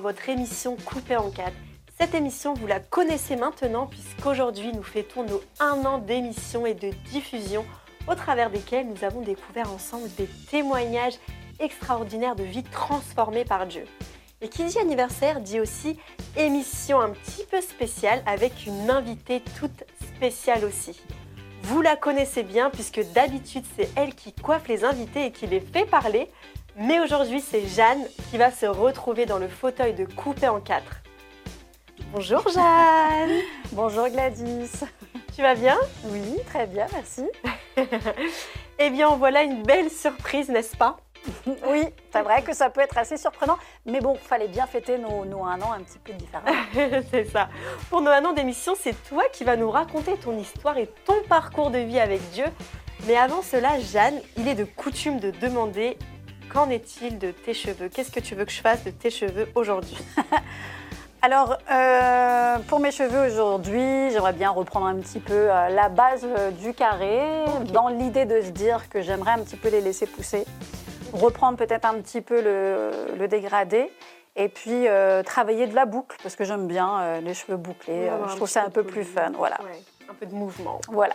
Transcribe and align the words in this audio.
votre 0.00 0.28
émission 0.28 0.76
Coupée 0.84 1.16
en 1.16 1.30
4. 1.30 1.52
Cette 1.98 2.14
émission, 2.14 2.54
vous 2.54 2.66
la 2.66 2.80
connaissez 2.80 3.36
maintenant 3.36 3.86
puisqu'aujourd'hui 3.86 4.72
nous 4.72 4.82
fêtons 4.82 5.24
nos 5.24 5.40
un 5.60 5.84
an 5.84 5.98
d'émission 5.98 6.66
et 6.66 6.74
de 6.74 6.90
diffusion 7.10 7.64
au 8.08 8.14
travers 8.14 8.50
desquels 8.50 8.88
nous 8.88 9.04
avons 9.04 9.20
découvert 9.20 9.72
ensemble 9.72 10.08
des 10.16 10.28
témoignages 10.50 11.14
extraordinaires 11.60 12.34
de 12.34 12.42
vie 12.42 12.64
transformée 12.64 13.44
par 13.44 13.66
Dieu. 13.66 13.84
Et 14.40 14.48
qui 14.48 14.64
dit 14.64 14.78
anniversaire 14.78 15.40
dit 15.40 15.60
aussi 15.60 15.98
émission 16.36 17.00
un 17.00 17.10
petit 17.10 17.44
peu 17.50 17.60
spéciale 17.60 18.22
avec 18.26 18.66
une 18.66 18.90
invitée 18.90 19.42
toute 19.58 19.84
spéciale 20.16 20.64
aussi. 20.64 21.00
Vous 21.62 21.80
la 21.80 21.96
connaissez 21.96 22.42
bien 22.42 22.68
puisque 22.68 23.00
d'habitude 23.12 23.64
c'est 23.76 23.88
elle 23.96 24.14
qui 24.14 24.32
coiffe 24.32 24.68
les 24.68 24.84
invités 24.84 25.26
et 25.26 25.32
qui 25.32 25.46
les 25.46 25.60
fait 25.60 25.86
parler. 25.86 26.28
Mais 26.76 26.98
aujourd'hui, 26.98 27.40
c'est 27.40 27.68
Jeanne 27.68 28.04
qui 28.30 28.36
va 28.36 28.50
se 28.50 28.66
retrouver 28.66 29.26
dans 29.26 29.38
le 29.38 29.46
fauteuil 29.46 29.94
de 29.94 30.04
coupé 30.04 30.48
en 30.48 30.60
quatre. 30.60 31.02
Bonjour 32.12 32.48
Jeanne 32.48 33.42
Bonjour 33.72 34.08
Gladys 34.08 34.80
Tu 35.34 35.42
vas 35.42 35.54
bien? 35.54 35.78
Oui, 36.06 36.36
très 36.46 36.66
bien, 36.66 36.86
merci. 36.92 37.22
eh 38.78 38.90
bien, 38.90 39.10
voilà 39.10 39.44
une 39.44 39.62
belle 39.62 39.88
surprise, 39.88 40.48
n'est-ce 40.48 40.76
pas? 40.76 40.96
Oui, 41.46 41.84
c'est 42.12 42.22
vrai 42.22 42.42
que 42.42 42.52
ça 42.52 42.70
peut 42.70 42.80
être 42.80 42.98
assez 42.98 43.16
surprenant, 43.16 43.56
mais 43.86 44.00
bon, 44.00 44.16
fallait 44.16 44.48
bien 44.48 44.66
fêter 44.66 44.98
nos, 44.98 45.24
nos 45.24 45.44
un 45.44 45.60
an 45.62 45.72
un 45.72 45.80
petit 45.80 45.98
peu 45.98 46.12
différemment. 46.12 46.50
c'est 47.10 47.30
ça. 47.30 47.48
Pour 47.88 48.02
nos 48.02 48.10
un 48.10 48.24
an 48.24 48.32
d'émission, 48.32 48.74
c'est 48.78 49.00
toi 49.08 49.22
qui 49.32 49.44
vas 49.44 49.56
nous 49.56 49.70
raconter 49.70 50.16
ton 50.16 50.36
histoire 50.36 50.76
et 50.76 50.90
ton 51.06 51.22
parcours 51.28 51.70
de 51.70 51.78
vie 51.78 52.00
avec 52.00 52.20
Dieu. 52.32 52.44
Mais 53.06 53.16
avant 53.16 53.42
cela, 53.42 53.78
Jeanne, 53.80 54.20
il 54.36 54.48
est 54.48 54.54
de 54.54 54.64
coutume 54.64 55.20
de 55.20 55.30
demander 55.30 55.96
Qu'en 56.54 56.70
est-il 56.70 57.18
de 57.18 57.32
tes 57.32 57.52
cheveux? 57.52 57.88
Qu'est-ce 57.88 58.12
que 58.12 58.20
tu 58.20 58.36
veux 58.36 58.44
que 58.44 58.52
je 58.52 58.60
fasse 58.60 58.84
de 58.84 58.90
tes 58.90 59.10
cheveux 59.10 59.48
aujourd'hui? 59.56 59.98
Alors, 61.20 61.58
euh, 61.68 62.58
pour 62.68 62.78
mes 62.78 62.92
cheveux 62.92 63.26
aujourd'hui, 63.26 64.10
j'aimerais 64.12 64.34
bien 64.34 64.50
reprendre 64.50 64.86
un 64.86 64.94
petit 65.00 65.18
peu 65.18 65.32
euh, 65.50 65.68
la 65.70 65.88
base 65.88 66.24
euh, 66.24 66.52
du 66.52 66.72
carré, 66.72 67.44
dans 67.72 67.88
l'idée 67.88 68.24
de 68.24 68.40
se 68.40 68.50
dire 68.50 68.88
que 68.88 69.02
j'aimerais 69.02 69.32
un 69.32 69.38
petit 69.38 69.56
peu 69.56 69.68
les 69.68 69.80
laisser 69.80 70.06
pousser, 70.06 70.44
reprendre 71.12 71.58
peut-être 71.58 71.86
un 71.86 71.94
petit 71.94 72.20
peu 72.20 72.40
le, 72.40 73.26
dégradé, 73.26 73.90
et 74.36 74.48
puis 74.48 74.86
travailler 75.24 75.66
de 75.66 75.74
la 75.74 75.86
boucle, 75.86 76.16
parce 76.22 76.36
que 76.36 76.44
j'aime 76.44 76.68
bien 76.68 77.20
les 77.20 77.34
cheveux 77.34 77.56
bouclés, 77.56 78.10
je 78.28 78.36
trouve 78.36 78.48
ça 78.48 78.62
un 78.62 78.70
peu 78.70 78.84
plus 78.84 79.04
fun. 79.04 79.32
Voilà. 79.36 79.58
un 80.08 80.14
peu 80.14 80.26
de 80.26 80.34
mouvement. 80.34 80.80
Voilà. 80.88 81.14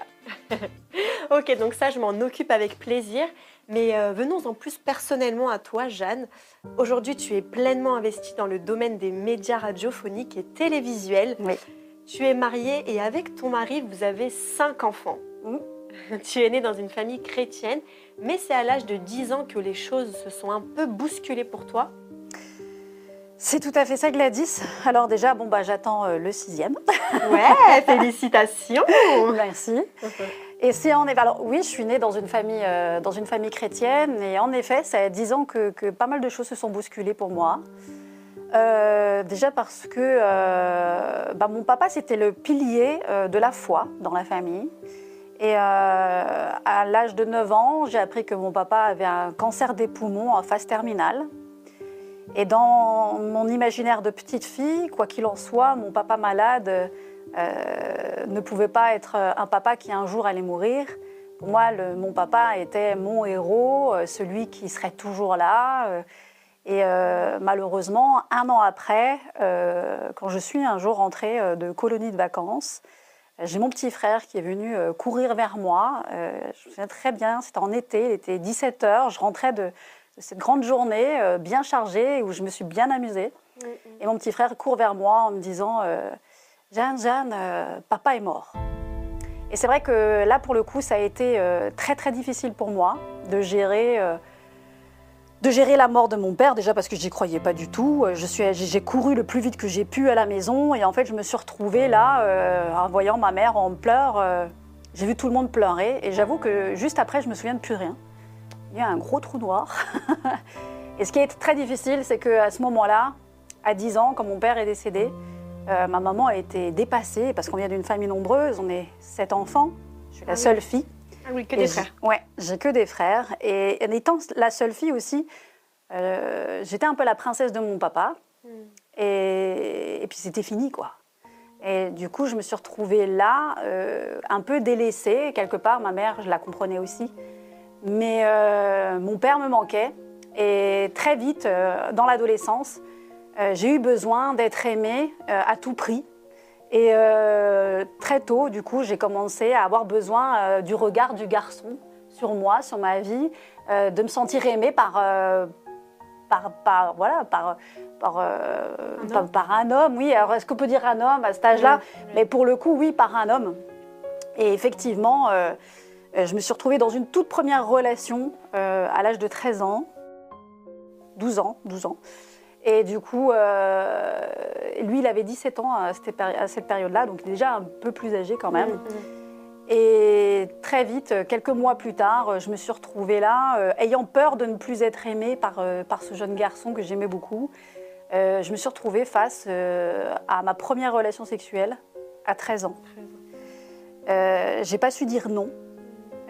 ok, 1.31 1.57
donc 1.57 1.73
ça, 1.75 1.91
je 1.91 1.99
m'en 1.99 2.19
occupe 2.21 2.51
avec 2.51 2.77
plaisir. 2.79 3.25
Mais 3.69 3.95
euh, 3.95 4.11
venons 4.13 4.47
en 4.47 4.55
plus 4.55 4.77
personnellement 4.77 5.49
à 5.49 5.59
toi, 5.59 5.87
Jeanne. 5.87 6.27
Aujourd'hui, 6.77 7.15
tu 7.15 7.35
es 7.35 7.41
pleinement 7.41 7.95
investie 7.95 8.33
dans 8.35 8.47
le 8.47 8.57
domaine 8.57 8.97
des 8.97 9.11
médias 9.11 9.59
radiophoniques 9.59 10.37
et 10.37 10.43
télévisuels. 10.43 11.37
Oui. 11.39 11.53
Tu 12.07 12.25
es 12.25 12.33
mariée 12.33 12.83
et 12.87 12.99
avec 12.99 13.35
ton 13.35 13.49
mari, 13.49 13.81
vous 13.81 14.03
avez 14.03 14.31
cinq 14.31 14.83
enfants. 14.83 15.19
Tu 16.23 16.41
es 16.41 16.49
née 16.49 16.61
dans 16.61 16.73
une 16.73 16.89
famille 16.89 17.21
chrétienne, 17.21 17.81
mais 18.19 18.37
c'est 18.37 18.53
à 18.53 18.63
l'âge 18.63 18.85
de 18.85 18.95
10 18.95 19.33
ans 19.33 19.45
que 19.45 19.59
les 19.59 19.73
choses 19.73 20.15
se 20.23 20.29
sont 20.29 20.51
un 20.51 20.61
peu 20.61 20.85
bousculées 20.85 21.43
pour 21.43 21.65
toi. 21.65 21.91
C'est 23.37 23.59
tout 23.59 23.71
à 23.75 23.85
fait 23.85 23.97
ça, 23.97 24.11
Gladys. 24.11 24.61
Alors 24.85 25.07
déjà, 25.07 25.33
bon 25.33 25.47
bah 25.47 25.63
j'attends 25.63 26.05
euh, 26.05 26.17
le 26.17 26.31
sixième. 26.31 26.75
Ouais, 27.31 27.81
félicitations. 27.85 28.83
Merci. 29.33 29.79
Et 30.61 30.73
si 30.73 30.93
en 30.93 31.07
effet, 31.07 31.19
alors 31.19 31.41
oui, 31.41 31.59
je 31.63 31.67
suis 31.67 31.85
née 31.85 31.99
dans 31.99 32.11
une 32.11 32.27
famille, 32.27 32.63
euh, 32.65 32.99
dans 32.99 33.11
une 33.11 33.25
famille 33.25 33.49
chrétienne, 33.49 34.21
et 34.21 34.39
en 34.39 34.51
effet, 34.51 34.83
ça 34.83 34.99
a 34.99 35.09
dix 35.09 35.31
ans 35.31 35.45
que, 35.45 35.69
que, 35.69 35.89
pas 35.89 36.05
mal 36.05 36.19
de 36.19 36.27
choses 36.27 36.47
se 36.47 36.55
sont 36.55 36.69
bousculées 36.69 37.13
pour 37.13 37.29
moi. 37.29 37.61
Euh, 38.53 39.23
déjà 39.23 39.51
parce 39.51 39.87
que 39.87 39.99
euh, 39.99 41.33
bah, 41.33 41.47
mon 41.47 41.63
papa, 41.63 41.87
c'était 41.87 42.17
le 42.17 42.33
pilier 42.33 42.99
de 43.29 43.37
la 43.37 43.51
foi 43.51 43.87
dans 44.01 44.13
la 44.13 44.25
famille. 44.25 44.69
Et 45.39 45.55
à 45.55 46.83
l'âge 46.85 47.15
de 47.15 47.23
9 47.23 47.51
ans, 47.53 47.85
j'ai 47.85 47.97
appris 47.97 48.25
que 48.25 48.35
mon 48.35 48.51
papa 48.51 48.79
avait 48.79 49.05
un 49.05 49.31
cancer 49.31 49.73
des 49.73 49.87
poumons 49.87 50.33
en 50.33 50.43
phase 50.43 50.67
terminale. 50.67 51.27
Et 52.35 52.43
dans 52.43 53.13
mon 53.13 53.47
imaginaire 53.47 54.01
de 54.01 54.09
petite 54.09 54.43
fille, 54.43 54.87
quoi 54.89 55.07
qu'il 55.07 55.25
en 55.25 55.37
soit, 55.37 55.75
mon 55.75 55.93
papa 55.93 56.17
malade 56.17 56.91
euh, 57.37 58.25
ne 58.27 58.39
pouvait 58.39 58.67
pas 58.67 58.95
être 58.95 59.15
un 59.15 59.47
papa 59.47 59.75
qui 59.75 59.91
un 59.91 60.05
jour 60.05 60.25
allait 60.25 60.41
mourir. 60.41 60.85
Pour 61.39 61.47
moi, 61.47 61.71
le, 61.71 61.95
mon 61.95 62.11
papa 62.11 62.57
était 62.57 62.95
mon 62.95 63.23
héros, 63.25 63.93
euh, 63.93 64.05
celui 64.05 64.47
qui 64.47 64.67
serait 64.67 64.91
toujours 64.91 65.37
là. 65.37 65.87
Euh, 65.87 66.01
et 66.65 66.83
malheureusement, 67.41 68.21
un 68.29 68.47
an 68.49 68.59
après, 68.59 69.17
quand 69.39 70.27
je 70.27 70.37
suis 70.37 70.63
un 70.63 70.77
jour 70.77 70.97
rentrée 70.97 71.55
de 71.55 71.71
colonie 71.71 72.11
de 72.11 72.17
vacances, 72.17 72.83
j'ai 73.41 73.57
mon 73.57 73.71
petit 73.71 73.89
frère 73.89 74.27
qui 74.27 74.37
est 74.37 74.41
venu 74.41 74.75
courir 74.99 75.33
vers 75.33 75.57
moi. 75.57 76.03
je 76.11 76.45
me 76.45 76.53
souviens 76.53 76.87
très 76.87 77.11
bien, 77.11 77.41
c'était 77.41 77.57
en 77.57 77.71
été, 77.71 78.05
il 78.05 78.11
était 78.11 78.37
17 78.37 78.83
h 78.83 79.09
Je 79.09 79.19
rentrais 79.19 79.51
de, 79.51 79.71
cette 80.19 80.37
grande 80.37 80.61
journée 80.61 81.37
bien 81.39 81.63
chargée 81.63 82.21
où 82.21 82.33
je 82.33 82.43
me 82.43 82.49
suis 82.49 82.65
bien 82.65 82.91
amusée. 82.91 83.33
Et 83.99 84.05
mon 84.05 84.15
petit 84.19 84.31
frère 84.31 84.55
court 84.55 84.75
vers 84.75 84.93
moi 84.93 85.21
en 85.21 85.31
me 85.31 85.39
disant 85.39 85.81
Jeanne, 86.71 87.01
Jeanne, 87.01 87.33
euh, 87.33 87.79
papa 87.89 88.15
est 88.15 88.19
mort. 88.19 88.53
Et 89.49 89.55
c'est 89.55 89.65
vrai 89.65 89.81
que 89.81 90.23
là, 90.23 90.37
pour 90.37 90.53
le 90.53 90.61
coup, 90.61 90.81
ça 90.81 90.95
a 90.95 90.97
été 90.99 91.39
euh, 91.39 91.71
très 91.75 91.95
très 91.95 92.11
difficile 92.11 92.53
pour 92.53 92.69
moi 92.69 92.99
de 93.31 93.41
gérer, 93.41 93.99
euh, 93.99 94.17
de 95.41 95.49
gérer 95.49 95.77
la 95.77 95.87
mort 95.87 96.09
de 96.09 96.15
mon 96.15 96.35
père, 96.35 96.53
déjà 96.53 96.75
parce 96.75 96.87
que 96.87 96.95
je 96.95 97.01
n'y 97.01 97.09
croyais 97.09 97.39
pas 97.39 97.53
du 97.53 97.69
tout. 97.69 98.05
J'ai 98.13 98.81
couru 98.81 99.15
le 99.15 99.23
plus 99.23 99.39
vite 99.39 99.57
que 99.57 99.67
j'ai 99.67 99.83
pu 99.83 100.11
à 100.11 100.15
la 100.15 100.27
maison 100.27 100.75
et 100.75 100.83
en 100.83 100.93
fait, 100.93 101.05
je 101.05 101.13
me 101.13 101.23
suis 101.23 101.37
retrouvée 101.37 101.87
là, 101.87 102.83
en 102.83 102.87
voyant 102.87 103.17
ma 103.17 103.31
mère 103.31 103.57
en 103.57 103.71
pleurs. 103.71 104.23
j'ai 104.93 105.07
vu 105.07 105.15
tout 105.15 105.27
le 105.27 105.33
monde 105.33 105.49
pleurer 105.51 105.97
et 106.03 106.11
j'avoue 106.11 106.37
que 106.37 106.75
juste 106.75 106.99
après, 106.99 107.23
je 107.23 107.29
me 107.29 107.33
souviens 107.33 107.55
de 107.55 107.59
plus 107.59 107.73
rien. 107.73 107.97
Il 108.73 108.77
y 108.77 108.81
a 108.81 108.87
un 108.87 108.97
gros 108.97 109.19
trou 109.19 109.39
noir. 109.39 109.75
et 110.99 111.05
ce 111.05 111.11
qui 111.11 111.17
est 111.17 111.39
très 111.39 111.55
difficile, 111.55 112.01
c'est 112.03 112.19
qu'à 112.19 112.51
ce 112.51 112.61
moment-là, 112.61 113.13
à 113.63 113.73
10 113.73 113.97
ans, 113.97 114.13
quand 114.15 114.23
mon 114.23 114.37
père 114.37 114.59
est 114.59 114.65
décédé, 114.65 115.11
euh, 115.67 115.87
ma 115.87 115.99
maman 115.99 116.27
a 116.27 116.35
été 116.35 116.71
dépassée 116.71 117.33
parce 117.33 117.49
qu'on 117.49 117.57
vient 117.57 117.67
d'une 117.67 117.83
famille 117.83 118.07
nombreuse, 118.07 118.59
on 118.59 118.69
est 118.69 118.87
sept 118.99 119.33
enfants, 119.33 119.71
je 120.11 120.17
suis 120.17 120.25
la 120.25 120.33
ah 120.33 120.35
seule 120.35 120.61
fille. 120.61 120.85
Ah 121.27 121.31
oui, 121.33 121.45
que 121.45 121.55
des 121.55 121.67
frères. 121.67 121.93
Ouais, 122.01 122.21
j'ai 122.37 122.57
que 122.57 122.69
des 122.69 122.85
frères. 122.85 123.35
Et 123.41 123.77
en 123.87 123.91
étant 123.91 124.17
la 124.35 124.49
seule 124.49 124.71
fille 124.71 124.91
aussi, 124.91 125.27
euh, 125.93 126.63
j'étais 126.63 126.85
un 126.85 126.95
peu 126.95 127.03
la 127.03 127.15
princesse 127.15 127.51
de 127.51 127.59
mon 127.59 127.77
papa. 127.77 128.15
Hmm. 128.43 128.47
Et, 128.97 130.05
puis 130.09 130.17
c'était 130.17 130.43
fini, 130.43 130.71
quoi. 130.71 130.93
Et 131.63 131.89
du 131.91 132.09
coup, 132.09 132.25
je 132.25 132.35
me 132.35 132.41
suis 132.41 132.55
retrouvée 132.55 133.05
là, 133.05 133.55
euh, 133.63 134.19
un 134.29 134.41
peu 134.41 134.61
délaissée, 134.61 135.33
quelque 135.35 135.57
part. 135.57 135.81
Ma 135.81 135.91
mère, 135.91 136.21
je 136.21 136.29
la 136.29 136.39
comprenais 136.39 136.79
aussi. 136.79 137.11
Mais 137.83 138.23
mon 138.99 139.17
père 139.17 139.39
me 139.39 139.47
manquait. 139.47 139.93
Et 140.35 140.91
très 140.95 141.15
vite, 141.15 141.47
dans 141.93 142.05
l'adolescence, 142.05 142.81
euh, 143.39 143.51
j'ai 143.53 143.75
eu 143.75 143.79
besoin 143.79 144.33
d'être 144.33 144.65
aimée 144.65 145.13
euh, 145.29 145.41
à 145.45 145.55
tout 145.55 145.73
prix. 145.73 146.03
Et 146.71 146.89
euh, 146.93 147.85
très 147.99 148.19
tôt, 148.19 148.49
du 148.49 148.61
coup, 148.61 148.83
j'ai 148.83 148.97
commencé 148.97 149.53
à 149.53 149.63
avoir 149.63 149.85
besoin 149.85 150.61
du 150.61 150.75
regard 150.75 151.15
du 151.15 151.25
garçon 151.25 151.77
sur 152.09 152.35
moi, 152.35 152.61
sur 152.61 152.77
ma 152.77 152.99
vie, 152.99 153.31
de 153.69 154.03
me 154.03 154.07
sentir 154.07 154.45
aimée 154.45 154.71
par, 154.71 155.01
par, 156.63 156.93
voilà, 156.95 157.25
par, 157.25 157.57
par, 157.99 158.19
un 158.19 159.25
par, 159.25 159.51
un 159.51 159.71
homme. 159.71 159.97
Oui, 159.97 160.13
alors 160.13 160.35
est-ce 160.35 160.45
qu'on 160.45 160.55
peut 160.55 160.67
dire 160.67 160.85
un 160.85 161.01
homme 161.01 161.25
à 161.25 161.33
cet 161.33 161.43
âge-là 161.43 161.79
Mais 162.13 162.25
pour 162.25 162.45
le 162.45 162.55
coup, 162.55 162.75
oui, 162.77 162.91
par 162.91 163.15
un 163.15 163.29
homme. 163.29 163.55
Et 164.37 164.53
effectivement, 164.53 165.29
je 166.13 166.35
me 166.35 166.39
suis 166.39 166.53
retrouvée 166.53 166.77
dans 166.77 166.89
une 166.89 167.07
toute 167.07 167.29
première 167.29 167.67
relation 167.67 168.31
à 168.53 169.01
l'âge 169.01 169.17
de 169.17 169.27
13 169.27 169.63
ans, 169.63 169.85
12 171.17 171.39
ans, 171.39 171.57
12 171.65 171.87
ans. 171.87 171.97
Et 172.63 172.83
du 172.83 172.99
coup, 172.99 173.31
euh, 173.31 174.27
lui, 174.81 174.99
il 174.99 175.07
avait 175.07 175.23
17 175.23 175.59
ans 175.59 175.73
à 175.73 175.93
cette, 175.93 176.67
période-là, 176.67 177.05
donc 177.05 177.23
déjà 177.23 177.55
un 177.55 177.61
peu 177.61 177.91
plus 177.91 178.13
âgé 178.15 178.35
quand 178.39 178.51
même. 178.51 178.69
Mm-hmm. 178.69 179.19
Et 179.71 180.47
très 180.63 180.83
vite, 180.83 181.13
quelques 181.27 181.49
mois 181.49 181.75
plus 181.75 181.93
tard, 181.93 182.39
je 182.39 182.49
me 182.49 182.55
suis 182.55 182.71
retrouvée 182.71 183.19
là, 183.19 183.59
euh, 183.59 183.71
ayant 183.77 184.03
peur 184.03 184.35
de 184.35 184.45
ne 184.45 184.55
plus 184.55 184.81
être 184.81 185.05
aimée 185.05 185.35
par, 185.35 185.59
euh, 185.59 185.83
par 185.83 186.01
ce 186.01 186.15
jeune 186.15 186.33
garçon 186.33 186.73
que 186.73 186.81
j'aimais 186.81 187.07
beaucoup. 187.07 187.51
je 188.11 188.51
me 188.51 188.57
suis 188.57 188.67
retrouvée 188.67 189.05
face 189.05 189.47
à 189.47 190.43
ma 190.43 190.53
première 190.55 190.93
relation 190.93 191.25
sexuelle 191.25 191.77
à 192.25 192.33
13 192.35 192.65
ans. 192.65 192.75
Euh, 194.09 194.61
j'ai 194.63 194.77
pas 194.77 194.91
su 194.91 195.05
dire 195.05 195.29
non. 195.29 195.49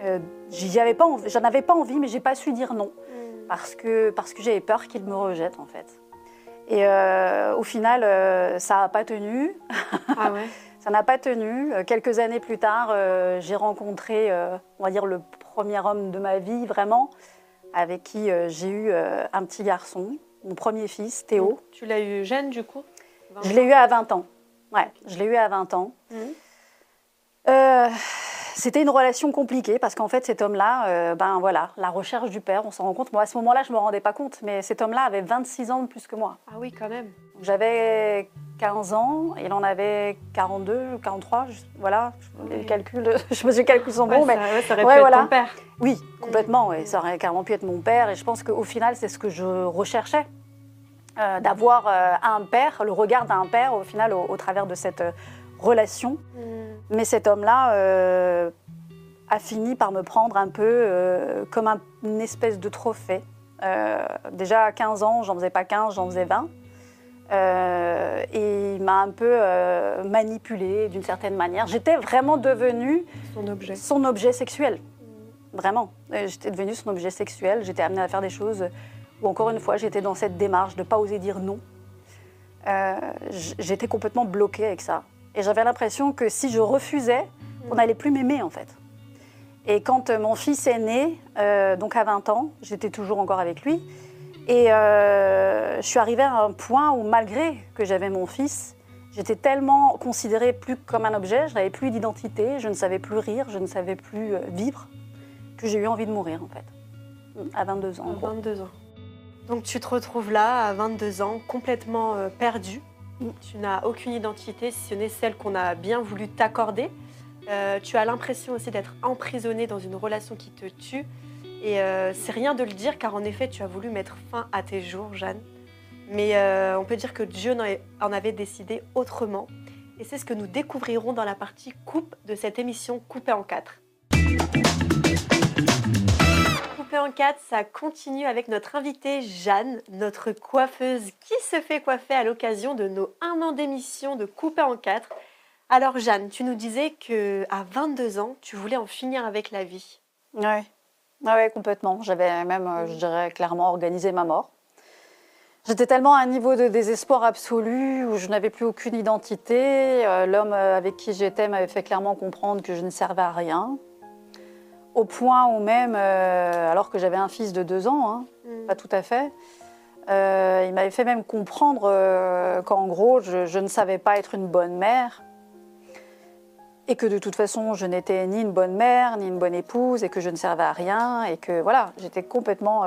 j'en 0.00 0.80
avais, 0.80 1.46
avais 1.46 1.62
pas 1.62 1.74
envie, 1.74 1.98
mais 1.98 2.08
j'ai 2.08 2.20
pas 2.20 2.34
su 2.34 2.52
dire 2.52 2.74
non. 2.74 2.86
Mm. 2.86 3.46
Parce 3.48 3.74
que, 3.74 4.10
parce 4.10 4.34
que 4.34 4.42
j'avais 4.42 4.60
peur 4.60 4.86
qu'il 4.86 5.04
me 5.04 5.14
rejette 5.14 5.58
en 5.58 5.66
fait. 5.66 5.98
Et 6.70 6.86
euh, 6.86 7.56
au 7.56 7.64
final, 7.64 8.04
euh, 8.04 8.60
ça 8.60 8.76
n'a 8.76 8.88
pas 8.88 9.04
tenu. 9.04 9.52
Ah 10.16 10.30
ouais 10.30 10.46
ça 10.78 10.90
n'a 10.90 11.02
pas 11.02 11.18
tenu. 11.18 11.74
Euh, 11.74 11.84
quelques 11.84 12.20
années 12.20 12.38
plus 12.38 12.58
tard, 12.58 12.94
j'ai 13.40 13.56
rencontré, 13.56 14.32
on 14.78 14.84
va 14.84 14.90
dire, 14.90 15.04
le 15.04 15.20
premier 15.40 15.80
homme 15.80 16.12
de 16.12 16.18
ma 16.18 16.38
vie, 16.38 16.64
vraiment, 16.66 17.10
avec 17.74 18.04
qui 18.04 18.30
j'ai 18.48 18.68
eu 18.68 18.92
un 18.92 19.44
petit 19.44 19.64
garçon. 19.64 20.16
mon 20.44 20.54
premier 20.54 20.88
fils, 20.88 21.26
Théo. 21.26 21.60
Tu 21.72 21.84
l'as 21.84 22.00
eu 22.00 22.24
jeune 22.24 22.50
du 22.50 22.62
coup? 22.64 22.84
Je 23.42 23.52
l'ai 23.52 23.64
eu 23.64 23.72
à 23.72 23.86
20 23.86 24.12
ans. 24.12 24.24
Ouais, 24.72 24.90
je 25.06 25.18
l'ai 25.18 25.24
eu 25.24 25.36
à 25.36 25.48
20 25.48 25.74
ans. 25.74 25.92
Mhm. 26.10 26.34
C'était 28.60 28.82
une 28.82 28.90
relation 28.90 29.32
compliquée 29.32 29.78
parce 29.78 29.94
qu'en 29.94 30.06
fait, 30.08 30.26
cet 30.26 30.42
homme-là, 30.42 30.86
euh, 30.88 31.14
ben 31.14 31.38
voilà, 31.40 31.70
la 31.78 31.88
recherche 31.88 32.28
du 32.28 32.42
père, 32.42 32.66
on 32.66 32.70
s'en 32.70 32.84
rend 32.84 32.92
compte. 32.92 33.10
Moi, 33.10 33.22
à 33.22 33.26
ce 33.26 33.38
moment-là, 33.38 33.62
je 33.62 33.70
ne 33.70 33.74
me 33.76 33.80
rendais 33.80 34.00
pas 34.00 34.12
compte, 34.12 34.38
mais 34.42 34.60
cet 34.60 34.82
homme-là 34.82 35.00
avait 35.06 35.22
26 35.22 35.70
ans 35.70 35.82
de 35.84 35.86
plus 35.88 36.06
que 36.06 36.14
moi. 36.14 36.36
Ah 36.46 36.56
oui, 36.58 36.70
quand 36.70 36.90
même. 36.90 37.06
J'avais 37.40 38.28
15 38.58 38.92
ans, 38.92 39.34
il 39.42 39.50
en 39.54 39.62
avait 39.62 40.18
42, 40.34 40.98
43, 41.02 41.46
je- 41.48 41.62
voilà, 41.78 42.12
les 42.50 42.66
calculs, 42.66 43.10
je 43.30 43.46
me 43.46 43.52
suis 43.52 43.64
calculé 43.64 43.98
Ouais, 43.98 44.06
bons, 44.18 44.26
mais 44.26 44.34
ça, 44.34 44.40
ouais, 44.42 44.60
ça 44.62 44.74
aurait 44.74 44.84
ouais, 44.84 44.92
pu 44.92 45.00
être 45.00 45.00
voilà. 45.08 45.16
ton 45.22 45.26
père. 45.28 45.48
oui, 45.80 45.96
complètement, 46.20 46.74
et 46.74 46.84
ça 46.84 46.98
aurait 46.98 47.16
carrément 47.16 47.44
pu 47.44 47.54
être 47.54 47.62
mon 47.62 47.80
père, 47.80 48.10
et 48.10 48.14
je 48.14 48.24
pense 48.24 48.42
qu'au 48.42 48.62
final, 48.64 48.94
c'est 48.94 49.08
ce 49.08 49.18
que 49.18 49.30
je 49.30 49.64
recherchais, 49.64 50.26
euh, 51.18 51.40
d'avoir 51.40 51.86
euh, 51.86 52.12
un 52.22 52.42
père, 52.42 52.82
le 52.84 52.92
regard 52.92 53.24
d'un 53.24 53.46
père, 53.46 53.72
au 53.72 53.84
final, 53.84 54.12
au, 54.12 54.26
au 54.28 54.36
travers 54.36 54.66
de 54.66 54.74
cette 54.74 55.02
relation. 55.60 56.16
Mhm. 56.34 56.42
Mais 56.90 57.04
cet 57.04 57.26
homme-là 57.26 57.74
euh, 57.74 58.50
a 59.28 59.38
fini 59.38 59.76
par 59.76 59.92
me 59.92 60.02
prendre 60.02 60.36
un 60.36 60.48
peu 60.48 60.62
euh, 60.66 61.44
comme 61.50 61.68
un- 61.68 61.80
une 62.02 62.20
espèce 62.20 62.58
de 62.58 62.68
trophée. 62.68 63.22
Euh, 63.62 63.98
déjà 64.32 64.64
à 64.64 64.72
15 64.72 65.02
ans, 65.02 65.22
j'en 65.22 65.34
faisais 65.34 65.50
pas 65.50 65.64
15, 65.64 65.94
j'en 65.94 66.06
faisais 66.06 66.24
20. 66.24 66.48
Euh, 67.32 68.24
et 68.32 68.74
il 68.74 68.82
m'a 68.82 69.02
un 69.02 69.10
peu 69.10 69.38
manipulée 70.04 70.88
d'une 70.88 71.04
certaine 71.04 71.36
manière. 71.36 71.66
J'étais 71.68 71.96
vraiment 71.96 72.36
devenue 72.38 73.04
Son 73.34 73.46
objet. 73.46 73.76
son 73.76 74.02
objet 74.04 74.32
sexuel. 74.32 74.80
Vraiment. 75.52 75.92
J'étais 76.26 76.50
devenue 76.50 76.74
son 76.74 76.90
objet 76.90 77.10
sexuel. 77.10 77.62
J'étais 77.64 77.82
amenée 77.82 78.00
à 78.02 78.08
faire 78.08 78.20
des 78.20 78.30
choses 78.30 78.64
où, 79.22 79.28
encore 79.28 79.50
une 79.50 79.60
fois, 79.60 79.76
j'étais 79.76 80.00
dans 80.00 80.14
cette 80.16 80.38
démarche 80.38 80.74
de 80.74 80.80
ne 80.80 80.86
pas 80.86 80.98
oser 80.98 81.18
dire 81.20 81.38
non. 81.38 81.58
J'étais 83.58 83.86
complètement 83.88 84.24
bloquée 84.24 84.66
avec 84.66 84.80
ça. 84.80 85.02
Et 85.34 85.42
j'avais 85.42 85.64
l'impression 85.64 86.12
que 86.12 86.28
si 86.28 86.50
je 86.50 86.60
refusais, 86.60 87.26
on 87.70 87.76
n'allait 87.76 87.94
plus 87.94 88.10
m'aimer, 88.10 88.42
en 88.42 88.50
fait. 88.50 88.68
Et 89.66 89.82
quand 89.82 90.10
euh, 90.10 90.18
mon 90.18 90.34
fils 90.34 90.66
est 90.66 90.78
né, 90.78 91.20
euh, 91.38 91.76
donc 91.76 91.96
à 91.96 92.04
20 92.04 92.28
ans, 92.28 92.50
j'étais 92.62 92.90
toujours 92.90 93.18
encore 93.18 93.40
avec 93.40 93.62
lui. 93.62 93.82
Et 94.48 94.72
euh, 94.72 95.76
je 95.80 95.86
suis 95.86 95.98
arrivée 95.98 96.22
à 96.22 96.42
un 96.42 96.52
point 96.52 96.90
où, 96.90 97.02
malgré 97.02 97.56
que 97.74 97.84
j'avais 97.84 98.10
mon 98.10 98.26
fils, 98.26 98.74
j'étais 99.12 99.36
tellement 99.36 99.96
considérée 99.98 100.52
plus 100.52 100.76
comme 100.76 101.04
un 101.04 101.14
objet, 101.14 101.46
je 101.48 101.54
n'avais 101.54 101.70
plus 101.70 101.90
d'identité, 101.90 102.58
je 102.58 102.68
ne 102.68 102.74
savais 102.74 102.98
plus 102.98 103.18
rire, 103.18 103.46
je 103.48 103.58
ne 103.58 103.66
savais 103.66 103.96
plus 103.96 104.34
vivre, 104.48 104.88
que 105.56 105.66
j'ai 105.66 105.78
eu 105.78 105.86
envie 105.86 106.06
de 106.06 106.12
mourir, 106.12 106.42
en 106.42 106.48
fait. 106.48 106.64
À 107.54 107.64
22 107.64 108.00
ans, 108.00 108.10
À 108.10 108.14
gros. 108.14 108.26
22 108.28 108.62
ans. 108.62 108.68
Donc 109.46 109.62
tu 109.62 109.78
te 109.78 109.88
retrouves 109.88 110.30
là 110.30 110.66
à 110.66 110.72
22 110.72 111.22
ans, 111.22 111.40
complètement 111.46 112.16
perdu. 112.38 112.78
Mm. 112.78 112.89
Tu 113.40 113.58
n'as 113.58 113.82
aucune 113.84 114.12
identité, 114.12 114.70
si 114.70 114.80
ce 114.88 114.94
n'est 114.94 115.08
celle 115.08 115.34
qu'on 115.36 115.54
a 115.54 115.74
bien 115.74 116.00
voulu 116.00 116.28
t'accorder. 116.28 116.90
Euh, 117.48 117.78
tu 117.80 117.96
as 117.96 118.04
l'impression 118.04 118.54
aussi 118.54 118.70
d'être 118.70 118.94
emprisonné 119.02 119.66
dans 119.66 119.78
une 119.78 119.94
relation 119.94 120.36
qui 120.36 120.50
te 120.50 120.66
tue. 120.66 121.04
Et 121.62 121.80
euh, 121.80 122.12
c'est 122.14 122.32
rien 122.32 122.54
de 122.54 122.64
le 122.64 122.72
dire, 122.72 122.98
car 122.98 123.14
en 123.14 123.22
effet, 123.24 123.48
tu 123.48 123.62
as 123.62 123.66
voulu 123.66 123.90
mettre 123.90 124.16
fin 124.30 124.48
à 124.52 124.62
tes 124.62 124.80
jours, 124.80 125.14
Jeanne. 125.14 125.40
Mais 126.10 126.36
euh, 126.36 126.78
on 126.78 126.84
peut 126.84 126.96
dire 126.96 127.12
que 127.12 127.22
Dieu 127.22 127.54
en 128.00 128.12
avait- 128.12 128.32
décidé 128.32 128.82
autrement. 128.94 129.46
Et 129.98 130.04
c'est 130.04 130.16
ce 130.16 130.24
que 130.24 130.34
nous 130.34 130.46
découvrirons 130.46 131.12
dans 131.12 131.24
la 131.24 131.34
partie 131.34 131.74
coupe 131.84 132.16
de 132.26 132.34
cette 132.34 132.58
émission 132.58 133.00
Coupée 133.08 133.32
en 133.32 133.42
quatre. 133.42 133.80
Coupé 136.90 136.98
en 136.98 137.12
quatre, 137.12 137.38
ça 137.48 137.62
continue 137.62 138.26
avec 138.26 138.48
notre 138.48 138.74
invitée 138.74 139.22
Jeanne, 139.22 139.80
notre 139.90 140.32
coiffeuse 140.32 141.12
qui 141.20 141.34
se 141.40 141.60
fait 141.60 141.80
coiffer 141.80 142.14
à 142.14 142.24
l'occasion 142.24 142.74
de 142.74 142.88
nos 142.88 143.14
un 143.20 143.40
an 143.42 143.52
d'émission 143.52 144.16
de 144.16 144.24
Coupé 144.24 144.60
en 144.60 144.76
quatre. 144.76 145.08
Alors 145.68 146.00
Jeanne, 146.00 146.30
tu 146.30 146.42
nous 146.42 146.56
disais 146.56 146.90
que 146.90 147.46
à 147.48 147.62
22 147.70 148.18
ans, 148.18 148.34
tu 148.40 148.56
voulais 148.56 148.76
en 148.76 148.86
finir 148.86 149.24
avec 149.24 149.52
la 149.52 149.62
vie. 149.62 150.00
Ouais. 150.34 150.64
Ah 151.24 151.36
ouais, 151.36 151.48
complètement. 151.50 152.02
J'avais 152.02 152.44
même, 152.44 152.66
euh, 152.66 152.86
je 152.88 152.94
dirais 152.94 153.30
clairement, 153.30 153.68
organisé 153.68 154.10
ma 154.10 154.24
mort. 154.24 154.50
J'étais 155.68 155.86
tellement 155.86 156.16
à 156.16 156.22
un 156.22 156.26
niveau 156.26 156.56
de 156.56 156.66
désespoir 156.66 157.22
absolu 157.22 158.04
où 158.06 158.16
je 158.16 158.26
n'avais 158.26 158.50
plus 158.50 158.64
aucune 158.64 158.96
identité. 158.96 160.04
Euh, 160.08 160.26
L'homme 160.26 160.52
euh, 160.52 160.76
avec 160.76 160.96
qui 160.96 161.12
j'étais 161.12 161.46
m'avait 161.46 161.68
fait 161.68 161.84
clairement 161.84 162.16
comprendre 162.16 162.62
que 162.62 162.74
je 162.74 162.82
ne 162.84 162.90
servais 162.90 163.22
à 163.22 163.30
rien. 163.30 163.78
Au 164.94 165.04
point 165.04 165.46
où 165.46 165.60
même, 165.60 165.94
euh, 165.96 166.72
alors 166.72 166.90
que 166.90 166.98
j'avais 166.98 167.16
un 167.16 167.28
fils 167.28 167.52
de 167.52 167.62
deux 167.62 167.86
ans, 167.86 168.10
hein, 168.10 168.24
pas 168.66 168.74
tout 168.74 168.88
à 168.90 169.02
fait, 169.02 169.32
euh, 170.08 170.64
il 170.66 170.74
m'avait 170.74 170.90
fait 170.90 171.04
même 171.04 171.22
comprendre 171.22 171.82
euh, 171.84 172.60
qu'en 172.62 172.88
gros, 172.88 173.20
je, 173.20 173.46
je 173.46 173.58
ne 173.60 173.68
savais 173.68 173.98
pas 173.98 174.18
être 174.18 174.34
une 174.34 174.48
bonne 174.48 174.76
mère. 174.76 175.22
Et 176.88 176.96
que 176.96 177.06
de 177.06 177.18
toute 177.18 177.36
façon, 177.36 177.74
je 177.74 177.86
n'étais 177.86 178.26
ni 178.26 178.40
une 178.40 178.50
bonne 178.50 178.74
mère, 178.74 179.16
ni 179.16 179.28
une 179.28 179.38
bonne 179.38 179.54
épouse, 179.54 180.02
et 180.02 180.08
que 180.08 180.20
je 180.20 180.28
ne 180.28 180.34
servais 180.34 180.64
à 180.64 180.72
rien, 180.72 181.22
et 181.22 181.36
que 181.36 181.60
voilà, 181.60 181.92
j'étais 181.98 182.24
complètement 182.24 182.82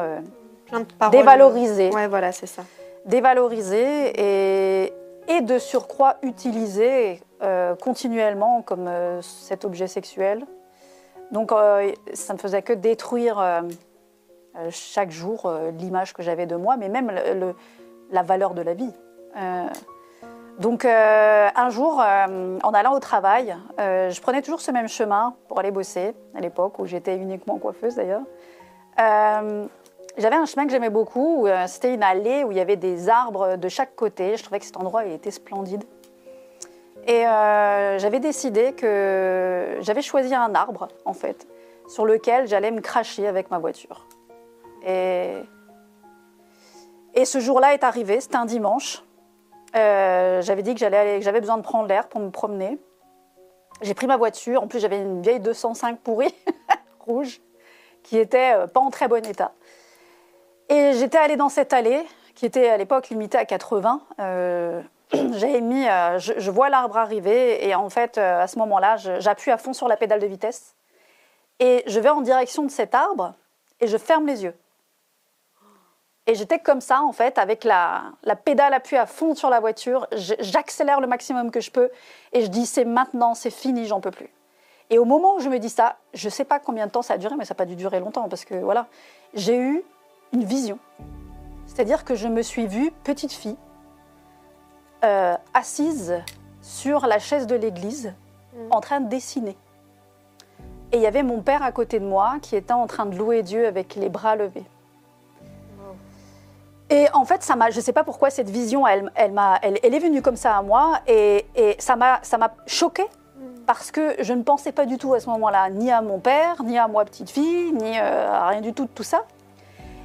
dévalorisée. 1.09 1.89
Ouais, 1.91 2.07
voilà, 2.07 2.33
c'est 2.33 2.47
ça. 2.47 2.63
Dévalorisée 3.05 4.11
et, 4.17 4.93
et 5.29 5.39
de 5.39 5.57
surcroît 5.57 6.17
utilisée 6.21 7.21
continuellement 7.81 8.61
comme 8.61 8.89
cet 9.21 9.63
objet 9.63 9.87
sexuel. 9.87 10.45
Donc 11.33 11.51
euh, 11.51 11.91
ça 12.13 12.33
ne 12.33 12.37
faisait 12.37 12.61
que 12.61 12.73
détruire 12.73 13.39
euh, 13.39 13.61
euh, 14.55 14.67
chaque 14.69 15.09
jour 15.09 15.51
l'image 15.79 16.13
que 16.13 16.21
j'avais 16.21 16.45
de 16.45 16.55
moi, 16.55 16.77
mais 16.77 16.87
même 16.87 17.11
la 18.11 18.21
valeur 18.21 18.53
de 18.53 18.61
la 18.61 18.75
vie. 18.75 18.93
Donc 20.59 20.85
un 20.85 21.69
jour, 21.71 21.99
en 21.99 22.73
allant 22.73 22.93
au 22.93 22.99
travail, 22.99 23.57
je 23.79 24.21
prenais 24.21 24.43
toujours 24.43 24.61
ce 24.61 24.69
même 24.69 24.87
chemin 24.87 25.33
pour 25.47 25.59
aller 25.59 25.71
bosser, 25.71 26.13
à 26.35 26.39
l'époque 26.39 26.77
où 26.77 26.85
j'étais 26.85 27.17
uniquement 27.17 27.57
coiffeuse 27.57 27.95
d'ailleurs. 27.95 28.21
J'avais 28.95 30.35
un 30.35 30.45
chemin 30.45 30.67
que 30.67 30.71
j'aimais 30.71 30.91
beaucoup, 30.91 31.47
c'était 31.65 31.95
une 31.95 32.03
allée 32.03 32.43
où 32.43 32.51
il 32.51 32.57
y 32.57 32.61
avait 32.61 32.75
des 32.75 33.09
arbres 33.09 33.55
de 33.55 33.69
chaque 33.69 33.95
côté. 33.95 34.37
Je 34.37 34.43
trouvais 34.43 34.59
que 34.59 34.65
cet 34.65 34.77
endroit 34.77 35.05
était 35.05 35.31
splendide. 35.31 35.83
Et 37.05 37.27
euh, 37.27 37.99
j'avais 37.99 38.19
décidé 38.19 38.73
que 38.73 39.77
j'avais 39.81 40.01
choisi 40.01 40.33
un 40.33 40.55
arbre, 40.55 40.87
en 41.05 41.13
fait, 41.13 41.47
sur 41.87 42.05
lequel 42.05 42.47
j'allais 42.47 42.71
me 42.71 42.81
cracher 42.81 43.27
avec 43.27 43.51
ma 43.51 43.59
voiture. 43.59 44.07
Et, 44.85 45.43
ce 47.25 47.39
jour-là 47.39 47.73
est 47.73 47.83
arrivé, 47.83 48.19
c'était 48.21 48.37
un 48.37 48.45
dimanche. 48.45 49.03
Euh, 49.75 50.41
j'avais 50.41 50.61
dit 50.61 50.75
que 50.75 50.79
j'avais 50.79 51.39
besoin 51.39 51.57
de 51.57 51.63
prendre 51.63 51.87
l'air 51.87 52.07
pour 52.07 52.21
me 52.21 52.29
promener. 52.29 52.77
J'ai 53.81 53.93
pris 53.93 54.07
ma 54.07 54.17
voiture, 54.17 54.61
en 54.61 54.67
plus 54.67 54.79
j'avais 54.79 55.01
une 55.01 55.21
vieille 55.21 55.39
205 55.39 55.99
pourrie, 55.99 56.33
rouge, 56.99 57.41
qui 58.03 58.17
était 58.17 58.55
euh, 58.55 58.67
pas 58.67 58.79
en 58.79 58.91
très 58.91 59.07
bon 59.07 59.25
état. 59.25 59.51
Et 60.69 60.93
j'étais 60.93 61.17
allée 61.17 61.35
dans 61.35 61.49
cette 61.49 61.73
allée, 61.73 62.01
qui 62.35 62.45
était 62.45 62.69
à 62.69 62.77
l'époque 62.77 63.09
limitée 63.09 63.37
à 63.37 63.45
80. 63.45 64.01
Euh, 64.19 64.81
J'avais 65.33 65.61
mis, 65.61 65.87
euh, 65.87 66.17
je, 66.17 66.51
vois 66.51 66.69
l'arbre 66.69 66.97
arriver, 66.97 67.67
et 67.67 67.75
en 67.75 67.89
fait, 67.89 68.17
euh, 68.17 68.41
à 68.41 68.47
ce 68.47 68.57
moment-là, 68.59 68.97
j'appuie 68.97 69.51
à 69.51 69.57
fond 69.57 69.73
sur 69.73 69.87
la 69.87 69.95
pédale 69.95 70.19
de 70.19 70.25
vitesse. 70.25 70.75
Et 71.59 71.83
je 71.85 71.99
vais 71.99 72.09
en 72.09 72.21
direction 72.21 72.63
de 72.63 72.71
cet 72.71 72.95
arbre, 72.95 73.33
et 73.79 73.87
je 73.87 73.97
ferme 73.97 74.25
les 74.25 74.43
yeux. 74.43 74.55
Et 76.25 76.35
j'étais 76.35 76.57
comme 76.57 76.81
ça, 76.81 77.01
en 77.01 77.11
fait, 77.11 77.37
avec 77.37 77.63
la, 77.63 78.03
la 78.23 78.35
pédale 78.35 78.73
appuyée 78.73 78.99
à 78.99 79.05
fond 79.05 79.35
sur 79.35 79.49
la 79.49 79.59
voiture. 79.59 80.07
J'accélère 80.13 81.01
le 81.01 81.07
maximum 81.07 81.51
que 81.51 81.61
je 81.61 81.69
peux, 81.69 81.91
et 82.31 82.41
je 82.41 82.47
dis 82.47 82.65
c'est 82.65 82.85
maintenant, 82.85 83.35
c'est 83.35 83.51
fini, 83.51 83.85
j'en 83.85 84.01
peux 84.01 84.11
plus. 84.11 84.29
Et 84.89 84.97
au 84.97 85.05
moment 85.05 85.35
où 85.35 85.39
je 85.39 85.49
me 85.49 85.59
dis 85.59 85.69
ça, 85.69 85.97
je 86.13 86.27
ne 86.27 86.31
sais 86.31 86.45
pas 86.45 86.59
combien 86.59 86.87
de 86.87 86.91
temps 86.91 87.01
ça 87.01 87.15
a 87.15 87.17
duré, 87.17 87.35
mais 87.37 87.45
ça 87.45 87.53
n'a 87.53 87.57
pas 87.57 87.65
dû 87.65 87.75
durer 87.75 87.99
longtemps, 87.99 88.29
parce 88.29 88.45
que 88.45 88.55
voilà, 88.55 88.87
j'ai 89.33 89.57
eu 89.57 89.83
une 90.31 90.43
vision. 90.43 90.79
C'est-à-dire 91.67 92.03
que 92.03 92.15
je 92.15 92.27
me 92.27 92.41
suis 92.41 92.67
vue 92.67 92.91
petite 93.03 93.31
fille, 93.31 93.57
euh, 95.03 95.35
assise 95.53 96.21
sur 96.61 97.05
la 97.07 97.19
chaise 97.19 97.47
de 97.47 97.55
l'église, 97.55 98.13
Mhm. 98.55 98.67
en 98.71 98.81
train 98.81 98.99
de 98.99 99.09
dessiner. 99.09 99.57
Et 100.91 100.97
il 100.97 101.01
y 101.01 101.07
avait 101.07 101.23
mon 101.23 101.41
père 101.41 101.63
à 101.63 101.71
côté 101.71 101.99
de 101.99 102.05
moi 102.05 102.35
qui 102.41 102.55
était 102.55 102.73
en 102.73 102.85
train 102.85 103.05
de 103.05 103.17
louer 103.17 103.41
Dieu 103.41 103.65
avec 103.65 103.95
les 103.95 104.09
bras 104.09 104.35
levés. 104.35 104.63
Wow. 105.79 105.95
Et 106.91 107.07
en 107.13 107.25
fait, 107.25 107.41
ça 107.41 107.55
m'a, 107.55 107.71
je 107.71 107.77
ne 107.77 107.81
sais 107.81 107.93
pas 107.93 108.03
pourquoi 108.03 108.29
cette 108.29 108.49
vision, 108.49 108.85
elle, 108.85 109.11
elle, 109.15 109.33
elle, 109.63 109.79
elle 109.81 109.93
est 109.93 109.99
venue 109.99 110.21
comme 110.21 110.35
ça 110.35 110.55
à 110.55 110.61
moi, 110.61 110.99
et, 111.07 111.45
et 111.55 111.75
ça 111.79 111.95
m'a, 111.95 112.21
choquée 112.67 113.07
parce 113.65 113.91
que 113.91 114.15
je 114.19 114.33
ne 114.33 114.43
pensais 114.43 114.71
pas 114.71 114.85
du 114.85 114.97
tout 114.97 115.13
à 115.13 115.19
ce 115.19 115.29
moment-là 115.29 115.69
ni 115.69 115.89
à 115.89 116.01
mon 116.01 116.19
père, 116.19 116.61
ni 116.63 116.77
à 116.77 116.87
moi 116.87 117.05
petite 117.05 117.29
fille, 117.29 117.71
ni 117.71 117.97
euh, 117.97 118.31
à 118.31 118.49
rien 118.49 118.61
du 118.61 118.73
tout 118.73 118.83
de 118.83 118.89
tout 118.89 119.03
ça. 119.03 119.23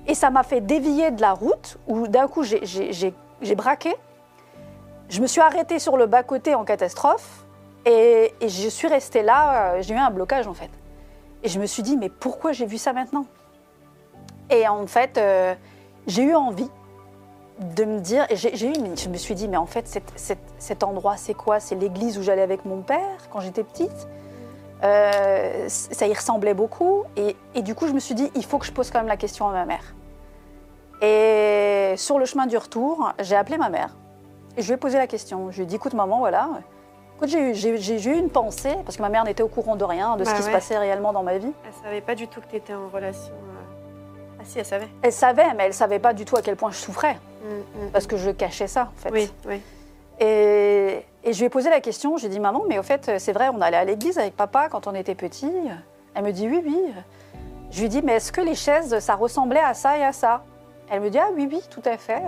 Et 0.07 0.15
ça 0.15 0.31
m'a 0.31 0.43
fait 0.43 0.61
dévier 0.61 1.11
de 1.11 1.21
la 1.21 1.33
route 1.33 1.77
où 1.87 2.07
d'un 2.09 2.29
coup 2.29 2.45
j'ai 2.45 3.55
braqué. 3.57 3.95
Je 5.09 5.23
me 5.23 5.27
suis 5.27 5.41
arrêtée 5.41 5.79
sur 5.79 5.97
le 5.97 6.07
bas-côté 6.07 6.55
en 6.55 6.65
catastrophe 6.65 7.45
et, 7.87 8.35
je 8.43 8.69
suis 8.69 8.89
restée 8.89 9.23
là. 9.23 9.75
euh, 9.75 9.83
J'ai 9.83 9.95
eu 9.95 9.99
un 9.99 10.11
blocage 10.11 10.47
en 10.47 10.55
fait. 10.55 10.71
Et 11.43 11.49
je 11.49 11.59
me 11.59 11.67
suis 11.67 11.83
dit, 11.83 11.97
mais 11.97 12.09
pourquoi 12.09 12.53
j'ai 12.53 12.67
vu 12.67 12.79
ça 12.79 12.93
maintenant? 12.93 13.25
Et 14.51 14.67
en 14.69 14.87
fait, 14.87 15.17
euh, 15.17 15.55
j'ai 16.07 16.23
eu 16.23 16.35
envie 16.35 16.69
de 17.61 17.85
me 17.85 18.01
dire, 18.01 18.27
j'ai, 18.33 18.69
eu, 18.69 18.75
je 18.97 19.09
me 19.09 19.17
suis 19.17 19.35
dit, 19.35 19.49
mais 19.49 19.57
en 19.57 19.67
fait, 19.67 20.01
cet, 20.59 20.83
endroit, 20.83 21.17
c'est 21.17 21.35
quoi? 21.35 21.61
C'est 21.61 21.75
l'église 21.75 22.19
où 22.19 22.23
j'allais 22.23 22.43
avec 22.43 22.65
mon 22.65 22.83
père 22.83 23.29
quand 23.31 23.41
j'étais 23.41 23.65
petite? 23.65 24.09
Euh, 24.83 25.65
ça 25.69 26.07
y 26.07 26.15
ressemblait 26.15 26.55
beaucoup. 26.55 27.05
Et 27.17 27.63
du 27.63 27.75
coup, 27.75 27.87
je 27.87 27.93
me 27.93 28.01
suis 28.01 28.15
dit, 28.15 28.31
il 28.35 28.45
faut 28.45 28.59
que 28.59 28.67
je 28.67 28.73
pose 28.73 28.91
quand 28.91 28.99
même 28.99 29.09
la 29.09 29.17
question 29.17 29.49
à 29.49 29.53
ma 29.53 29.65
mère. 29.65 29.95
Et 31.01 31.95
sur 31.97 32.19
le 32.19 32.25
chemin 32.25 32.47
du 32.47 32.57
retour, 32.57 33.13
j'ai 33.21 33.37
appelé 33.37 33.57
ma 33.59 33.71
mère. 33.71 33.95
Et 34.59 34.63
je 34.63 34.67
lui 34.67 34.75
ai 34.75 34.77
posé 34.77 34.99
la 34.99 35.07
question. 35.07 35.51
Je 35.51 35.57
lui 35.57 35.63
ai 35.63 35.67
dit, 35.67 35.77
écoute, 35.77 35.95
maman, 35.95 36.19
voilà. 36.19 36.49
Écoute, 37.17 37.29
j'ai, 37.31 37.51
eu- 37.51 37.55
j'ai, 37.55 37.79
j'ai- 37.79 37.99
j'ai 37.99 38.11
eu 38.11 38.19
une 38.19 38.29
pensée, 38.31 38.75
parce 38.85 38.97
que 38.97 39.03
ma 39.03 39.09
mère 39.09 39.25
n'était 39.25 39.43
au 39.43 39.49
courant 39.49 39.77
de 39.77 39.85
rien, 39.85 40.17
de 40.17 40.25
ce 40.25 40.31
Bah 40.31 40.37
qui 40.37 40.43
se 40.43 40.47
ouais. 40.49 40.53
passait 40.53 40.77
réellement 40.77 41.13
dans 41.13 41.23
ma 41.23 41.39
vie. 41.39 41.53
Elle 41.65 41.85
savait 41.85 42.01
pas 42.01 42.15
du 42.15 42.29
tout 42.29 42.41
que 42.41 42.47
tu 42.51 42.57
étais 42.57 42.75
en 42.75 42.89
relation. 42.89 43.33
euh. 43.33 44.37
Ah 44.41 44.43
si, 44.45 44.59
elle 44.59 44.65
savait. 44.67 44.89
Elle 45.03 45.13
savait, 45.13 45.55
mais 45.57 45.65
elle 45.65 45.75
savait 45.75 45.99
pas 45.99 46.13
du 46.13 46.25
tout 46.25 46.37
à 46.37 46.43
quel 46.43 46.57
point 46.57 46.71
je 46.71 46.77
souffrais, 46.77 47.15
Mm, 47.43 47.87
mm. 47.87 47.91
parce 47.93 48.07
que 48.07 48.17
je 48.17 48.31
cachais 48.31 48.67
ça, 48.67 48.91
en 48.95 49.01
fait. 49.01 49.11
Oui, 49.13 49.33
oui. 49.49 49.61
Et, 50.21 51.05
et 51.25 51.33
je 51.33 51.39
lui 51.39 51.47
ai 51.47 51.49
posé 51.49 51.71
la 51.71 51.81
question, 51.81 52.17
j'ai 52.17 52.29
dit 52.29 52.41
maman, 52.41 52.63
mais 52.69 52.79
au 52.79 52.83
fait, 52.83 53.19
c'est 53.19 53.33
vrai, 53.33 53.49
on 53.55 53.61
allait 53.61 53.77
à 53.77 53.85
l'église 53.85 54.19
avec 54.19 54.37
papa 54.37 54.69
quand 54.69 54.87
on 54.89 54.95
était 54.95 55.15
petit. 55.15 55.53
Elle 56.15 56.25
me 56.25 56.33
dit 56.33 56.49
oui, 56.49 56.61
oui. 56.65 56.93
Je 57.71 57.79
lui 57.79 57.87
ai 57.87 57.89
dit, 57.89 58.03
mais 58.03 58.15
est-ce 58.15 58.33
que 58.33 58.41
les 58.41 58.55
chaises, 58.57 58.99
ça 58.99 59.15
ressemblait 59.15 59.61
à 59.61 59.75
ça 59.75 59.97
et 59.99 60.03
à 60.05 60.13
ça? 60.13 60.43
Elle 60.91 61.01
me 61.03 61.11
dit, 61.11 61.19
ah 61.19 61.29
oui, 61.37 61.49
oui, 61.51 61.61
tout 61.71 61.83
à 61.85 61.97
fait. 61.99 62.23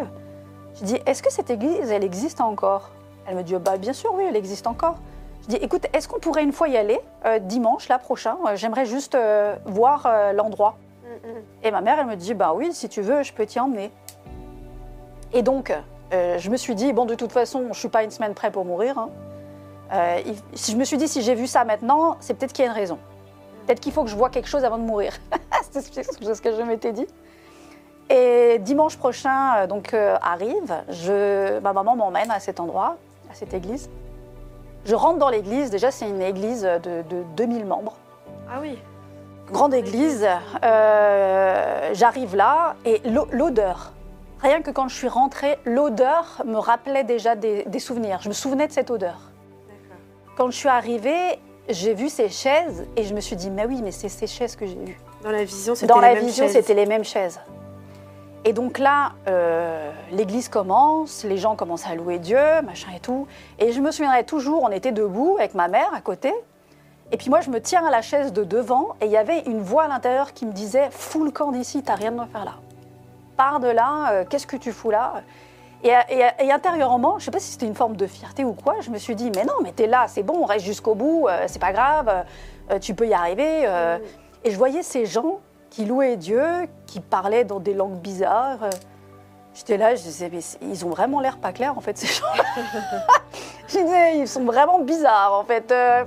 Je 0.77 0.85
dis, 0.85 0.99
est-ce 1.07 1.23
que 1.23 1.33
cette 1.33 1.51
église, 1.51 1.91
elle 1.91 2.05
existe 2.05 2.41
encore? 2.41 2.91
Elle 3.27 3.37
me 3.37 3.43
dit, 3.43 3.55
bah 3.57 3.77
bien 3.77 3.93
sûr, 3.93 4.13
oui, 4.15 4.25
elle 4.29 4.37
existe 4.37 4.67
encore. 4.67 4.97
Je 5.43 5.49
dis, 5.49 5.57
écoute, 5.57 5.87
est-ce 5.93 6.09
qu'on 6.09 6.21
pourrait 6.21 6.43
une 6.43 6.53
fois 6.53 6.69
y 6.69 6.77
aller, 6.77 7.01
euh, 7.27 7.39
dimanche, 7.39 7.89
là, 7.89 7.99
prochain? 7.99 8.37
Euh, 8.47 8.57
J'aimerais 8.57 8.87
juste 8.87 9.15
euh, 9.15 9.57
voir 9.65 10.07
euh, 10.07 10.33
l'endroit. 10.33 10.77
Mm. 11.05 11.29
Et 11.65 11.71
ma 11.71 11.81
mère, 11.81 11.99
elle 11.99 12.07
me 12.07 12.17
dit, 12.17 12.35
bah 12.35 12.53
oui, 12.55 12.73
si 12.73 12.89
tu 12.89 13.03
veux, 13.03 13.23
je 13.23 13.33
peux 13.33 13.47
t'y 13.47 13.61
emmener. 13.61 13.91
Et 15.33 15.43
donc, 15.43 15.73
je 16.13 16.51
me 16.51 16.57
suis 16.57 16.75
dit, 16.75 16.93
bon, 16.93 17.05
de 17.05 17.15
toute 17.15 17.31
façon, 17.31 17.69
je 17.73 17.79
suis 17.79 17.89
pas 17.89 18.03
une 18.03 18.11
semaine 18.11 18.35
près 18.35 18.51
pour 18.51 18.65
mourir. 18.65 18.99
hein. 18.99 19.11
Je 19.93 20.75
me 20.77 20.85
suis 20.85 20.97
dit, 20.97 21.07
si 21.07 21.23
j'ai 21.23 21.37
vu 21.37 21.47
ça 21.47 21.65
maintenant, 21.65 22.17
c'est 22.19 22.35
peut-être 22.35 22.53
qu'il 22.53 22.65
y 22.65 22.69
a 22.69 22.71
une 22.71 22.77
raison. 22.77 22.99
Peut-être 23.67 23.79
qu'il 23.81 23.93
faut 23.93 24.03
que 24.03 24.11
je 24.11 24.17
vois 24.17 24.29
quelque 24.29 24.49
chose 24.49 24.65
avant 24.65 24.79
de 24.79 24.83
mourir. 24.83 25.13
c'est 25.71 25.81
ce 25.83 26.35
ce 26.35 26.43
que 26.43 26.53
je 26.53 26.63
m'étais 26.63 26.93
dit. 26.93 27.07
Et 28.11 28.59
dimanche 28.61 28.97
prochain, 28.97 29.55
euh, 29.59 29.67
donc, 29.67 29.95
euh, 29.95 30.17
arrive, 30.21 30.75
je, 30.89 31.59
ma 31.61 31.73
maman 31.73 31.95
m'emmène 31.97 32.31
à 32.31 32.41
cet 32.41 32.59
endroit, 32.61 32.97
à 33.31 33.35
cette 33.35 33.55
église. 33.55 33.89
Je 34.85 34.95
rentre 34.97 35.19
dans 35.19 35.29
l'église, 35.29 35.71
déjà 35.71 35.91
c'est 35.91 36.09
une 36.09 36.21
église 36.23 36.63
de, 36.63 37.03
de 37.09 37.23
2000 37.37 37.67
membres 37.67 37.95
Ah 38.53 38.59
oui. 38.61 38.79
grande 39.53 39.75
église. 39.75 40.27
euh, 40.65 41.91
J'arrive 41.93 42.35
là 42.35 42.75
et 42.85 43.01
l'o- 43.09 43.29
l'odeur. 43.31 43.93
Rien 44.43 44.63
que 44.63 44.71
quand 44.71 44.89
je 44.89 44.97
suis 44.97 45.09
rentrée, 45.09 45.59
l'odeur 45.65 46.43
me 46.47 46.57
rappelait 46.57 47.05
déjà 47.05 47.35
des, 47.37 47.65
des 47.65 47.79
souvenirs. 47.79 48.21
Je 48.23 48.29
me 48.29 48.35
souvenais 48.35 48.67
de 48.67 48.73
cette 48.73 48.91
odeur. 48.91 49.19
Quand 50.37 50.51
je 50.51 50.57
suis 50.57 50.69
arrivée, 50.69 51.39
j'ai 51.69 51.93
vu 51.93 52.09
ces 52.09 52.31
chaises 52.31 52.87
et 52.97 53.05
je 53.05 53.15
me 53.15 53.21
suis 53.21 53.37
dit, 53.37 53.51
mais 53.51 53.67
oui, 53.67 53.81
mais 53.85 53.93
c'est 53.93 54.09
ces 54.09 54.27
chaises 54.27 54.57
que 54.57 54.67
j'ai 54.67 54.77
vues. 54.77 54.99
Dans 55.23 55.31
la 55.31 55.45
vision, 55.45 55.75
c'était 55.75 55.87
Dans 55.93 56.01
les 56.01 56.09
la 56.09 56.15
mêmes 56.15 56.25
vision, 56.25 56.47
chaises. 56.47 56.55
c'était 56.55 56.75
les 56.75 56.87
mêmes 56.87 57.05
chaises. 57.05 57.39
Et 58.45 58.53
donc 58.55 58.79
là, 58.79 59.13
euh, 59.29 59.91
l'église 60.13 60.49
commence, 60.49 61.25
les 61.25 61.37
gens 61.37 61.57
commencent 61.57 61.87
à 61.87 61.95
louer 61.95 62.19
Dieu, 62.19 62.39
machin 62.65 62.89
et 62.97 63.01
tout. 63.01 63.27
Et 63.59 63.73
je 63.73 63.81
me 63.81 63.91
souviendrai 63.91 64.25
toujours, 64.25 64.63
on 64.63 64.71
était 64.71 64.93
debout 64.93 65.37
avec 65.39 65.55
ma 65.55 65.69
mère 65.69 65.93
à 65.95 66.01
côté. 66.01 66.33
Et 67.13 67.17
puis 67.19 67.29
moi, 67.29 67.41
je 67.43 67.51
me 67.51 67.61
tiens 67.61 67.85
à 67.85 67.91
la 67.91 68.01
chaise 68.03 68.33
de 68.33 68.45
devant 68.45 68.95
et 69.03 69.07
il 69.07 69.11
y 69.11 69.17
avait 69.19 69.41
une 69.41 69.61
voix 69.61 69.85
à 69.85 69.89
l'intérieur 69.89 70.33
qui 70.33 70.47
me 70.47 70.53
disait 70.53 70.89
Fous 70.91 71.25
le 71.25 71.31
camp 71.31 71.53
d'ici, 71.53 71.83
t'as 71.83 71.97
rien 71.97 72.17
à 72.19 72.27
faire 72.27 72.45
là. 72.47 72.55
Pars 73.37 73.61
de 73.61 73.69
là, 73.69 74.13
euh, 74.13 74.25
qu'est-ce 74.29 74.47
que 74.47 74.57
tu 74.57 74.73
fous 74.73 74.91
là? 74.91 75.15
Et, 75.83 75.89
et- 76.11 76.45
et 76.47 76.53
intérieurement, 76.53 77.19
je 77.19 77.25
sais 77.27 77.31
pas 77.31 77.39
si 77.41 77.53
c'était 77.53 77.67
une 77.67 77.75
forme 77.75 77.97
de 77.97 78.07
fierté 78.07 78.45
ou 78.45 78.53
quoi, 78.53 78.77
je 78.81 78.91
me 78.91 78.97
suis 78.99 79.15
dit 79.17 79.31
Mais 79.35 79.45
non, 79.45 79.55
mais 79.63 79.73
t'es 79.73 79.87
là, 79.87 80.07
c'est 80.09 80.23
bon, 80.23 80.39
on 80.43 80.45
reste 80.47 80.65
jusqu'au 80.65 80.95
bout, 80.95 81.27
euh, 81.29 81.45
c'est 81.47 81.59
pas 81.59 81.73
grave, 81.73 82.25
tu 82.81 82.95
peux 82.95 83.07
y 83.09 83.13
arriver. 83.15 83.65
Et 84.45 84.51
je 84.51 84.57
voyais 84.57 84.83
ces 84.83 85.05
gens 85.07 85.41
qui 85.71 85.85
louaient 85.85 86.17
Dieu, 86.17 86.45
qui 86.87 87.01
parlaient 87.01 87.45
dans 87.45 87.61
des 87.61 87.75
langues 87.75 88.01
bizarres. 88.01 88.71
J'étais 89.55 89.77
là, 89.77 89.95
je 89.95 90.03
disais, 90.03 90.29
mais 90.31 90.41
ils 90.63 90.85
ont 90.85 90.91
vraiment 90.91 91.21
l'air 91.21 91.39
pas 91.39 91.53
clairs, 91.53 91.77
en 91.77 91.81
fait, 91.81 91.97
ces 91.97 92.07
gens. 92.07 92.27
je 93.69 93.79
disais, 93.79 94.19
ils 94.19 94.29
sont 94.29 94.45
vraiment 94.45 94.81
bizarres, 94.81 95.33
en 95.33 95.45
fait. 95.45 95.71
euh. 95.73 96.05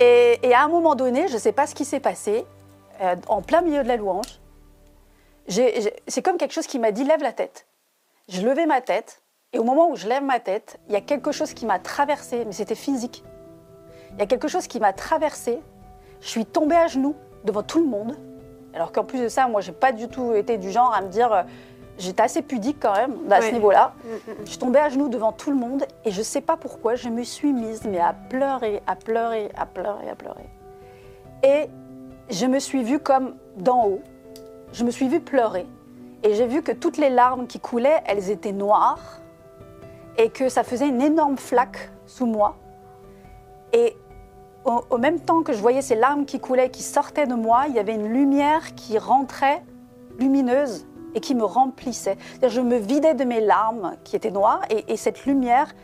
Et, 0.00 0.40
et 0.42 0.54
à 0.54 0.62
un 0.62 0.68
moment 0.68 0.94
donné, 0.94 1.28
je 1.28 1.34
ne 1.34 1.38
sais 1.38 1.52
pas 1.52 1.66
ce 1.66 1.74
qui 1.74 1.84
s'est 1.84 2.00
passé, 2.00 2.44
euh, 3.00 3.16
en 3.28 3.42
plein 3.42 3.62
milieu 3.62 3.82
de 3.82 3.88
la 3.88 3.96
louange, 3.96 4.40
c'est 5.48 6.22
comme 6.22 6.36
quelque 6.36 6.52
chose 6.52 6.66
qui 6.66 6.78
m'a 6.78 6.90
dit, 6.90 7.04
lève 7.04 7.22
la 7.22 7.32
tête. 7.32 7.66
Je 8.28 8.40
levais 8.40 8.66
ma 8.66 8.80
tête, 8.80 9.22
et 9.52 9.58
au 9.58 9.64
moment 9.64 9.90
où 9.90 9.96
je 9.96 10.08
lève 10.08 10.22
ma 10.22 10.40
tête, 10.40 10.78
il 10.88 10.94
y 10.94 10.96
a 10.96 11.00
quelque 11.00 11.30
chose 11.30 11.52
qui 11.52 11.66
m'a 11.66 11.78
traversé, 11.78 12.44
mais 12.44 12.52
c'était 12.52 12.74
physique. 12.74 13.22
Il 14.12 14.18
y 14.20 14.22
a 14.22 14.26
quelque 14.26 14.48
chose 14.48 14.66
qui 14.66 14.80
m'a 14.80 14.92
traversé. 14.92 15.60
Je 16.20 16.28
suis 16.28 16.46
tombée 16.46 16.76
à 16.76 16.86
genoux 16.86 17.14
devant 17.44 17.62
tout 17.62 17.78
le 17.80 17.86
monde. 17.86 18.16
Alors 18.74 18.90
qu'en 18.92 19.04
plus 19.04 19.20
de 19.20 19.28
ça, 19.28 19.46
moi, 19.46 19.60
j'ai 19.60 19.72
pas 19.72 19.92
du 19.92 20.08
tout 20.08 20.32
été 20.34 20.58
du 20.58 20.70
genre 20.70 20.92
à 20.94 21.00
me 21.02 21.08
dire. 21.08 21.32
euh, 21.32 21.42
J'étais 21.96 22.24
assez 22.24 22.42
pudique 22.42 22.78
quand 22.80 22.92
même 22.96 23.14
à 23.30 23.40
ce 23.40 23.52
niveau-là. 23.52 23.92
Mm, 24.04 24.08
mm, 24.08 24.32
mm. 24.32 24.36
Je 24.46 24.48
suis 24.50 24.58
tombée 24.58 24.80
à 24.80 24.88
genoux 24.88 25.08
devant 25.08 25.30
tout 25.30 25.50
le 25.50 25.56
monde 25.56 25.84
et 26.04 26.10
je 26.10 26.22
sais 26.22 26.40
pas 26.40 26.56
pourquoi, 26.56 26.96
je 26.96 27.08
me 27.08 27.22
suis 27.22 27.52
mise 27.52 27.84
mais 27.84 28.00
à 28.00 28.12
pleurer, 28.12 28.82
à 28.88 28.96
pleurer, 28.96 29.48
à 29.56 29.64
pleurer, 29.64 30.10
à 30.10 30.16
pleurer. 30.16 30.48
Et 31.44 31.68
je 32.30 32.46
me 32.46 32.58
suis 32.58 32.82
vue 32.82 32.98
comme 32.98 33.36
d'en 33.58 33.86
haut. 33.86 34.02
Je 34.72 34.82
me 34.82 34.90
suis 34.90 35.06
vue 35.06 35.20
pleurer 35.20 35.66
et 36.24 36.34
j'ai 36.34 36.48
vu 36.48 36.62
que 36.62 36.72
toutes 36.72 36.96
les 36.96 37.10
larmes 37.10 37.46
qui 37.46 37.60
coulaient, 37.60 38.02
elles 38.06 38.28
étaient 38.28 38.50
noires 38.50 39.20
et 40.18 40.30
que 40.30 40.48
ça 40.48 40.64
faisait 40.64 40.88
une 40.88 41.00
énorme 41.00 41.36
flaque 41.36 41.90
sous 42.06 42.26
moi. 42.26 42.56
Et 43.72 43.96
au, 44.64 44.82
au 44.90 44.98
même 44.98 45.20
temps 45.20 45.42
que 45.42 45.52
je 45.52 45.58
voyais 45.60 45.82
ces 45.82 45.94
larmes 45.94 46.24
qui 46.24 46.40
coulaient, 46.40 46.70
qui 46.70 46.82
sortaient 46.82 47.26
de 47.26 47.34
moi, 47.34 47.64
il 47.68 47.74
y 47.74 47.78
avait 47.78 47.94
une 47.94 48.08
lumière 48.08 48.74
qui 48.74 48.98
rentrait, 48.98 49.62
lumineuse, 50.18 50.86
et 51.14 51.20
qui 51.20 51.34
me 51.34 51.44
remplissait. 51.44 52.16
Je 52.46 52.60
me 52.60 52.76
vidais 52.76 53.14
de 53.14 53.24
mes 53.24 53.40
larmes 53.40 53.94
qui 54.04 54.16
étaient 54.16 54.30
noires, 54.32 54.62
et, 54.70 54.92
et 54.92 54.96
cette 54.96 55.26
lumière 55.26 55.74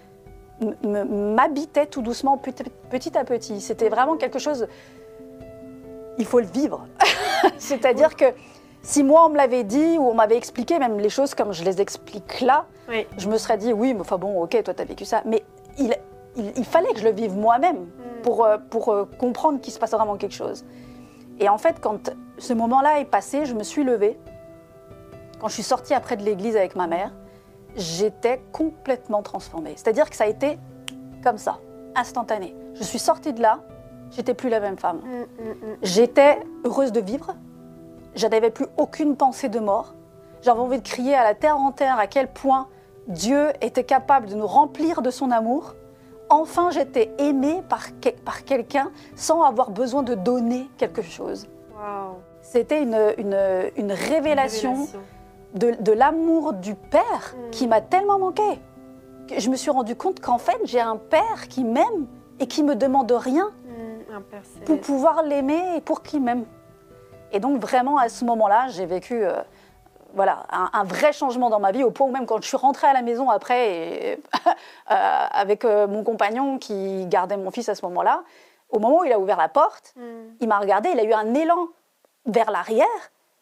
m'habitait 0.85 1.87
tout 1.87 2.03
doucement, 2.03 2.37
petit, 2.37 2.65
petit 2.91 3.17
à 3.17 3.25
petit. 3.25 3.61
C'était 3.61 3.89
vraiment 3.89 4.17
quelque 4.17 4.39
chose. 4.39 4.67
Il 6.19 6.27
faut 6.27 6.41
le 6.41 6.47
vivre. 6.47 6.87
C'est-à-dire 7.59 8.17
que 8.17 8.27
si 8.83 9.03
moi 9.03 9.27
on 9.27 9.31
me 9.31 9.37
l'avait 9.37 9.65
dit 9.65 9.99
ou 9.99 10.03
on 10.09 10.15
m'avait 10.15 10.37
expliqué, 10.37 10.79
même 10.79 10.99
les 10.99 11.09
choses 11.09 11.35
comme 11.35 11.53
je 11.53 11.65
les 11.65 11.81
explique 11.81 12.41
là, 12.41 12.67
Oui. 12.89 13.07
je 13.17 13.29
me 13.29 13.39
serais 13.39 13.57
dit 13.57 13.73
oui, 13.73 13.95
mais 13.95 14.01
enfin 14.01 14.19
bon, 14.19 14.43
ok, 14.43 14.63
toi 14.63 14.75
t'as 14.75 14.85
vécu 14.85 15.05
ça. 15.05 15.23
Mais 15.25 15.43
il, 15.79 15.95
il, 16.37 16.53
il 16.57 16.65
fallait 16.65 16.93
que 16.93 17.01
je 17.01 17.05
le 17.05 17.13
vive 17.13 17.37
moi-même 17.37 17.87
Mm. 18.21 18.23
pour, 18.23 18.45
euh, 18.45 18.59
pour 18.71 18.89
euh, 18.91 19.05
comprendre 19.19 19.61
qu'il 19.61 19.73
se 19.73 19.79
passe 19.79 19.93
vraiment 19.93 20.17
quelque 20.17 20.35
chose. 20.35 20.65
Et 21.39 21.49
en 21.49 21.59
fait, 21.59 21.81
quand 21.81 22.11
ce 22.39 22.53
moment-là 22.53 23.01
est 23.01 23.05
passé, 23.05 23.45
je 23.45 23.55
me 23.55 23.63
suis 23.63 23.85
levée. 23.85 24.19
Quand 25.41 25.49
je 25.49 25.55
suis 25.55 25.63
sortie 25.63 25.95
après 25.95 26.17
de 26.17 26.23
l'église 26.23 26.57
avec 26.57 26.77
ma 26.77 26.87
mère, 26.87 27.13
j'étais 27.77 28.43
complètement 28.53 29.23
transformée. 29.23 29.73
C'est-à-dire 29.77 30.11
que 30.11 30.17
ça 30.17 30.25
a 30.25 30.27
été 30.27 30.59
comme 31.23 31.39
ça, 31.39 31.59
instantané. 31.95 32.55
Je 32.75 32.83
suis 32.83 32.99
sortie 32.99 33.33
de 33.33 33.41
là, 33.41 33.61
j'étais 34.11 34.35
plus 34.35 34.49
la 34.49 34.61
même 34.61 34.79
femme. 34.79 34.99
Mm, 34.99 35.45
mm. 35.45 35.77
J'étais 35.83 36.41
heureuse 36.65 36.93
de 36.93 37.01
vivre. 37.01 37.35
Je 38.15 38.27
n'avais 38.27 38.51
plus 38.51 38.67
aucune 38.77 39.17
pensée 39.17 39.49
de 39.49 39.61
mort. 39.61 39.95
J'avais 40.43 40.61
envie 40.61 40.79
de 40.79 40.87
crier 40.87 41.15
à 41.15 41.25
la 41.25 41.35
terre 41.35 41.57
entière 41.57 41.99
à 41.99 42.07
quel 42.07 42.29
point 42.29 42.69
Dieu 43.07 43.49
était 43.61 43.85
capable 43.85 44.27
de 44.27 44.35
nous 44.35 44.47
remplir 44.47 45.01
de 45.01 45.11
son 45.11 45.31
amour. 45.31 45.75
Enfin, 46.31 46.71
j'étais 46.71 47.13
aimée 47.19 47.61
par, 47.69 47.99
que- 48.01 48.11
par 48.25 48.45
quelqu'un 48.45 48.91
sans 49.17 49.43
avoir 49.43 49.71
besoin 49.71 50.03
de 50.03 50.15
donner 50.15 50.69
quelque 50.79 51.03
chose. 51.03 51.49
Waouh. 51.75 52.15
C'était 52.41 52.83
une, 52.83 52.97
une, 53.19 53.37
une 53.77 53.93
révélation 53.93 54.87
de, 55.55 55.73
de 55.81 55.93
l'amour 55.93 56.53
du 56.55 56.75
Père 56.77 57.35
Mm. 57.37 57.51
qui 57.51 57.67
m'a 57.67 57.81
tellement 57.81 58.19
manqué. 58.19 58.61
Je 59.37 59.51
me 59.51 59.57
suis 59.57 59.71
rendu 59.71 59.95
compte 59.97 60.21
qu'en 60.21 60.39
fait, 60.39 60.59
j'ai 60.65 60.81
un 60.81 60.97
Père 60.97 61.49
qui 61.49 61.65
m'aime 61.65 62.07
et 62.39 62.47
qui 62.47 62.63
me 62.63 62.75
demande 62.77 63.11
rien 63.13 63.51
Mm, 63.67 64.15
un 64.17 64.21
père 64.23 64.43
pour 64.67 64.81
pouvoir 64.81 65.23
l'aimer 65.23 65.77
et 65.77 65.81
pour 65.81 66.03
qu'il 66.03 66.23
m'aime. 66.23 66.45
Et 67.33 67.39
donc 67.41 67.61
vraiment 67.61 67.97
à 67.99 68.09
ce 68.09 68.25
moment-là, 68.25 68.69
j'ai 68.69 68.87
vécu 68.87 69.25
euh, 69.25 69.35
voilà, 70.15 70.45
un, 70.51 70.71
un 70.73 70.85
vrai 70.85 71.13
changement 71.13 71.51
dans 71.51 71.61
ma 71.61 71.73
vie, 71.73 71.85
au 71.85 71.91
point 71.91 72.07
où 72.07 72.11
même 72.11 72.27
quand 72.27 72.41
je 72.43 72.49
suis 72.49 72.57
rentrée 72.57 72.87
à 72.87 72.93
la 72.93 73.03
maison 73.03 73.31
après, 73.31 73.71
et, 74.13 74.13
euh, 74.91 74.95
avec 75.33 75.65
euh, 75.65 75.87
mon 75.87 76.03
compagnon 76.05 76.59
qui 76.59 77.07
gardait 77.07 77.37
mon 77.37 77.51
fils 77.51 77.69
à 77.69 77.75
ce 77.75 77.85
moment-là, 77.87 78.23
au 78.71 78.79
moment 78.79 79.01
où 79.01 79.05
il 79.05 79.13
a 79.13 79.19
ouvert 79.19 79.37
la 79.39 79.49
porte, 79.49 79.93
Mm. 79.97 80.03
il 80.41 80.49
m'a 80.49 80.59
regardé, 80.59 80.91
il 80.91 81.01
a 81.01 81.05
eu 81.05 81.13
un 81.13 81.35
élan 81.35 81.69
vers 82.27 82.51
l'arrière 82.51 82.87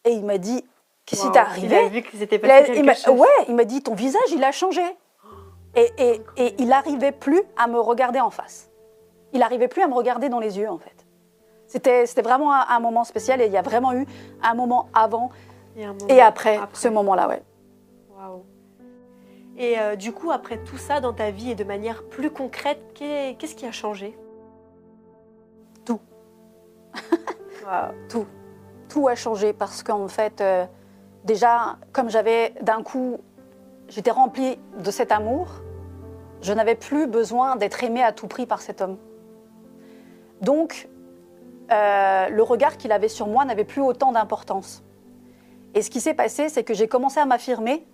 et 0.04 0.12
il 0.12 0.25
m'a 0.25 0.38
dit 0.38 0.64
Qu'est-ce 1.04 1.22
qui 1.22 1.26
Waouh. 1.28 1.32
t'est 1.34 1.40
Il 1.62 1.75
a 1.75 1.76
arrivé 1.78 1.88
vu 1.88 2.02
que 2.02 2.16
c'était 2.16 2.37
il 2.37 2.50
a- 2.50 2.58
passé 2.60 2.72
il. 3.06 3.10
Ouais, 3.18 3.26
il 3.48 3.54
m'a 3.54 3.64
dit 3.64 3.82
Ton 3.82 3.94
visage, 3.94 4.30
il 4.30 4.44
a 4.44 4.52
changé. 4.52 4.82
Et, 5.75 5.90
et- 5.98 6.22
et 6.37 6.54
il 6.58 6.68
n'arrivait 6.68 7.12
plus 7.12 7.42
à 7.56 7.66
me 7.66 7.78
regarder 7.80 8.20
en 8.20 8.30
face. 8.30 8.68
Il 9.32 9.40
n'arrivait 9.40 9.68
plus 9.68 9.82
à 9.82 9.88
me 9.88 9.94
regarder 9.94 10.28
dans 10.28 10.38
les 10.40 10.58
yeux, 10.58 10.68
en 10.70 10.78
fait. 10.78 11.06
C'était 11.66 12.06
c'était 12.06 12.22
vraiment 12.22 12.52
un, 12.54 12.64
un 12.68 12.80
moment 12.80 13.04
spécial 13.04 13.40
et 13.42 13.46
il 13.46 13.52
y 13.52 13.58
a 13.58 13.62
vraiment 13.62 13.92
eu 13.92 14.06
un 14.42 14.54
moment 14.54 14.88
avant 14.94 15.30
Moment 15.87 16.06
et 16.08 16.20
après, 16.20 16.58
ce 16.73 16.88
moment-là, 16.88 17.28
ouais. 17.28 17.42
Et 19.56 19.78
euh, 19.78 19.97
du 19.97 20.12
coup, 20.12 20.30
après 20.30 20.58
tout 20.62 20.76
ça 20.78 21.00
dans 21.00 21.12
ta 21.12 21.30
vie 21.32 21.50
et 21.50 21.54
de 21.56 21.64
manière 21.64 22.04
plus 22.04 22.30
concrète, 22.30 22.80
qu'est- 22.94 23.37
qu'est-ce 23.38 23.56
qui 23.56 23.66
a 23.66 23.73
changé? 23.73 24.16
Tout. 25.85 26.00
Tout. 28.08 28.26
Tout 28.88 29.08
a 29.08 29.16
changé 29.16 29.52
parce 29.52 29.82
qu'en 29.82 30.06
fait, 30.06 30.40
euh, 30.40 30.64
déjà, 31.25 31.76
comme 31.92 32.08
j'avais 32.08 32.54
d'un 32.62 32.82
coup, 32.85 33.18
j'étais 33.88 34.12
remplie 34.12 34.58
de 34.78 34.90
cet 34.92 35.11
amour, 35.11 35.49
je 36.40 36.52
n'avais 36.52 36.76
plus 36.76 37.08
besoin 37.08 37.56
d'être 37.56 37.82
aimée 37.82 38.02
à 38.04 38.12
tout 38.12 38.28
prix 38.28 38.47
par 38.47 38.62
cet 38.62 38.80
homme. 38.80 38.97
Donc, 40.40 40.88
euh, 41.73 42.28
le 42.28 42.42
regard 42.44 42.76
qu'il 42.76 42.92
avait 42.92 43.08
sur 43.08 43.26
moi 43.26 43.44
n'avait 43.44 43.64
plus 43.64 43.82
autant 43.82 44.12
d'importance. 44.12 44.85
Et 45.75 45.82
ce 45.82 45.90
qui 45.90 46.00
s'est 46.00 46.14
passé, 46.14 46.48
c'est 46.48 46.64
que 46.64 46.75
j'ai 46.75 46.88
commencé 46.88 47.20
à 47.20 47.26
m'affirmer, 47.26 47.87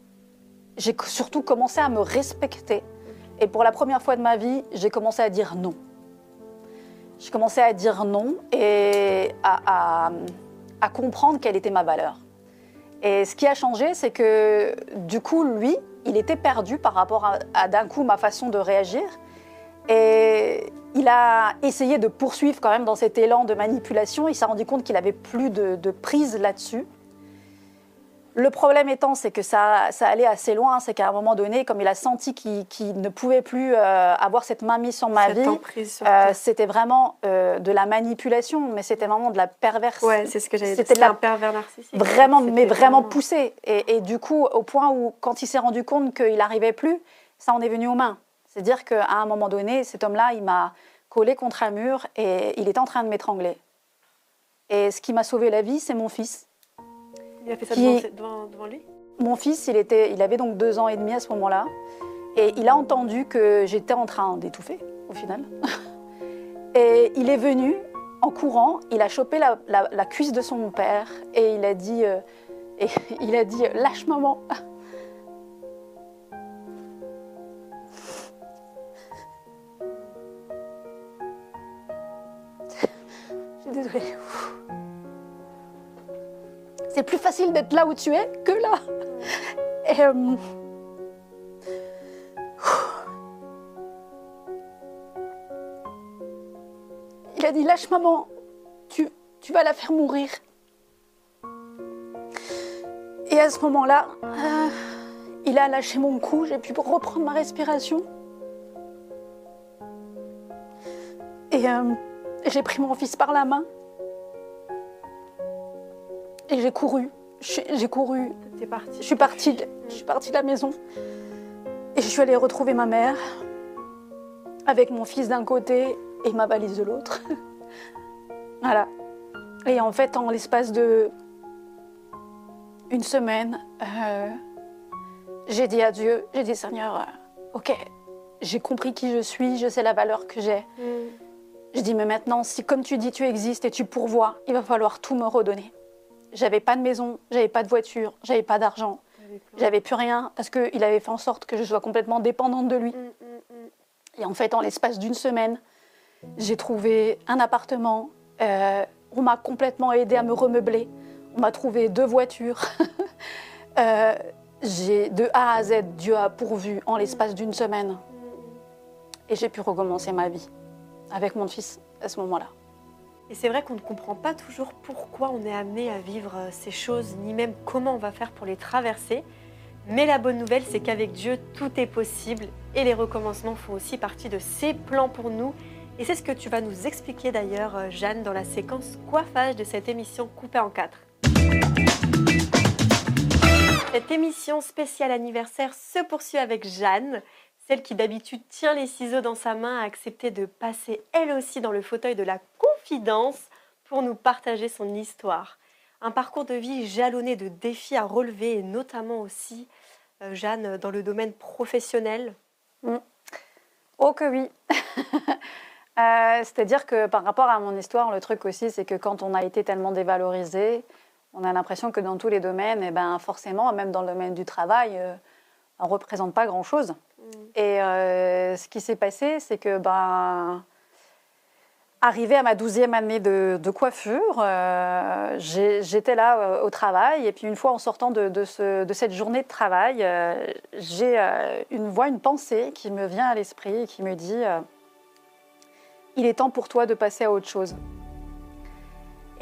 j'ai 0.76 0.97
surtout 1.07 1.43
commencé 1.43 1.81
à 1.81 1.88
me 1.88 2.00
respecter. 2.00 2.83
Et 3.40 3.47
pour 3.47 3.64
la 3.64 3.73
première 3.73 4.02
fois 4.02 4.16
de 4.16 4.23
ma 4.23 4.37
vie, 4.37 4.62
j'ai 4.73 4.90
commencé 4.90 5.23
à 5.23 5.31
dire 5.31 5.54
non. 5.57 5.75
J'ai 7.19 7.31
commencé 7.31 7.61
à 7.61 7.73
dire 7.73 8.04
non 8.04 8.37
et 8.52 9.31
à, 9.43 10.11
comprendre 10.93 11.40
quelle 11.40 11.57
était 11.57 11.71
ma 11.71 11.83
valeur. 11.83 12.19
Et 13.02 13.25
ce 13.25 13.35
qui 13.35 13.47
a 13.47 13.54
changé, 13.54 13.95
c'est 13.95 14.11
que 14.11 14.75
du 14.97 15.21
coup, 15.21 15.43
lui, 15.45 15.76
il 16.04 16.16
était 16.16 16.37
perdu 16.37 16.78
par 16.78 16.93
rapport 16.93 17.33
à, 17.54 17.69
d'un 17.69 17.87
coup 17.87 18.02
ma 18.02 18.16
façon 18.16 18.50
de 18.50 18.59
réagir. 18.59 19.02
Et 19.88 20.73
il 20.95 21.09
a 21.09 21.54
essayé 21.62 21.99
de 21.99 22.09
poursuivre 22.09 22.61
quand 22.61 22.71
même 22.71 22.85
dans 22.85 22.95
cet 22.95 23.19
élan 23.19 23.45
de 23.45 23.54
manipulation. 23.54 24.28
Il 24.28 24.35
s'est 24.35 24.45
rendu 24.45 24.66
compte 24.66 24.85
qu'il 24.85 24.97
avait 24.97 25.12
plus 25.12 25.50
de 25.50 25.90
prise 25.90 26.38
là-dessus. 26.38 26.87
Le 28.37 28.50
problème 28.50 28.88
étant, 28.88 29.14
c'est 29.14 29.31
que 29.31 29.43
ça, 29.43 29.93
ça 29.93 30.09
allait 30.09 30.26
assez 30.26 30.55
loin. 30.55 30.81
C'est 30.81 30.93
qu'à 30.93 31.09
un 31.09 31.12
moment 31.12 31.37
donné, 31.37 31.64
comme 31.64 31.81
il 31.81 31.87
a 31.87 31.95
senti 31.95 32.35
qu'il, 32.35 33.00
ne 33.00 33.09
pouvait 33.09 33.43
plus 33.43 33.75
euh, 33.75 34.14
avoir 34.17 34.43
cette 34.43 34.62
main 34.62 34.79
mise 34.79 34.97
sur 34.99 35.09
ma 35.09 35.29
Cette 35.29 35.38
vie, 35.38 35.59
euh, 36.05 36.31
c'était 36.35 36.67
vraiment 36.67 37.17
euh, 37.25 37.61
de 37.61 37.71
la 37.71 37.87
manipulation, 37.87 38.61
mais 38.61 38.83
c'était 38.83 39.07
vraiment 39.07 39.31
de 39.31 39.37
la 39.37 39.47
perversion. 39.47 40.09
Ouais, 40.09 40.26
c'est 40.26 40.41
ce 40.41 40.50
que 40.50 40.57
j'avais 40.57 40.73
dit. 40.73 40.76
c'était 40.79 40.95
de 40.95 41.00
la- 41.00 41.11
un 41.11 41.14
pervers 41.14 41.53
narcissique. 41.53 41.95
Vraiment, 41.95 42.41
mais 42.41 42.67
vraiment 42.67 43.03
poussé. 43.05 43.55
Et, 43.64 43.97
et 43.97 44.00
du 44.00 44.19
coup, 44.19 44.45
au 44.47 44.62
point 44.62 44.91
où, 44.91 45.14
quand 45.21 45.43
il 45.43 45.47
s'est 45.47 45.61
rendu 45.61 45.85
compte 45.85 46.12
qu'il 46.14 46.37
n'arrivait 46.37 46.73
plus, 46.73 46.99
ça 47.38 47.53
en 47.53 47.61
est 47.61 47.69
venu 47.69 47.87
aux 47.87 47.95
mains. 47.95 48.19
C'est-à-dire 48.53 48.85
qu'à 48.85 49.07
un 49.11 49.26
moment 49.26 49.49
donné, 49.49 49.85
cet 49.85 50.03
homme-là, 50.03 50.33
il 50.35 50.43
m'a 50.43 50.73
collé 51.09 51.37
contre 51.37 51.62
un 51.62 51.71
mur 51.71 52.07
et 52.17 52.61
il 52.61 52.69
était 52.69 52.81
en 52.81 52.85
train 52.85 53.05
de 53.05 53.09
m'étrangler. 53.09 53.57
Et 54.71 54.91
ce 54.91 55.00
qui 55.00 55.12
m'a 55.12 55.23
sauvé 55.23 55.50
la 55.50 55.62
vie, 55.62 55.79
c'est 55.79 55.95
mon 55.95 56.09
fils. 56.09 56.47
Il 57.47 57.53
a 57.53 57.57
fait 57.57 57.67
ça 57.67 57.75
qui- 57.75 57.83
devant, 58.03 58.09
devant, 58.17 58.47
devant 58.47 58.67
lui? 58.67 58.83
Mon 59.21 59.37
fils, 59.37 59.67
il, 59.69 59.77
était, 59.77 60.13
il 60.13 60.21
avait 60.23 60.37
donc 60.37 60.57
deux 60.57 60.79
ans 60.79 60.89
et 60.89 60.97
demi 60.97 61.13
à 61.13 61.21
ce 61.21 61.29
moment-là. 61.31 61.65
Et 62.37 62.53
il 62.57 62.69
a 62.69 62.77
entendu 62.77 63.27
que 63.27 63.65
j'étais 63.67 63.95
en 63.95 64.07
train 64.07 64.37
d'étouffer, 64.37 64.79
au 65.09 65.13
final. 65.13 65.45
Et 66.77 67.13
il 67.15 67.31
est 67.31 67.37
venu 67.37 67.77
en 68.21 68.31
courant, 68.31 68.81
il 68.91 69.01
a 69.01 69.09
chopé 69.09 69.39
la, 69.39 69.59
la- 69.69 69.89
la 69.93 70.05
cuisse 70.07 70.33
de 70.33 70.41
son 70.41 70.71
père 70.73 71.09
et 71.35 71.55
il 71.55 71.65
a 71.65 71.73
dit, 71.75 72.05
euh, 72.05 72.19
et 72.81 72.89
il 73.21 73.37
a 73.37 73.45
dit 73.45 73.63
lâche 73.75 74.09
maman. 74.09 74.41
Je 82.68 83.62
suis 83.62 83.71
désolée. 83.73 84.14
C'est 86.94 87.02
plus 87.02 87.18
facile 87.18 87.52
d'être 87.52 87.72
là 87.72 87.87
où 87.87 87.94
tu 87.94 88.14
es 88.14 88.30
que 88.44 88.52
là. 88.52 88.78
Euh, 89.98 90.37
il 97.37 97.44
a 97.44 97.52
dit 97.52 97.64
lâche 97.64 97.90
maman, 97.90 98.28
tu, 98.88 99.09
tu 99.40 99.52
vas 99.52 99.64
la 99.64 99.72
faire 99.72 99.90
mourir. 99.90 100.28
Et 103.26 103.40
à 103.40 103.50
ce 103.50 103.59
moment-là, 103.61 104.07
euh, 104.22 104.68
il 105.44 105.59
a 105.59 105.66
lâché 105.66 105.98
mon 105.98 106.20
cou, 106.20 106.44
j'ai 106.44 106.59
pu 106.59 106.72
reprendre 106.72 107.26
ma 107.26 107.33
respiration. 107.33 108.04
Et 111.50 111.68
euh, 111.68 111.92
j'ai 112.46 112.62
pris 112.62 112.80
mon 112.80 112.94
fils 112.94 113.16
par 113.16 113.33
la 113.33 113.44
main. 113.44 113.64
Et 116.50 116.61
j'ai 116.61 116.72
couru. 116.72 117.11
J'ai 117.40 117.88
couru 117.88 118.33
T'es 118.59 118.68
je 118.98 119.02
suis 119.02 119.16
partie, 119.16 119.54
de, 119.54 119.64
je 119.88 119.94
suis 119.94 120.04
partie 120.04 120.30
de 120.30 120.35
la 120.35 120.42
maison 120.42 120.70
et 121.96 122.00
je 122.00 122.07
suis 122.07 122.22
allée 122.22 122.37
retrouver 122.37 122.72
ma 122.72 122.87
mère 122.87 123.16
avec 124.66 124.90
mon 124.90 125.04
fils 125.04 125.28
d'un 125.28 125.44
côté 125.44 125.94
et 126.24 126.33
ma 126.33 126.46
valise 126.46 126.78
de 126.78 126.85
l'autre. 126.85 127.22
voilà. 128.62 128.88
Et 129.66 129.80
en 129.80 129.92
fait, 129.92 130.16
en 130.16 130.30
l'espace 130.30 130.72
de 130.72 131.11
une 132.90 133.02
semaine, 133.02 133.61
euh, 133.83 134.28
j'ai 135.48 135.68
dit 135.68 135.83
à 135.83 135.92
Dieu, 135.92 136.24
j'ai 136.33 136.44
dit 136.44 136.57
Seigneur, 136.57 136.96
euh, 136.96 137.54
ok, 137.54 137.76
j'ai 138.40 138.61
compris 138.61 138.94
qui 138.94 139.12
je 139.12 139.20
suis, 139.20 139.59
je 139.59 139.68
sais 139.68 139.83
la 139.83 139.92
valeur 139.92 140.26
que 140.26 140.40
j'ai. 140.40 140.61
Mm. 140.78 141.24
Je 141.74 141.80
dis, 141.80 141.94
mais 141.94 142.07
maintenant, 142.07 142.44
si 142.44 142.62
comme 142.62 142.85
tu 142.85 142.98
dis, 142.98 143.11
tu 143.11 143.24
existes 143.24 143.64
et 143.64 143.70
tu 143.70 143.85
pourvois, 143.85 144.37
il 144.46 144.54
va 144.54 144.62
falloir 144.62 145.00
tout 145.00 145.16
me 145.16 145.26
redonner. 145.26 145.72
J'avais 146.35 146.61
pas 146.61 146.77
de 146.77 146.83
maison, 146.83 147.18
j'avais 147.31 147.49
pas 147.49 147.62
de 147.62 147.68
voiture, 147.68 148.12
j'avais 148.23 148.42
pas 148.42 148.59
d'argent, 148.59 148.99
j'avais 149.57 149.81
plus 149.81 149.94
rien 149.94 150.33
parce 150.37 150.51
qu'il 150.51 150.85
avait 150.85 151.01
fait 151.01 151.11
en 151.11 151.16
sorte 151.16 151.44
que 151.47 151.57
je 151.57 151.64
sois 151.64 151.81
complètement 151.81 152.20
dépendante 152.20 152.68
de 152.68 152.77
lui. 152.77 152.90
Mm, 152.90 152.97
mm, 152.97 153.57
mm. 153.57 154.20
Et 154.20 154.25
en 154.25 154.35
fait, 154.35 154.55
en 154.55 154.61
l'espace 154.61 154.99
d'une 154.99 155.14
semaine, 155.14 155.61
j'ai 156.37 156.57
trouvé 156.57 157.18
un 157.27 157.40
appartement. 157.40 158.11
euh, 158.40 158.85
on 159.16 159.23
m'a 159.23 159.37
complètement 159.37 159.92
aidé 159.92 160.16
à 160.16 160.25
me 160.25 160.33
remeubler. 160.33 160.88
On 161.37 161.40
m'a 161.40 161.53
trouvé 161.53 161.88
deux 161.88 162.07
voitures. 162.07 162.61
Euh, 163.77 164.14
j'ai 164.62 165.11
de 165.11 165.29
A 165.35 165.57
à 165.57 165.62
Z, 165.64 165.83
Dieu 165.97 166.16
a 166.16 166.31
pourvu 166.31 166.81
en 166.87 166.97
l'espace 166.97 167.35
d'une 167.35 167.53
semaine. 167.53 167.99
Et 169.29 169.35
j'ai 169.35 169.49
pu 169.49 169.61
recommencer 169.61 170.12
ma 170.12 170.29
vie 170.29 170.49
avec 171.11 171.35
mon 171.35 171.49
fils 171.49 171.81
à 172.01 172.09
ce 172.09 172.20
moment-là. 172.20 172.47
Et 173.31 173.35
c'est 173.35 173.49
vrai 173.49 173.63
qu'on 173.63 173.75
ne 173.75 173.81
comprend 173.81 174.15
pas 174.15 174.35
toujours 174.35 174.75
pourquoi 174.75 175.31
on 175.31 175.43
est 175.45 175.55
amené 175.55 175.91
à 175.91 175.99
vivre 175.99 176.33
euh, 176.37 176.49
ces 176.51 176.71
choses, 176.71 177.17
ni 177.17 177.33
même 177.33 177.55
comment 177.65 177.95
on 177.95 177.99
va 177.99 178.13
faire 178.13 178.31
pour 178.31 178.45
les 178.45 178.57
traverser. 178.57 179.25
Mais 179.89 180.05
la 180.05 180.19
bonne 180.19 180.37
nouvelle, 180.37 180.63
c'est 180.63 180.81
qu'avec 180.81 181.13
Dieu, 181.13 181.39
tout 181.55 181.71
est 181.79 181.87
possible 181.87 182.45
et 182.75 182.85
les 182.85 182.93
recommencements 182.93 183.55
font 183.55 183.73
aussi 183.73 183.97
partie 183.97 184.29
de 184.29 184.39
ses 184.39 184.75
plans 184.75 185.09
pour 185.09 185.31
nous. 185.31 185.55
Et 185.99 186.05
c'est 186.05 186.17
ce 186.17 186.23
que 186.23 186.33
tu 186.33 186.51
vas 186.51 186.61
nous 186.61 186.87
expliquer 186.87 187.33
d'ailleurs, 187.33 187.77
euh, 187.77 187.91
Jeanne, 187.91 188.23
dans 188.23 188.35
la 188.35 188.45
séquence 188.45 188.99
coiffage 189.11 189.57
de 189.57 189.65
cette 189.65 189.89
émission 189.89 190.29
coupée 190.29 190.59
en 190.59 190.69
quatre. 190.69 190.99
Cette 193.95 194.11
émission 194.11 194.61
spéciale 194.61 195.13
anniversaire 195.13 195.73
se 195.73 196.05
poursuit 196.05 196.39
avec 196.39 196.67
Jeanne. 196.67 197.23
Celle 197.66 197.83
qui 197.83 197.94
d'habitude 197.94 198.42
tient 198.48 198.74
les 198.74 198.87
ciseaux 198.87 199.22
dans 199.22 199.35
sa 199.35 199.55
main 199.55 199.81
a 199.81 199.85
accepté 199.85 200.31
de 200.31 200.44
passer 200.44 201.03
elle 201.12 201.33
aussi 201.33 201.61
dans 201.61 201.72
le 201.72 201.81
fauteuil 201.81 202.14
de 202.14 202.22
la 202.22 202.38
confidence 202.59 203.48
pour 203.85 204.03
nous 204.03 204.14
partager 204.14 204.68
son 204.68 204.94
histoire. 204.94 205.59
Un 206.03 206.11
parcours 206.11 206.44
de 206.44 206.55
vie 206.55 206.87
jalonné 206.87 207.37
de 207.37 207.48
défis 207.48 207.96
à 207.96 208.05
relever 208.05 208.59
et 208.59 208.62
notamment 208.62 209.20
aussi, 209.20 209.66
euh, 210.22 210.35
Jeanne, 210.35 210.77
dans 210.77 210.90
le 210.90 211.03
domaine 211.03 211.33
professionnel. 211.33 212.35
Oh 213.98 214.12
que 214.12 214.29
oui 214.29 214.50
Euh, 215.96 216.38
C'est-à-dire 216.42 216.87
que 216.87 217.07
par 217.07 217.22
rapport 217.22 217.48
à 217.48 217.61
mon 217.61 217.77
histoire, 217.79 218.11
le 218.11 218.18
truc 218.18 218.44
aussi, 218.46 218.68
c'est 218.72 218.85
que 218.85 218.96
quand 218.96 219.22
on 219.22 219.33
a 219.33 219.44
été 219.44 219.62
tellement 219.62 219.92
dévalorisé, 219.92 220.85
on 221.35 221.44
a 221.44 221.53
l'impression 221.53 221.92
que 221.92 222.00
dans 222.00 222.16
tous 222.18 222.27
les 222.27 222.40
domaines, 222.40 222.83
et 222.83 222.90
ben 222.90 223.16
forcément, 223.20 223.72
même 223.72 223.92
dans 223.92 224.00
le 224.03 224.09
domaine 224.09 224.35
du 224.35 224.44
travail, 224.44 224.98
euh, 224.98 225.14
on 225.79 225.85
ne 225.85 225.90
représente 225.90 226.35
pas 226.35 226.46
grand-chose. 226.46 226.96
Et 227.55 227.83
euh, 227.83 228.57
ce 228.57 228.69
qui 228.69 228.81
s'est 228.81 228.97
passé, 228.97 229.39
c'est 229.41 229.59
que, 229.59 229.79
ben, 229.79 230.65
arrivé 232.01 232.37
à 232.37 232.43
ma 232.43 232.55
douzième 232.55 232.95
année 232.95 233.21
de, 233.21 233.71
coiffure, 233.71 234.39
euh, 234.39 235.37
j'étais 235.39 236.15
là 236.15 236.39
euh, 236.39 236.63
au 236.63 236.71
travail. 236.71 237.27
Et 237.27 237.33
puis, 237.33 237.47
une 237.47 237.57
fois 237.57 237.73
en 237.73 237.79
sortant 237.79 238.11
de, 238.11 238.29
de 238.29 238.45
ce- 238.45 238.85
de 238.85 238.93
cette 238.93 239.13
journée 239.13 239.43
de 239.43 239.49
travail, 239.49 240.07
j'ai 240.75 241.19
une 241.71 241.89
voix, 241.89 242.09
une 242.09 242.21
pensée 242.21 242.73
qui 242.75 242.91
me 242.91 243.07
vient 243.07 243.27
à 243.27 243.35
l'esprit 243.35 243.83
et 243.83 243.87
qui 243.87 244.03
me 244.03 244.15
dit 244.15 244.43
Il 246.17 246.27
est 246.27 246.35
temps 246.35 246.51
pour 246.51 246.69
toi 246.69 246.87
de 246.87 246.95
passer 246.95 247.25
à 247.25 247.33
autre 247.33 247.49
chose. 247.49 247.75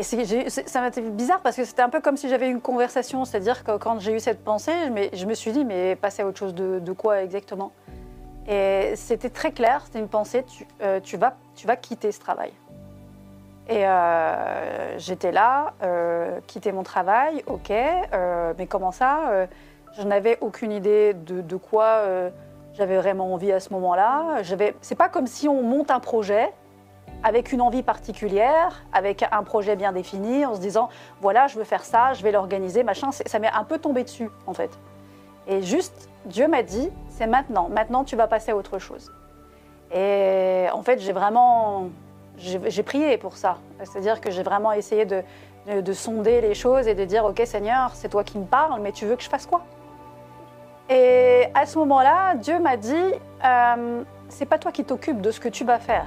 Et 0.02 0.50
ça 0.50 0.80
m'a 0.80 0.88
été 0.88 1.00
bizarre 1.00 1.38
parce 1.42 1.54
que 1.54 1.64
c'était 1.64 1.82
un 1.82 1.88
peu 1.88 2.00
comme 2.00 2.16
si 2.16 2.28
j'avais 2.28 2.50
une 2.50 2.60
conversation, 2.60 3.24
c'est-à-dire 3.24 3.62
que 3.62 3.76
quand 3.76 4.00
j'ai 4.00 4.12
eu 4.12 4.18
cette 4.18 4.42
pensée, 4.42 4.72
je 4.82 5.16
je 5.16 5.26
me 5.26 5.34
suis 5.34 5.52
dit, 5.52 5.64
mais 5.64 5.94
passer 5.94 6.22
à 6.22 6.26
autre 6.26 6.38
chose 6.38 6.56
de, 6.56 6.92
quoi 6.92 7.22
exactement? 7.22 7.70
Et 8.48 8.94
c'était 8.96 9.30
très 9.30 9.52
clair, 9.52 9.82
c'était 9.84 10.00
une 10.00 10.08
pensée, 10.08 10.42
tu, 10.42 10.66
euh, 10.82 10.98
vas, 11.18 11.36
tu 11.54 11.68
vas 11.68 11.76
quitter 11.76 12.10
ce 12.10 12.18
travail. 12.18 12.50
Et 13.68 13.86
euh, 13.86 14.98
j'étais 14.98 15.30
là, 15.30 15.74
euh, 15.84 16.40
quitter 16.48 16.72
mon 16.72 16.82
travail, 16.82 17.44
ok, 17.46 17.70
mais 18.58 18.66
comment 18.66 18.90
ça 18.90 19.46
Je 19.96 20.02
n'avais 20.02 20.36
aucune 20.40 20.72
idée 20.72 21.14
de, 21.14 21.42
de 21.42 21.56
quoi 21.56 22.02
j'avais 22.74 22.96
vraiment 22.96 23.32
envie 23.32 23.52
à 23.52 23.60
ce 23.60 23.72
moment-là. 23.72 24.42
C'est 24.80 24.96
pas 24.96 25.08
comme 25.08 25.28
si 25.28 25.48
on 25.48 25.62
monte 25.62 25.92
un 25.92 26.00
projet 26.00 26.52
avec 27.22 27.52
une 27.52 27.60
envie 27.60 27.82
particulière, 27.82 28.82
avec 28.92 29.24
un 29.30 29.42
projet 29.42 29.76
bien 29.76 29.92
défini, 29.92 30.44
en 30.46 30.54
se 30.54 30.60
disant 30.60 30.88
voilà, 31.20 31.46
je 31.46 31.58
veux 31.58 31.64
faire 31.64 31.84
ça, 31.84 32.12
je 32.14 32.22
vais 32.22 32.32
l'organiser, 32.32 32.82
machin. 32.82 33.10
Ça 33.12 33.38
m'est 33.38 33.50
un 33.52 33.64
peu 33.64 33.78
tombé 33.78 34.04
dessus, 34.04 34.30
en 34.46 34.54
fait. 34.54 34.70
Et 35.46 35.62
juste, 35.62 36.08
Dieu 36.26 36.48
m'a 36.48 36.62
dit 36.62 36.90
c'est 37.08 37.26
maintenant. 37.26 37.68
Maintenant, 37.68 38.04
tu 38.04 38.16
vas 38.16 38.26
passer 38.26 38.52
à 38.52 38.56
autre 38.56 38.78
chose. 38.78 39.10
Et 39.94 40.66
en 40.72 40.82
fait, 40.82 40.98
j'ai 41.00 41.12
vraiment. 41.12 41.88
J'ai 42.38 42.82
prié 42.82 43.18
pour 43.18 43.36
ça. 43.36 43.58
C'est-à-dire 43.84 44.20
que 44.20 44.30
j'ai 44.30 44.42
vraiment 44.42 44.72
essayé 44.72 45.04
de, 45.04 45.22
de- 45.68 45.80
de 45.82 45.92
sonder 45.92 46.40
les 46.40 46.54
choses 46.54 46.88
et 46.88 46.94
de 46.94 47.04
dire 47.04 47.24
Ok, 47.26 47.42
Seigneur, 47.44 47.90
c'est 47.94 48.08
toi 48.08 48.24
qui 48.24 48.38
me 48.38 48.46
parles, 48.46 48.80
mais 48.80 48.90
tu 48.92 49.04
veux 49.04 49.16
que 49.16 49.22
je 49.22 49.28
fasse 49.28 49.46
quoi? 49.46 49.62
Et 50.88 51.46
à 51.54 51.66
ce 51.66 51.78
moment-là, 51.78 52.34
Dieu 52.36 52.58
m'a 52.58 52.76
dit 52.76 53.12
euh, 53.44 54.02
C'est 54.28 54.46
pas 54.46 54.58
toi 54.58 54.72
qui 54.72 54.84
t'occupes 54.84 55.20
de 55.20 55.30
ce 55.30 55.40
que 55.40 55.48
tu 55.48 55.64
vas 55.64 55.78
faire 55.78 56.06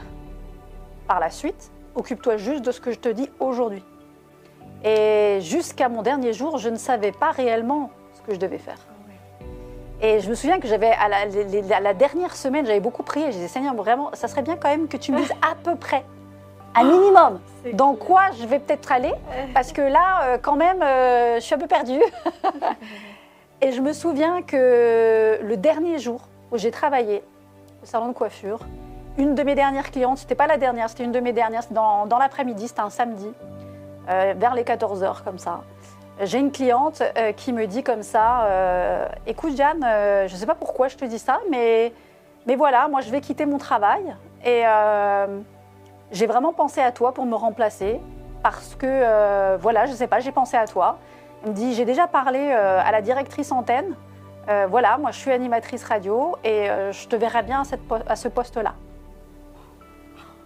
par 1.08 1.20
la 1.20 1.30
suite, 1.30 1.72
occupe-toi 1.96 2.38
juste 2.38 2.64
de 2.64 2.72
ce 2.72 2.82
que 2.82 2.92
je 2.92 3.00
te 3.00 3.10
dis 3.10 3.30
aujourd'hui. 3.40 3.84
Et 4.84 5.40
jusqu'à 5.42 5.90
mon 5.90 6.02
dernier 6.02 6.34
jour, 6.34 6.58
je 6.58 6.70
ne 6.70 6.78
savais 6.78 7.12
pas 7.12 7.32
réellement 7.32 7.90
ce 8.14 8.22
que 8.22 8.34
je 8.34 8.40
devais 8.40 8.58
faire. 8.58 8.78
Et 10.02 10.20
je 10.20 10.30
me 10.30 10.36
souviens 10.36 10.60
que 10.60 10.68
j'avais, 10.68 10.92
à 10.92 11.08
la, 11.80 11.94
dernière 11.94 12.36
semaine, 12.36 12.66
j'avais 12.66 12.82
beaucoup 12.82 13.04
prié. 13.04 13.28
Je 13.28 13.32
disais, 13.32 13.48
Seigneur, 13.48 13.74
vraiment, 13.74 14.10
ça 14.14 14.28
serait 14.28 14.42
bien 14.42 14.58
quand 14.58 14.70
même 14.70 14.88
que 14.88 14.98
tu 14.98 15.12
me 15.12 15.20
dises 15.20 15.32
à 15.42 15.56
peu 15.56 15.76
près, 15.76 16.04
un 16.76 16.84
minimum, 16.84 17.40
C'est 17.64 17.74
dans 17.74 17.96
quoi 17.96 18.24
je 18.38 18.46
vais 18.46 18.60
peut-être 18.60 18.92
aller. 18.92 19.14
Parce 19.54 19.72
que 19.72 19.82
là, 19.82 20.24
euh, 20.24 20.38
quand 20.38 20.58
même, 20.58 20.82
euh, 20.82 21.36
je 21.36 21.40
suis 21.40 21.56
un 21.56 21.58
peu 21.58 21.68
perdue. 21.68 22.02
Et 23.62 23.72
je 23.72 23.80
me 23.80 23.94
souviens 23.94 24.42
que 24.42 25.40
le 25.42 25.58
dernier 25.58 25.98
jour 26.00 26.28
où 26.52 26.58
j'ai 26.58 26.72
travaillé 26.72 27.24
au 27.82 27.86
salon 27.86 28.10
de 28.10 28.14
coiffure, 28.14 28.60
une 29.18 29.36
de 29.36 29.44
mes 29.44 29.56
dernières 29.56 29.92
clientes, 29.92 30.18
c'était 30.18 30.36
pas 30.36 30.48
la 30.48 30.58
dernière, 30.58 30.90
c'était 30.90 31.04
une 31.04 31.12
de 31.12 31.20
mes 31.20 31.34
dernières, 31.34 31.64
dans, 31.72 32.06
dans 32.06 32.18
l'après-midi, 32.18 32.68
c'était 32.68 32.82
un 32.82 32.90
samedi, 32.90 33.32
euh, 34.10 34.34
vers 34.38 34.54
les 34.54 34.64
14h 34.64 35.24
comme 35.24 35.38
ça. 35.38 35.62
J'ai 36.22 36.40
une 36.40 36.52
cliente 36.52 37.02
euh, 37.18 37.32
qui 37.32 37.54
me 37.54 37.66
dit 37.66 37.84
comme 37.84 38.04
ça, 38.04 38.44
euh, 38.44 39.08
écoute 39.26 39.56
Jeanne, 39.56 39.82
je 40.28 40.34
ne 40.34 40.38
sais 40.38 40.46
pas 40.46 40.56
pourquoi 40.56 40.88
je 40.88 40.96
te 40.96 41.06
dis 41.06 41.20
ça, 41.20 41.40
mais, 41.50 41.94
mais 42.46 42.56
voilà, 42.56 42.88
moi 42.88 43.02
je 43.02 43.10
vais 43.10 43.22
quitter 43.22 43.46
mon 43.46 43.58
travail 43.58 44.16
et 44.44 44.64
j'ai 46.12 46.28
vraiment 46.28 46.54
pensé 46.54 46.82
à 46.82 46.92
toi 46.92 47.14
pour 47.14 47.26
me 47.26 47.36
remplacer 47.36 48.00
parce 48.44 48.76
que, 48.76 49.58
voilà, 49.58 49.88
je 49.88 49.92
ne 49.92 49.96
sais 49.96 50.08
pas, 50.08 50.20
j'ai 50.20 50.32
pensé 50.32 50.56
à 50.56 50.68
toi. 50.68 51.00
Elle 51.44 51.50
me 51.50 51.56
dit, 51.56 51.74
j'ai 51.74 51.86
déjà 51.86 52.08
parlé 52.08 52.52
à 52.52 52.92
la 52.92 53.02
directrice 53.02 53.52
antenne, 53.52 53.96
voilà, 54.70 54.98
moi 55.00 55.12
je 55.12 55.18
suis 55.18 55.32
animatrice 55.32 55.84
radio 55.84 56.36
et 56.44 56.68
je 56.92 57.08
te 57.08 57.16
verrai 57.16 57.42
bien 57.42 57.64
à 58.08 58.16
ce 58.16 58.28
poste-là. 58.28 58.76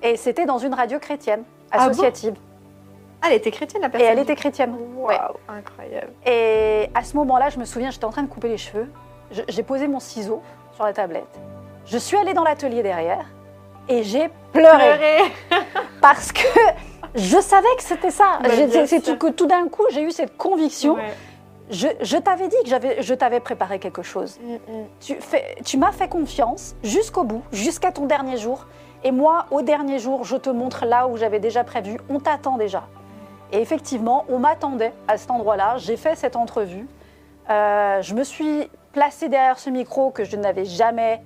Et 0.02 0.16
c'était 0.18 0.46
dans 0.46 0.58
une 0.58 0.74
radio 0.74 1.00
chrétienne, 1.00 1.44
Ah 1.72 1.78
bon 1.78 1.84
associative. 1.92 2.36
Ah, 3.22 3.28
elle 3.30 3.36
était 3.38 3.52
chrétienne, 3.52 3.82
la 3.82 3.90
et 3.90 3.92
personne 3.92 4.10
elle 4.10 4.20
était 4.20 4.36
chrétienne. 4.36 4.76
Waouh, 4.96 5.08
Ouais. 5.08 5.18
incroyable. 5.50 6.12
Et 6.26 6.90
à 6.94 7.04
ce 7.04 7.18
moment-là, 7.18 7.50
je 7.50 7.60
me 7.60 7.66
souviens, 7.66 7.92
j'étais 7.92 8.06
en 8.06 8.12
train 8.12 8.24
de 8.24 8.30
couper 8.30 8.48
les 8.48 8.58
cheveux. 8.58 8.90
J'ai 9.50 9.64
posé 9.64 9.88
mon 9.88 10.00
ciseau 10.00 10.42
sur 10.74 10.86
la 10.86 10.94
tablette. 10.94 11.40
Je 11.86 11.98
suis 11.98 12.16
allée 12.18 12.34
dans 12.34 12.44
l'atelier 12.44 12.82
derrière 12.82 13.26
et 13.90 14.04
j'ai 14.04 14.30
pleuré. 14.54 15.20
Parce 16.02 16.32
que 16.32 16.48
je 17.16 17.40
savais 17.42 17.68
que 17.78 17.84
c'était 17.84 18.12
ça. 18.12 18.40
Bah, 18.42 18.50
C'est 18.86 19.02
tout 19.02 19.18
que 19.18 19.28
tout 19.32 19.48
d'un 19.48 19.68
coup, 19.68 19.84
j'ai 19.92 20.02
eu 20.04 20.12
cette 20.12 20.38
conviction. 20.38 20.96
Ouais. 20.96 21.14
Je, 21.70 21.88
je 22.02 22.18
t'avais 22.18 22.48
dit 22.48 22.56
que 22.64 23.02
je 23.02 23.14
t'avais 23.14 23.40
préparé 23.40 23.78
quelque 23.80 24.02
chose. 24.02 24.40
Mm, 24.42 24.54
mm. 24.56 25.64
Tu 25.64 25.78
m'as 25.78 25.92
fait 25.92 26.08
confiance 26.08 26.76
jusqu'au 26.84 27.24
bout, 27.24 27.44
jusqu'à 27.52 27.92
ton 27.92 28.06
dernier 28.06 28.38
jour. 28.38 28.66
Et 29.04 29.12
moi, 29.12 29.46
au 29.52 29.62
dernier 29.62 30.00
jour, 30.00 30.24
je 30.26 30.36
te 30.36 30.50
montre 30.50 30.86
là 30.86 31.08
où 31.08 31.16
j'avais 31.18 31.40
déjà 31.40 31.64
prévu. 31.64 32.00
On 32.10 32.20
t'attend 32.20 32.58
déjà. 32.58 32.84
Et 33.52 33.62
effectivement, 33.62 34.26
on 34.30 34.40
m'attendait 34.40 34.94
à 35.08 35.18
cet 35.18 35.32
endroit-là. 35.32 35.78
J'ai 35.78 35.98
fait 35.98 36.16
cette 36.16 36.36
entrevue. 36.36 36.86
Euh, 37.50 38.02
je 38.02 38.14
me 38.14 38.24
suis 38.24 38.70
placée 38.92 39.30
derrière 39.30 39.58
ce 39.58 39.70
micro 39.70 40.12
que 40.12 40.24
je 40.24 40.36
n'avais 40.36 40.66
jamais. 40.66 41.22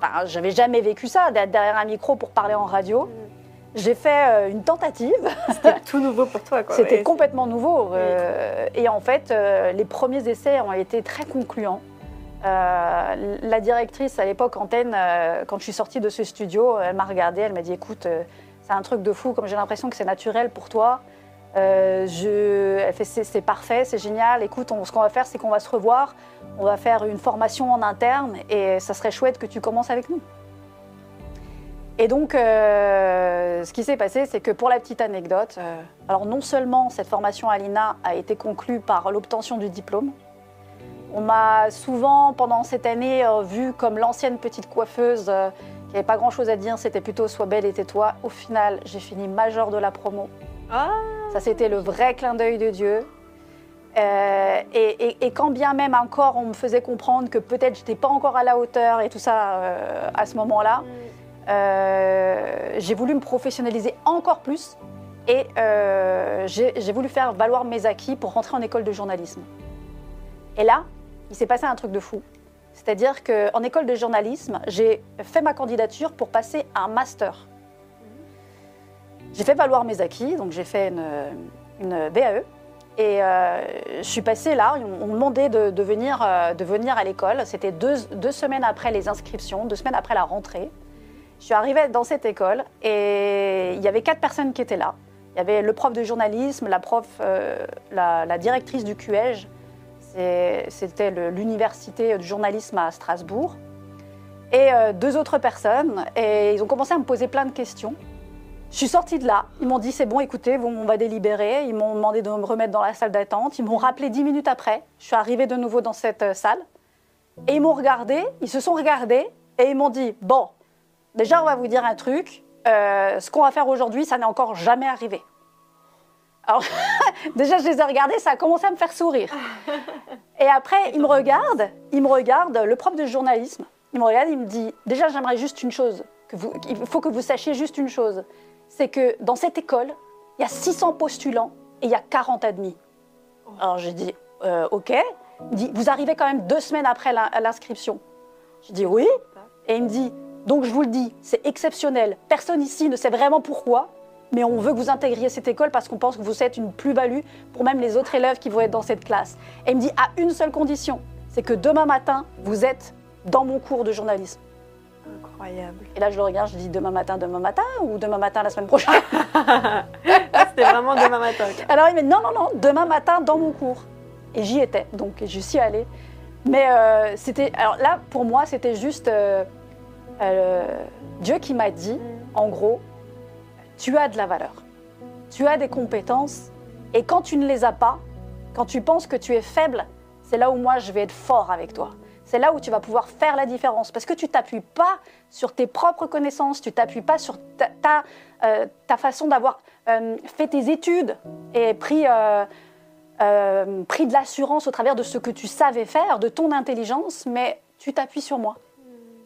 Enfin, 0.00 0.26
j'avais 0.26 0.50
jamais 0.50 0.80
vécu 0.82 1.08
ça, 1.08 1.30
d'être 1.30 1.50
derrière 1.50 1.76
un 1.78 1.84
micro 1.84 2.14
pour 2.16 2.28
parler 2.30 2.54
en 2.54 2.64
radio. 2.64 3.08
J'ai 3.74 3.94
fait 3.94 4.28
euh, 4.28 4.50
une 4.50 4.62
tentative. 4.62 5.12
C'était 5.48 5.80
tout 5.80 5.98
nouveau 5.98 6.26
pour 6.26 6.42
toi, 6.42 6.62
quoi. 6.62 6.76
C'était 6.76 6.98
Ouais, 6.98 7.02
complètement 7.02 7.46
nouveau. 7.46 7.90
euh, 7.94 8.68
et 8.74 8.88
en 8.88 9.00
fait, 9.00 9.30
euh, 9.30 9.72
les 9.72 9.84
premiers 9.84 10.28
essais 10.28 10.60
ont 10.60 10.72
été 10.72 11.02
très 11.02 11.24
concluants. 11.24 11.80
Euh, 12.44 13.36
la 13.42 13.60
directrice 13.60 14.18
à 14.18 14.24
l'époque, 14.24 14.56
Antenne, 14.56 14.92
euh, 14.94 15.44
quand 15.46 15.58
je 15.58 15.64
suis 15.64 15.72
sortie 15.72 16.00
de 16.00 16.08
ce 16.10 16.24
studio, 16.24 16.78
elle 16.78 16.94
m'a 16.94 17.04
regardée, 17.04 17.40
elle 17.40 17.54
m'a 17.54 17.62
dit 17.62 17.72
écoute, 17.72 18.04
euh, 18.06 18.22
c'est 18.62 18.72
un 18.72 18.82
truc 18.82 19.02
de 19.02 19.12
fou, 19.12 19.32
comme 19.32 19.46
j'ai 19.46 19.56
l'impression 19.56 19.88
que 19.88 19.96
c'est 19.96 20.04
naturel 20.04 20.50
pour 20.50 20.68
toi. 20.68 21.00
Je... 21.56 22.78
Elle 22.80 22.92
fait 22.92 23.04
c'est 23.04 23.40
parfait, 23.40 23.84
c'est 23.84 23.98
génial. 23.98 24.42
Écoute, 24.42 24.72
on- 24.72 24.84
ce 24.84 24.90
qu'on 24.90 25.02
va 25.02 25.08
faire, 25.08 25.24
c'est 25.24 25.38
qu'on 25.38 25.50
va 25.50 25.60
se 25.60 25.68
revoir. 25.70 26.16
On 26.58 26.64
va 26.64 26.76
faire 26.76 27.04
une 27.04 27.18
formation 27.18 27.72
en 27.72 27.80
interne 27.82 28.36
et 28.50 28.80
ça 28.80 28.92
serait 28.92 29.12
chouette 29.12 29.38
que 29.38 29.46
tu 29.46 29.60
commences 29.60 29.88
avec 29.90 30.08
nous. 30.08 30.20
Et 31.96 32.08
donc, 32.08 32.32
ce 32.32 33.72
qui 33.72 33.84
s'est 33.84 33.96
passé, 33.96 34.26
c'est 34.26 34.40
que 34.40 34.50
pour 34.50 34.68
la 34.68 34.80
petite 34.80 35.00
anecdote, 35.00 35.58
alors 36.08 36.26
non 36.26 36.40
seulement 36.40 36.90
cette 36.90 37.06
formation 37.06 37.48
à 37.48 37.58
l'INA 37.58 37.96
a 38.02 38.16
été 38.16 38.34
conclue 38.34 38.80
par 38.80 39.12
l'obtention 39.12 39.56
du 39.56 39.68
diplôme, 39.68 40.10
on 41.14 41.20
m'a 41.20 41.70
souvent, 41.70 42.32
pendant 42.32 42.62
cette 42.64 42.86
année, 42.86 43.24
euh, 43.24 43.42
vue 43.42 43.72
comme 43.72 43.98
l'ancienne 43.98 44.38
petite 44.38 44.68
coiffeuse 44.68 45.26
euh, 45.28 45.50
qui 45.88 45.92
n'avait 45.94 46.02
pas 46.06 46.16
grand-chose 46.16 46.50
à 46.50 46.56
dire, 46.56 46.76
c'était 46.78 47.00
plutôt 47.00 47.28
sois 47.28 47.46
belle 47.46 47.64
et 47.64 47.72
tais-toi. 47.72 48.14
Au 48.22 48.28
final, 48.28 48.80
j'ai 48.84 48.98
fini 49.00 49.28
major 49.28 49.70
de 49.70 49.78
la 49.78 49.90
promo. 49.90 50.28
Ah. 50.70 50.90
Ça, 51.32 51.40
c'était 51.40 51.68
le 51.68 51.76
vrai 51.78 52.14
clin 52.14 52.34
d'œil 52.34 52.58
de 52.58 52.70
Dieu. 52.70 53.06
Euh, 53.96 54.60
et, 54.72 55.06
et- 55.08 55.26
et 55.26 55.30
quand 55.30 55.50
bien 55.50 55.72
même 55.72 55.94
encore, 55.94 56.36
on 56.36 56.46
me 56.46 56.52
faisait 56.52 56.82
comprendre 56.82 57.30
que 57.30 57.38
peut-être 57.38 57.76
j'étais 57.76 57.94
pas 57.94 58.08
encore 58.08 58.36
à 58.36 58.42
la 58.42 58.58
hauteur 58.58 59.00
et 59.00 59.08
tout 59.08 59.20
ça 59.20 59.58
euh, 59.60 60.10
à 60.14 60.26
ce 60.26 60.34
moment-là, 60.36 60.82
euh, 61.48 62.74
j'ai 62.78 62.94
voulu 62.94 63.14
me 63.14 63.20
professionnaliser 63.20 63.94
encore 64.04 64.40
plus 64.40 64.76
et 65.28 65.46
j'ai 66.46 66.92
voulu 66.92 67.08
faire 67.08 67.32
valoir 67.34 67.64
mes 67.64 67.86
acquis 67.86 68.16
pour 68.16 68.32
rentrer 68.32 68.56
en 68.56 68.62
école 68.62 68.82
de 68.82 68.90
journalisme. 68.92 69.42
Et 70.56 70.64
là, 70.64 70.82
il 71.34 71.36
s'est 71.36 71.46
passé 71.46 71.64
un 71.66 71.74
truc 71.74 71.90
de 71.90 71.98
fou. 71.98 72.22
C'est-à-dire 72.74 73.24
qu'en 73.24 73.60
école 73.64 73.86
de 73.86 73.96
journalisme, 73.96 74.60
j'ai 74.68 75.02
fait 75.24 75.42
ma 75.42 75.52
candidature 75.52 76.12
pour 76.12 76.28
passer 76.28 76.64
un 76.76 76.86
master. 76.86 77.48
J'ai 79.32 79.42
fait 79.42 79.54
valoir 79.54 79.82
mes 79.82 80.00
acquis, 80.00 80.36
donc 80.36 80.52
j'ai 80.52 80.62
fait 80.62 80.88
une, 80.88 81.02
une 81.80 82.08
VAE. 82.10 82.44
Et 82.98 83.20
euh, 83.20 83.62
je 83.98 84.08
suis 84.08 84.22
passée 84.22 84.54
là, 84.54 84.76
on, 84.76 85.08
me 85.08 85.12
demandait 85.14 85.48
de, 85.48 85.82
venir, 85.82 86.22
euh, 86.22 86.54
de 86.54 86.64
venir 86.64 86.96
à 86.96 87.02
l'école. 87.02 87.44
C'était 87.46 87.72
deux, 87.72 87.96
semaines 88.30 88.62
après 88.62 88.92
les 88.92 89.08
inscriptions, 89.08 89.64
deux 89.64 89.74
semaines 89.74 89.96
après 89.96 90.14
la 90.14 90.22
rentrée. 90.22 90.70
Je 91.40 91.46
suis 91.46 91.54
arrivée 91.54 91.88
dans 91.88 92.04
cette 92.04 92.24
école 92.24 92.62
et 92.80 93.72
il 93.74 93.82
y 93.82 93.88
avait 93.88 94.02
quatre 94.02 94.20
personnes 94.20 94.52
qui 94.52 94.62
étaient 94.62 94.76
là. 94.76 94.94
Il 95.34 95.38
y 95.38 95.40
avait 95.40 95.62
le 95.62 95.72
prof 95.72 95.92
de 95.92 96.04
journalisme, 96.04 96.68
la 96.68 96.78
prof, 96.78 97.08
euh, 97.20 97.66
la, 97.90 98.24
la 98.24 98.38
directrice 98.38 98.84
du 98.84 98.94
c'est- 98.94 99.48
c'était 100.14 101.10
l'université 101.30 102.16
du 102.18 102.26
journalisme 102.26 102.78
à 102.78 102.90
Strasbourg, 102.90 103.56
et 104.54 104.72
euh, 104.72 104.92
deux 104.92 105.16
autres 105.16 105.38
personnes. 105.38 106.04
Et 106.16 106.54
ils 106.54 106.62
ont 106.62 106.66
commencé 106.66 106.94
à 106.94 106.98
me 106.98 107.04
poser 107.04 107.28
plein 107.28 107.44
de 107.44 107.50
questions. 107.50 107.94
Je 108.70 108.76
suis 108.76 108.88
sortie 108.88 109.18
de 109.18 109.26
là. 109.26 109.46
Ils 109.60 109.68
m'ont 109.68 109.78
dit 109.78 109.92
c'est 109.92 110.06
bon, 110.06 110.20
écoutez, 110.20 110.58
on 110.58 110.84
va 110.84 110.96
délibérer. 110.96 111.64
Ils 111.66 111.74
m'ont 111.74 111.94
demandé 111.94 112.22
de 112.22 112.30
me 112.30 112.44
remettre 112.44 112.72
dans 112.72 112.82
la 112.82 112.94
salle 112.94 113.10
d'attente. 113.10 113.58
Ils 113.58 113.64
m'ont 113.64 113.76
rappelé 113.76 114.10
dix 114.10 114.24
minutes 114.24 114.48
après. 114.48 114.82
Je 114.98 115.06
suis 115.06 115.16
arrivée 115.16 115.46
de 115.46 115.56
nouveau 115.56 115.80
dans 115.80 115.92
cette 115.92 116.22
euh, 116.22 116.34
salle. 116.34 116.58
Et 117.48 117.56
ils 117.56 117.60
m'ont 117.60 117.74
regardé, 117.74 118.24
ils 118.40 118.48
se 118.48 118.60
sont 118.60 118.74
regardés 118.74 119.26
et 119.58 119.64
ils 119.64 119.76
m'ont 119.76 119.90
dit 119.90 120.14
Bon, 120.22 120.48
déjà, 121.16 121.42
on 121.42 121.46
va 121.46 121.56
vous 121.56 121.66
dire 121.66 121.84
un 121.84 121.96
truc. 121.96 122.44
Euh, 122.66 123.18
ce 123.18 123.30
qu'on 123.30 123.42
va 123.42 123.50
faire 123.50 123.66
aujourd'hui, 123.68 124.04
ça 124.04 124.18
n'est 124.18 124.24
encore 124.24 124.54
jamais 124.54 124.86
arrivé. 124.86 125.20
Alors, 126.46 126.62
déjà, 127.36 127.58
je 127.58 127.68
les 127.68 127.78
ai 127.78 127.82
regardés, 127.82 128.18
ça 128.18 128.30
a 128.32 128.36
commencé 128.36 128.66
à 128.66 128.70
me 128.70 128.76
faire 128.76 128.92
sourire. 128.92 129.30
Et 130.40 130.46
après, 130.46 130.90
ils 130.94 131.00
me 131.00 131.06
regardent, 131.06 131.68
ils 131.92 132.02
me 132.02 132.08
regardent, 132.08 132.58
le 132.64 132.76
prof 132.76 132.94
de 132.96 133.06
journalisme, 133.06 133.64
il 133.92 134.00
me 134.00 134.04
regarde, 134.04 134.28
il 134.28 134.38
me 134.38 134.46
dit 134.46 134.74
Déjà, 134.86 135.08
j'aimerais 135.08 135.36
juste 135.36 135.62
une 135.62 135.70
chose. 135.70 136.04
Que 136.28 136.36
vous, 136.36 136.52
il 136.68 136.76
faut 136.86 137.00
que 137.00 137.08
vous 137.08 137.22
sachiez 137.22 137.54
juste 137.54 137.78
une 137.78 137.88
chose 137.88 138.24
c'est 138.68 138.88
que 138.88 139.14
dans 139.20 139.36
cette 139.36 139.56
école, 139.56 139.94
il 140.38 140.42
y 140.42 140.44
a 140.44 140.48
600 140.48 140.94
postulants 140.94 141.52
et 141.80 141.86
il 141.86 141.90
y 141.90 141.94
a 141.94 142.00
40 142.00 142.44
admis. 142.44 142.76
Alors 143.60 143.78
j'ai 143.78 143.92
dit, 143.92 144.12
euh, 144.42 144.66
ok. 144.72 144.90
Il 144.90 145.46
me 145.50 145.54
dit, 145.54 145.70
vous 145.74 145.90
arrivez 145.90 146.16
quand 146.16 146.26
même 146.26 146.46
deux 146.48 146.58
semaines 146.58 146.86
après 146.86 147.12
l'in- 147.12 147.30
l'inscription. 147.40 148.00
J'ai 148.62 148.72
dit 148.72 148.86
oui. 148.86 149.06
Et 149.68 149.76
il 149.76 149.84
me 149.84 149.88
dit, 149.88 150.12
donc 150.46 150.64
je 150.64 150.72
vous 150.72 150.80
le 150.80 150.88
dis, 150.88 151.14
c'est 151.22 151.46
exceptionnel. 151.46 152.16
Personne 152.28 152.62
ici 152.62 152.88
ne 152.88 152.96
sait 152.96 153.10
vraiment 153.10 153.40
pourquoi, 153.40 153.90
mais 154.34 154.44
on 154.44 154.58
veut 154.58 154.72
que 154.72 154.78
vous 154.78 154.90
intégriez 154.90 155.28
cette 155.28 155.48
école 155.48 155.70
parce 155.70 155.88
qu'on 155.88 155.98
pense 155.98 156.16
que 156.16 156.22
vous 156.22 156.42
êtes 156.42 156.56
une 156.56 156.72
plus-value 156.72 157.20
pour 157.52 157.64
même 157.64 157.80
les 157.80 157.96
autres 157.96 158.14
élèves 158.14 158.38
qui 158.38 158.48
vont 158.48 158.60
être 158.60 158.70
dans 158.70 158.82
cette 158.82 159.04
classe. 159.04 159.36
Et 159.66 159.70
il 159.70 159.76
me 159.76 159.80
dit 159.80 159.90
à 159.96 160.20
une 160.20 160.30
seule 160.30 160.50
condition, 160.50 161.00
c'est 161.28 161.42
que 161.42 161.54
demain 161.54 161.86
matin, 161.86 162.24
vous 162.44 162.64
êtes 162.64 162.94
dans 163.26 163.44
mon 163.44 163.58
cours 163.58 163.84
de 163.84 163.92
journalisme. 163.92 164.40
Incroyable. 165.18 165.84
Et 165.96 166.00
là, 166.00 166.10
je 166.10 166.16
le 166.16 166.22
regarde, 166.22 166.50
je 166.50 166.56
dis 166.56 166.68
demain 166.68 166.90
matin, 166.90 167.18
demain 167.18 167.38
matin 167.38 167.62
ou 167.82 167.98
demain 167.98 168.18
matin 168.18 168.42
la 168.42 168.50
semaine 168.50 168.66
prochaine? 168.66 168.94
C'était 170.04 170.70
vraiment 170.70 170.94
demain 170.94 171.18
matin. 171.18 171.44
Alors 171.68 171.88
il 171.88 171.96
me 171.96 172.02
dit 172.02 172.08
non, 172.08 172.20
non, 172.22 172.32
non, 172.34 172.48
demain 172.54 172.86
matin 172.86 173.20
dans 173.20 173.38
mon 173.38 173.52
cours. 173.52 173.82
Et 174.34 174.42
j'y 174.42 174.60
étais, 174.60 174.86
donc 174.92 175.22
je 175.24 175.40
suis 175.40 175.58
allée. 175.58 175.86
Mais 176.48 176.66
euh, 176.68 177.14
c'était, 177.16 177.52
alors 177.56 177.76
là, 177.76 178.00
pour 178.10 178.24
moi, 178.24 178.44
c'était 178.46 178.74
juste 178.74 179.08
euh, 179.08 179.44
euh, 180.20 180.66
Dieu 181.20 181.38
qui 181.38 181.54
m'a 181.54 181.70
dit, 181.70 181.98
en 182.34 182.48
gros, 182.48 182.80
tu 183.78 183.96
as 183.96 184.08
de 184.08 184.16
la 184.16 184.26
valeur, 184.26 184.54
tu 185.30 185.46
as 185.46 185.56
des 185.56 185.68
compétences, 185.68 186.50
et 186.92 187.02
quand 187.02 187.22
tu 187.22 187.36
ne 187.36 187.46
les 187.46 187.64
as 187.64 187.72
pas, 187.72 187.98
quand 188.54 188.66
tu 188.66 188.80
penses 188.80 189.06
que 189.06 189.16
tu 189.16 189.34
es 189.34 189.42
faible, 189.42 189.84
c'est 190.22 190.38
là 190.38 190.50
où 190.50 190.56
moi 190.56 190.78
je 190.78 190.92
vais 190.92 191.02
être 191.02 191.12
fort 191.12 191.50
avec 191.50 191.72
toi. 191.72 191.90
C'est 192.24 192.38
là 192.38 192.54
où 192.54 192.60
tu 192.60 192.70
vas 192.70 192.80
pouvoir 192.80 193.08
faire 193.08 193.36
la 193.36 193.46
différence. 193.46 193.92
Parce 193.92 194.06
que 194.06 194.14
tu 194.14 194.28
t'appuies 194.28 194.60
pas 194.60 194.98
sur 195.30 195.52
tes 195.52 195.66
propres 195.66 196.06
connaissances, 196.06 196.60
tu 196.60 196.72
t'appuies 196.72 197.02
pas 197.02 197.18
sur 197.18 197.36
ta, 197.82 198.04
euh, 198.44 198.66
façon 198.96 199.28
d'avoir 199.28 199.60
euh, 199.88 200.16
fait 200.24 200.48
tes 200.48 200.70
études 200.70 201.16
et 201.52 201.74
pris, 201.74 202.04
euh, 202.08 202.44
pris 203.84 204.06
de 204.06 204.12
l'assurance 204.12 204.66
au 204.66 204.70
travers 204.70 204.94
de 204.94 205.02
ce 205.02 205.18
que 205.18 205.30
tu 205.30 205.46
savais 205.46 205.84
faire, 205.84 206.18
de 206.18 206.28
ton 206.28 206.52
intelligence, 206.52 207.26
mais 207.26 207.60
tu 207.78 207.92
t'appuies 207.92 208.22
sur 208.22 208.38
moi. 208.38 208.56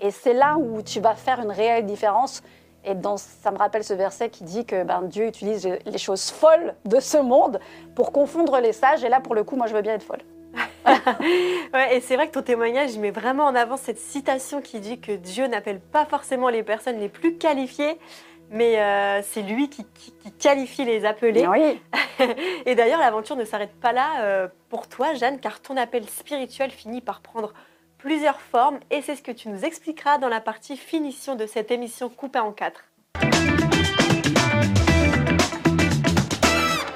Et 0.00 0.10
c'est 0.10 0.34
là 0.34 0.56
où 0.56 0.82
tu 0.82 1.00
vas 1.00 1.14
faire 1.14 1.40
une 1.40 1.50
réelle 1.50 1.86
différence. 1.86 2.42
Et 2.88 2.94
dans, 2.94 3.18
ça 3.18 3.50
me 3.50 3.58
rappelle 3.58 3.84
ce 3.84 3.92
verset 3.92 4.30
qui 4.30 4.44
dit 4.44 4.64
que 4.64 4.82
ben, 4.82 5.02
Dieu 5.02 5.26
utilise 5.26 5.68
les 5.84 5.98
choses 5.98 6.30
folles 6.30 6.74
de 6.86 7.00
ce 7.00 7.18
monde 7.18 7.60
pour 7.94 8.12
confondre 8.12 8.58
les 8.60 8.72
sages. 8.72 9.04
Et 9.04 9.10
là, 9.10 9.20
pour 9.20 9.34
le 9.34 9.44
coup, 9.44 9.56
moi, 9.56 9.66
je 9.66 9.74
veux 9.74 9.82
bien 9.82 9.94
être 9.94 10.02
folle. 10.02 10.22
ouais, 11.74 11.96
et 11.96 12.00
c'est 12.00 12.16
vrai 12.16 12.28
que 12.28 12.32
ton 12.32 12.42
témoignage 12.42 12.96
met 12.96 13.10
vraiment 13.10 13.44
en 13.44 13.54
avant 13.54 13.76
cette 13.76 13.98
citation 13.98 14.62
qui 14.62 14.80
dit 14.80 14.98
que 14.98 15.12
Dieu 15.12 15.46
n'appelle 15.46 15.80
pas 15.80 16.06
forcément 16.06 16.48
les 16.48 16.62
personnes 16.62 16.98
les 16.98 17.10
plus 17.10 17.36
qualifiées, 17.36 17.98
mais 18.50 18.80
euh, 18.80 19.20
c'est 19.22 19.42
lui 19.42 19.68
qui, 19.68 19.84
qui, 19.84 20.12
qui, 20.12 20.32
qualifie 20.32 20.86
les 20.86 21.04
appelés. 21.04 21.46
Oui. 21.46 21.80
et 22.66 22.74
d'ailleurs, 22.74 23.00
l'aventure 23.00 23.36
ne 23.36 23.44
s'arrête 23.44 23.74
pas 23.80 23.92
là 23.92 24.22
euh, 24.22 24.48
pour 24.70 24.88
toi, 24.88 25.12
Jeanne, 25.12 25.38
car 25.38 25.60
ton 25.60 25.76
appel 25.76 26.08
spirituel 26.08 26.70
finit 26.70 27.02
par 27.02 27.20
prendre 27.20 27.52
plusieurs 27.98 28.40
formes, 28.40 28.78
et 28.90 29.02
c'est 29.02 29.16
ce 29.16 29.22
que 29.22 29.32
tu 29.32 29.48
nous 29.48 29.64
expliqueras 29.64 30.18
dans 30.18 30.28
la 30.28 30.40
partie 30.40 30.76
finition 30.76 31.34
de 31.34 31.46
cette 31.46 31.72
émission 31.72 32.08
coupée 32.08 32.38
en 32.38 32.52
quatre. 32.52 32.84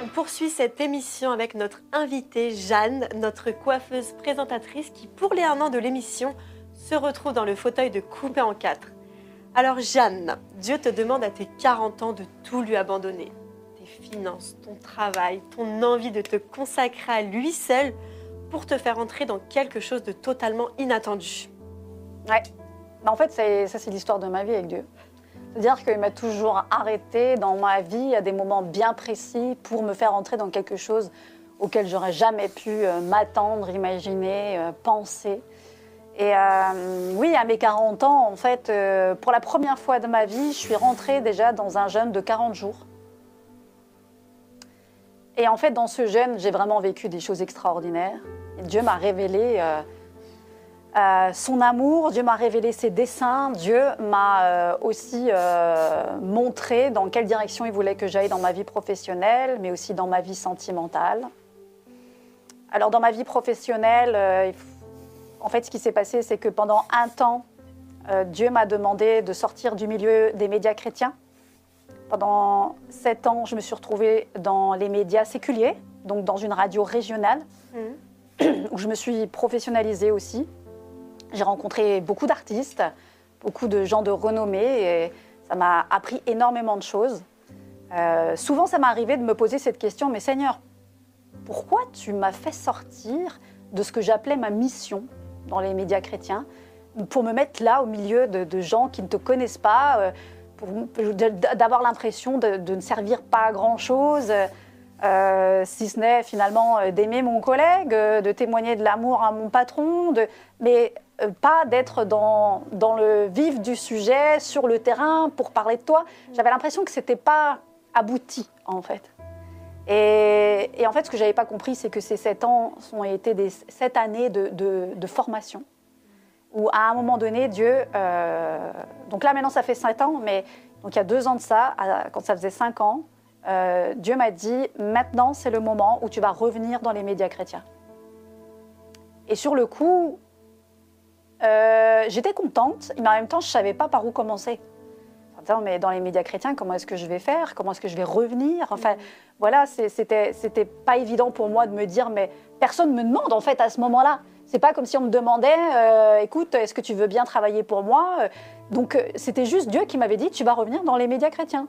On 0.01 0.07
poursuit 0.13 0.49
cette 0.49 0.79
émission 0.79 1.31
avec 1.31 1.55
notre 1.55 1.81
invitée 1.91 2.55
Jeanne, 2.55 3.07
notre 3.15 3.51
coiffeuse 3.51 4.13
présentatrice 4.13 4.89
qui, 4.91 5.07
pour 5.07 5.33
les 5.33 5.43
un 5.43 5.59
an 5.59 5.69
de 5.69 5.77
l'émission, 5.77 6.35
se 6.73 6.95
retrouve 6.95 7.33
dans 7.33 7.45
le 7.45 7.55
fauteuil 7.55 7.91
de 7.91 7.99
coupé 7.99 8.41
en 8.41 8.53
quatre. 8.53 8.87
Alors 9.55 9.79
Jeanne, 9.79 10.39
Dieu 10.55 10.79
te 10.79 10.89
demande 10.89 11.23
à 11.23 11.29
tes 11.29 11.47
40 11.59 12.01
ans 12.01 12.13
de 12.13 12.23
tout 12.43 12.61
lui 12.61 12.77
abandonner. 12.77 13.31
Tes 13.77 13.85
finances, 13.85 14.55
ton 14.63 14.75
travail, 14.75 15.41
ton 15.55 15.83
envie 15.83 16.11
de 16.11 16.21
te 16.21 16.37
consacrer 16.37 17.11
à 17.11 17.21
lui 17.21 17.51
seul 17.51 17.93
pour 18.53 18.67
te 18.67 18.77
faire 18.77 18.99
entrer 18.99 19.25
dans 19.25 19.39
quelque 19.39 19.79
chose 19.79 20.03
de 20.03 20.11
totalement 20.11 20.67
inattendu. 20.77 21.49
Ouais. 22.29 22.43
Bah, 23.03 23.11
en 23.11 23.15
fait, 23.15 23.31
ça 23.31 23.79
c'est 23.79 23.89
l'histoire 23.89 24.19
de 24.19 24.27
ma 24.27 24.43
vie 24.43 24.53
avec 24.53 24.67
Dieu. 24.67 24.85
C'est-à-dire 25.51 25.83
qu'il 25.83 25.97
m'a 25.97 26.11
toujours 26.11 26.63
arrêté 26.69 27.33
dans 27.33 27.55
ma 27.55 27.81
vie 27.81 28.15
à 28.15 28.21
des 28.21 28.31
moments 28.31 28.61
bien 28.61 28.93
précis 28.93 29.57
pour 29.63 29.81
me 29.81 29.95
faire 29.95 30.13
entrer 30.13 30.37
dans 30.37 30.51
quelque 30.51 30.75
chose 30.75 31.11
auquel 31.57 31.87
j'aurais 31.87 32.11
jamais 32.11 32.47
pu 32.47 32.69
euh, 32.69 33.01
m'attendre, 33.01 33.71
imaginer, 33.71 34.59
euh, 34.59 34.71
penser. 34.83 35.41
Et 36.19 36.35
euh, 36.35 37.13
oui, 37.15 37.35
à 37.35 37.45
mes 37.45 37.57
40 37.57 38.03
ans, 38.03 38.27
en 38.27 38.35
fait, 38.35 38.71
pour 39.19 39.31
la 39.31 39.39
première 39.39 39.79
fois 39.79 39.99
de 39.99 40.05
ma 40.05 40.25
vie, 40.25 40.53
je 40.53 40.57
suis 40.59 40.75
rentrée 40.75 41.21
déjà 41.21 41.53
dans 41.53 41.79
un 41.79 41.87
jeûne 41.87 42.11
de 42.11 42.19
40 42.21 42.53
jours. 42.53 42.85
Et 45.37 45.47
en 45.47 45.57
fait, 45.57 45.71
dans 45.71 45.87
ce 45.87 46.05
jeûne, 46.05 46.37
j'ai 46.37 46.51
vraiment 46.51 46.79
vécu 46.79 47.09
des 47.09 47.19
choses 47.19 47.41
extraordinaires. 47.41 48.19
Dieu 48.61 48.81
m'a 48.81 48.95
révélé 48.95 49.55
euh, 49.57 49.81
euh, 50.95 51.33
son 51.33 51.59
amour, 51.61 52.11
Dieu 52.11 52.23
m'a 52.23 52.35
révélé 52.35 52.71
ses 52.71 52.89
desseins, 52.89 53.51
Dieu 53.51 53.81
m'a 53.99 54.45
euh, 54.45 54.77
aussi 54.81 55.29
montré 56.21 56.91
dans 56.91 57.09
quelle 57.09 57.25
direction 57.25 57.65
il 57.65 57.71
voulait 57.71 57.95
que 57.95 58.07
j'aille 58.07 58.29
dans 58.29 58.39
ma 58.39 58.51
vie 58.51 58.63
professionnelle, 58.63 59.57
mais 59.59 59.71
aussi 59.71 59.93
dans 59.93 60.07
ma 60.07 60.21
vie 60.21 60.35
sentimentale. 60.35 61.27
Alors 62.71 62.89
dans 62.89 62.99
ma 62.99 63.11
vie 63.11 63.23
professionnelle, 63.23 64.53
en 65.39 65.49
fait 65.49 65.65
ce 65.65 65.71
qui 65.71 65.79
s'est 65.79 65.91
passé, 65.91 66.21
c'est 66.21 66.37
que 66.37 66.49
pendant 66.49 66.83
un 66.91 67.07
temps, 67.07 67.45
Dieu 68.27 68.49
m'a 68.49 68.65
demandé 68.65 69.21
de 69.21 69.31
sortir 69.31 69.75
du 69.75 69.87
milieu 69.87 70.31
des 70.33 70.47
médias 70.47 70.73
chrétiens. 70.73 71.13
Pendant 72.09 72.75
sept 72.89 73.27
ans, 73.27 73.45
je 73.45 73.55
me 73.55 73.61
suis 73.61 73.75
retrouvée 73.75 74.27
dans 74.39 74.73
les 74.73 74.89
médias 74.89 75.25
séculiers, 75.25 75.75
donc 76.03 76.25
dans 76.25 76.37
une 76.37 76.53
radio 76.53 76.83
régionale 76.83 77.41
où 78.71 78.77
je 78.77 78.87
me 78.87 78.95
suis 78.95 79.27
professionnalisée 79.27 80.11
aussi. 80.11 80.47
J'ai 81.33 81.43
rencontré 81.43 82.01
beaucoup 82.01 82.27
d'artistes, 82.27 82.83
beaucoup 83.41 83.67
de 83.67 83.83
gens 83.83 84.01
de 84.01 84.11
renommée 84.11 84.81
et 84.81 85.11
ça 85.47 85.55
m'a 85.55 85.85
appris 85.89 86.21
énormément 86.27 86.77
de 86.77 86.83
choses. 86.83 87.23
Euh, 87.93 88.35
souvent, 88.35 88.65
ça 88.65 88.79
m'est 88.79 88.87
arrivé 88.87 89.17
de 89.17 89.23
me 89.23 89.35
poser 89.35 89.59
cette 89.59 89.77
question, 89.77 90.09
mais 90.09 90.19
Seigneur, 90.19 90.59
pourquoi 91.45 91.81
tu 91.91 92.13
m'as 92.13 92.31
fait 92.31 92.51
sortir 92.51 93.39
de 93.71 93.83
ce 93.83 93.91
que 93.91 94.01
j'appelais 94.01 94.37
ma 94.37 94.49
mission 94.49 95.03
dans 95.47 95.59
les 95.59 95.73
médias 95.73 96.01
chrétiens 96.01 96.45
pour 97.09 97.23
me 97.23 97.33
mettre 97.33 97.63
là 97.63 97.81
au 97.81 97.87
milieu 97.87 98.27
de, 98.27 98.61
gens 98.61 98.87
qui 98.87 99.01
ne 99.01 99.07
te 99.07 99.17
connaissent 99.17 99.57
pas, 99.57 99.97
euh, 99.99 100.11
d'avoir 101.55 101.81
l'impression 101.81 102.37
de, 102.37 102.57
de 102.57 102.75
ne 102.75 102.81
servir 102.81 103.21
pas 103.23 103.45
à 103.47 103.51
grand-chose 103.51 104.31
euh, 105.03 105.63
si 105.65 105.89
ce 105.89 105.99
n'est 105.99 106.23
finalement 106.23 106.79
euh, 106.79 106.91
d'aimer 106.91 107.21
mon 107.21 107.41
collègue, 107.41 107.93
euh, 107.93 108.21
de 108.21 108.31
témoigner 108.31 108.77
de 108.77 108.83
l'amour 108.83 109.21
à 109.21 109.33
mon 109.33 109.49
patron, 109.49 110.13
mais 110.61 110.93
pas 111.41 111.65
d'être 111.65 112.05
dans, 112.05 112.63
le 112.71 113.27
vif 113.27 113.59
du 113.59 113.75
sujet, 113.75 114.39
sur 114.39 114.65
le 114.65 114.79
terrain, 114.79 115.29
pour 115.29 115.51
parler 115.51 115.75
de 115.75 115.81
toi. 115.81 116.05
J'avais 116.33 116.49
l'impression 116.49 116.85
que 116.85 116.91
c'était 116.91 117.17
pas 117.17 117.59
abouti, 117.93 118.49
en 118.65 118.81
fait. 118.81 119.11
Et, 119.87 120.87
en 120.87 120.91
fait, 120.93 121.05
ce 121.05 121.11
que 121.11 121.17
j'avais 121.17 121.33
pas 121.33 121.45
compris, 121.45 121.75
c'est 121.75 121.89
que 121.89 121.99
ces 121.99 122.17
sept 122.17 122.43
ans 122.45 122.73
ont 122.93 123.03
été 123.03 123.33
des 123.33 123.49
sept 123.49 123.97
années 123.97 124.29
de, 124.29 125.07
formation, 125.07 125.63
où 126.53 126.69
à 126.71 126.89
un 126.89 126.93
moment 126.93 127.17
donné, 127.17 127.47
Dieu... 127.47 127.85
donc 129.09 129.23
là, 129.23 129.33
maintenant, 129.33 129.49
ça 129.49 129.63
fait 129.63 129.75
sept 129.75 130.01
ans, 130.01 130.19
mais 130.23 130.45
il 130.89 130.95
y 130.95 130.99
a 130.99 131.03
deux 131.03 131.27
ans 131.27 131.35
de 131.35 131.41
ça, 131.41 131.75
quand 132.11 132.21
ça 132.21 132.35
faisait 132.35 132.49
cinq 132.49 132.81
ans, 132.81 133.03
euh, 133.47 133.93
Dieu 133.95 134.15
m'a 134.15 134.31
dit, 134.31 134.67
maintenant 134.79 135.33
c'est 135.33 135.49
le 135.49 135.59
moment 135.59 135.99
où 136.01 136.09
tu 136.09 136.21
vas 136.21 136.31
revenir 136.31 136.79
dans 136.81 136.91
les 136.91 137.03
médias 137.03 137.29
chrétiens. 137.29 137.63
Et 139.27 139.35
sur 139.35 139.55
le 139.55 139.65
coup, 139.65 140.19
euh, 141.43 142.05
j'étais 142.07 142.33
contente, 142.33 142.91
mais 142.99 143.07
en 143.07 143.13
même 143.13 143.27
temps, 143.27 143.41
je 143.41 143.47
ne 143.47 143.51
savais 143.51 143.73
pas 143.73 143.87
par 143.87 144.05
où 144.05 144.11
commencer. 144.11 144.59
Attends, 145.39 145.61
mais 145.61 145.77
dans 145.77 145.89
les 145.89 145.99
médias 145.99 146.23
chrétiens, 146.23 146.55
comment 146.55 146.73
est-ce 146.73 146.85
que 146.85 146.95
je 146.95 147.05
vais 147.05 147.19
faire? 147.19 147.53
Comment 147.53 147.71
est-ce 147.71 147.81
que 147.81 147.89
je 147.89 147.97
vais 147.97 148.03
revenir? 148.03 148.67
Enfin, 148.69 148.95
voilà, 149.39 149.65
c'était 149.65 150.65
pas 150.85 150.97
évident 150.97 151.31
pour 151.31 151.49
moi 151.49 151.67
de 151.67 151.73
me 151.73 151.85
dire, 151.85 152.09
mais 152.09 152.31
personne 152.59 152.93
me 152.93 153.03
demande 153.03 153.33
en 153.33 153.41
fait 153.41 153.59
à 153.59 153.69
ce 153.69 153.81
moment-là. 153.81 154.19
C'est 154.45 154.59
pas 154.59 154.73
comme 154.73 154.85
si 154.85 154.97
on 154.97 155.01
me 155.01 155.09
demandait, 155.09 155.47
euh, 155.75 156.19
écoute, 156.19 156.55
est-ce 156.55 156.73
que 156.73 156.81
tu 156.81 156.93
veux 156.93 157.07
bien 157.07 157.25
travailler 157.25 157.63
pour 157.63 157.83
moi? 157.83 158.29
Donc 158.71 158.97
c'était 159.15 159.45
juste 159.45 159.69
Dieu 159.69 159.85
qui 159.85 159.97
m'avait 159.97 160.17
dit, 160.17 160.29
tu 160.31 160.43
vas 160.43 160.53
revenir 160.53 160.83
dans 160.83 160.95
les 160.95 161.07
médias 161.07 161.29
chrétiens. 161.29 161.67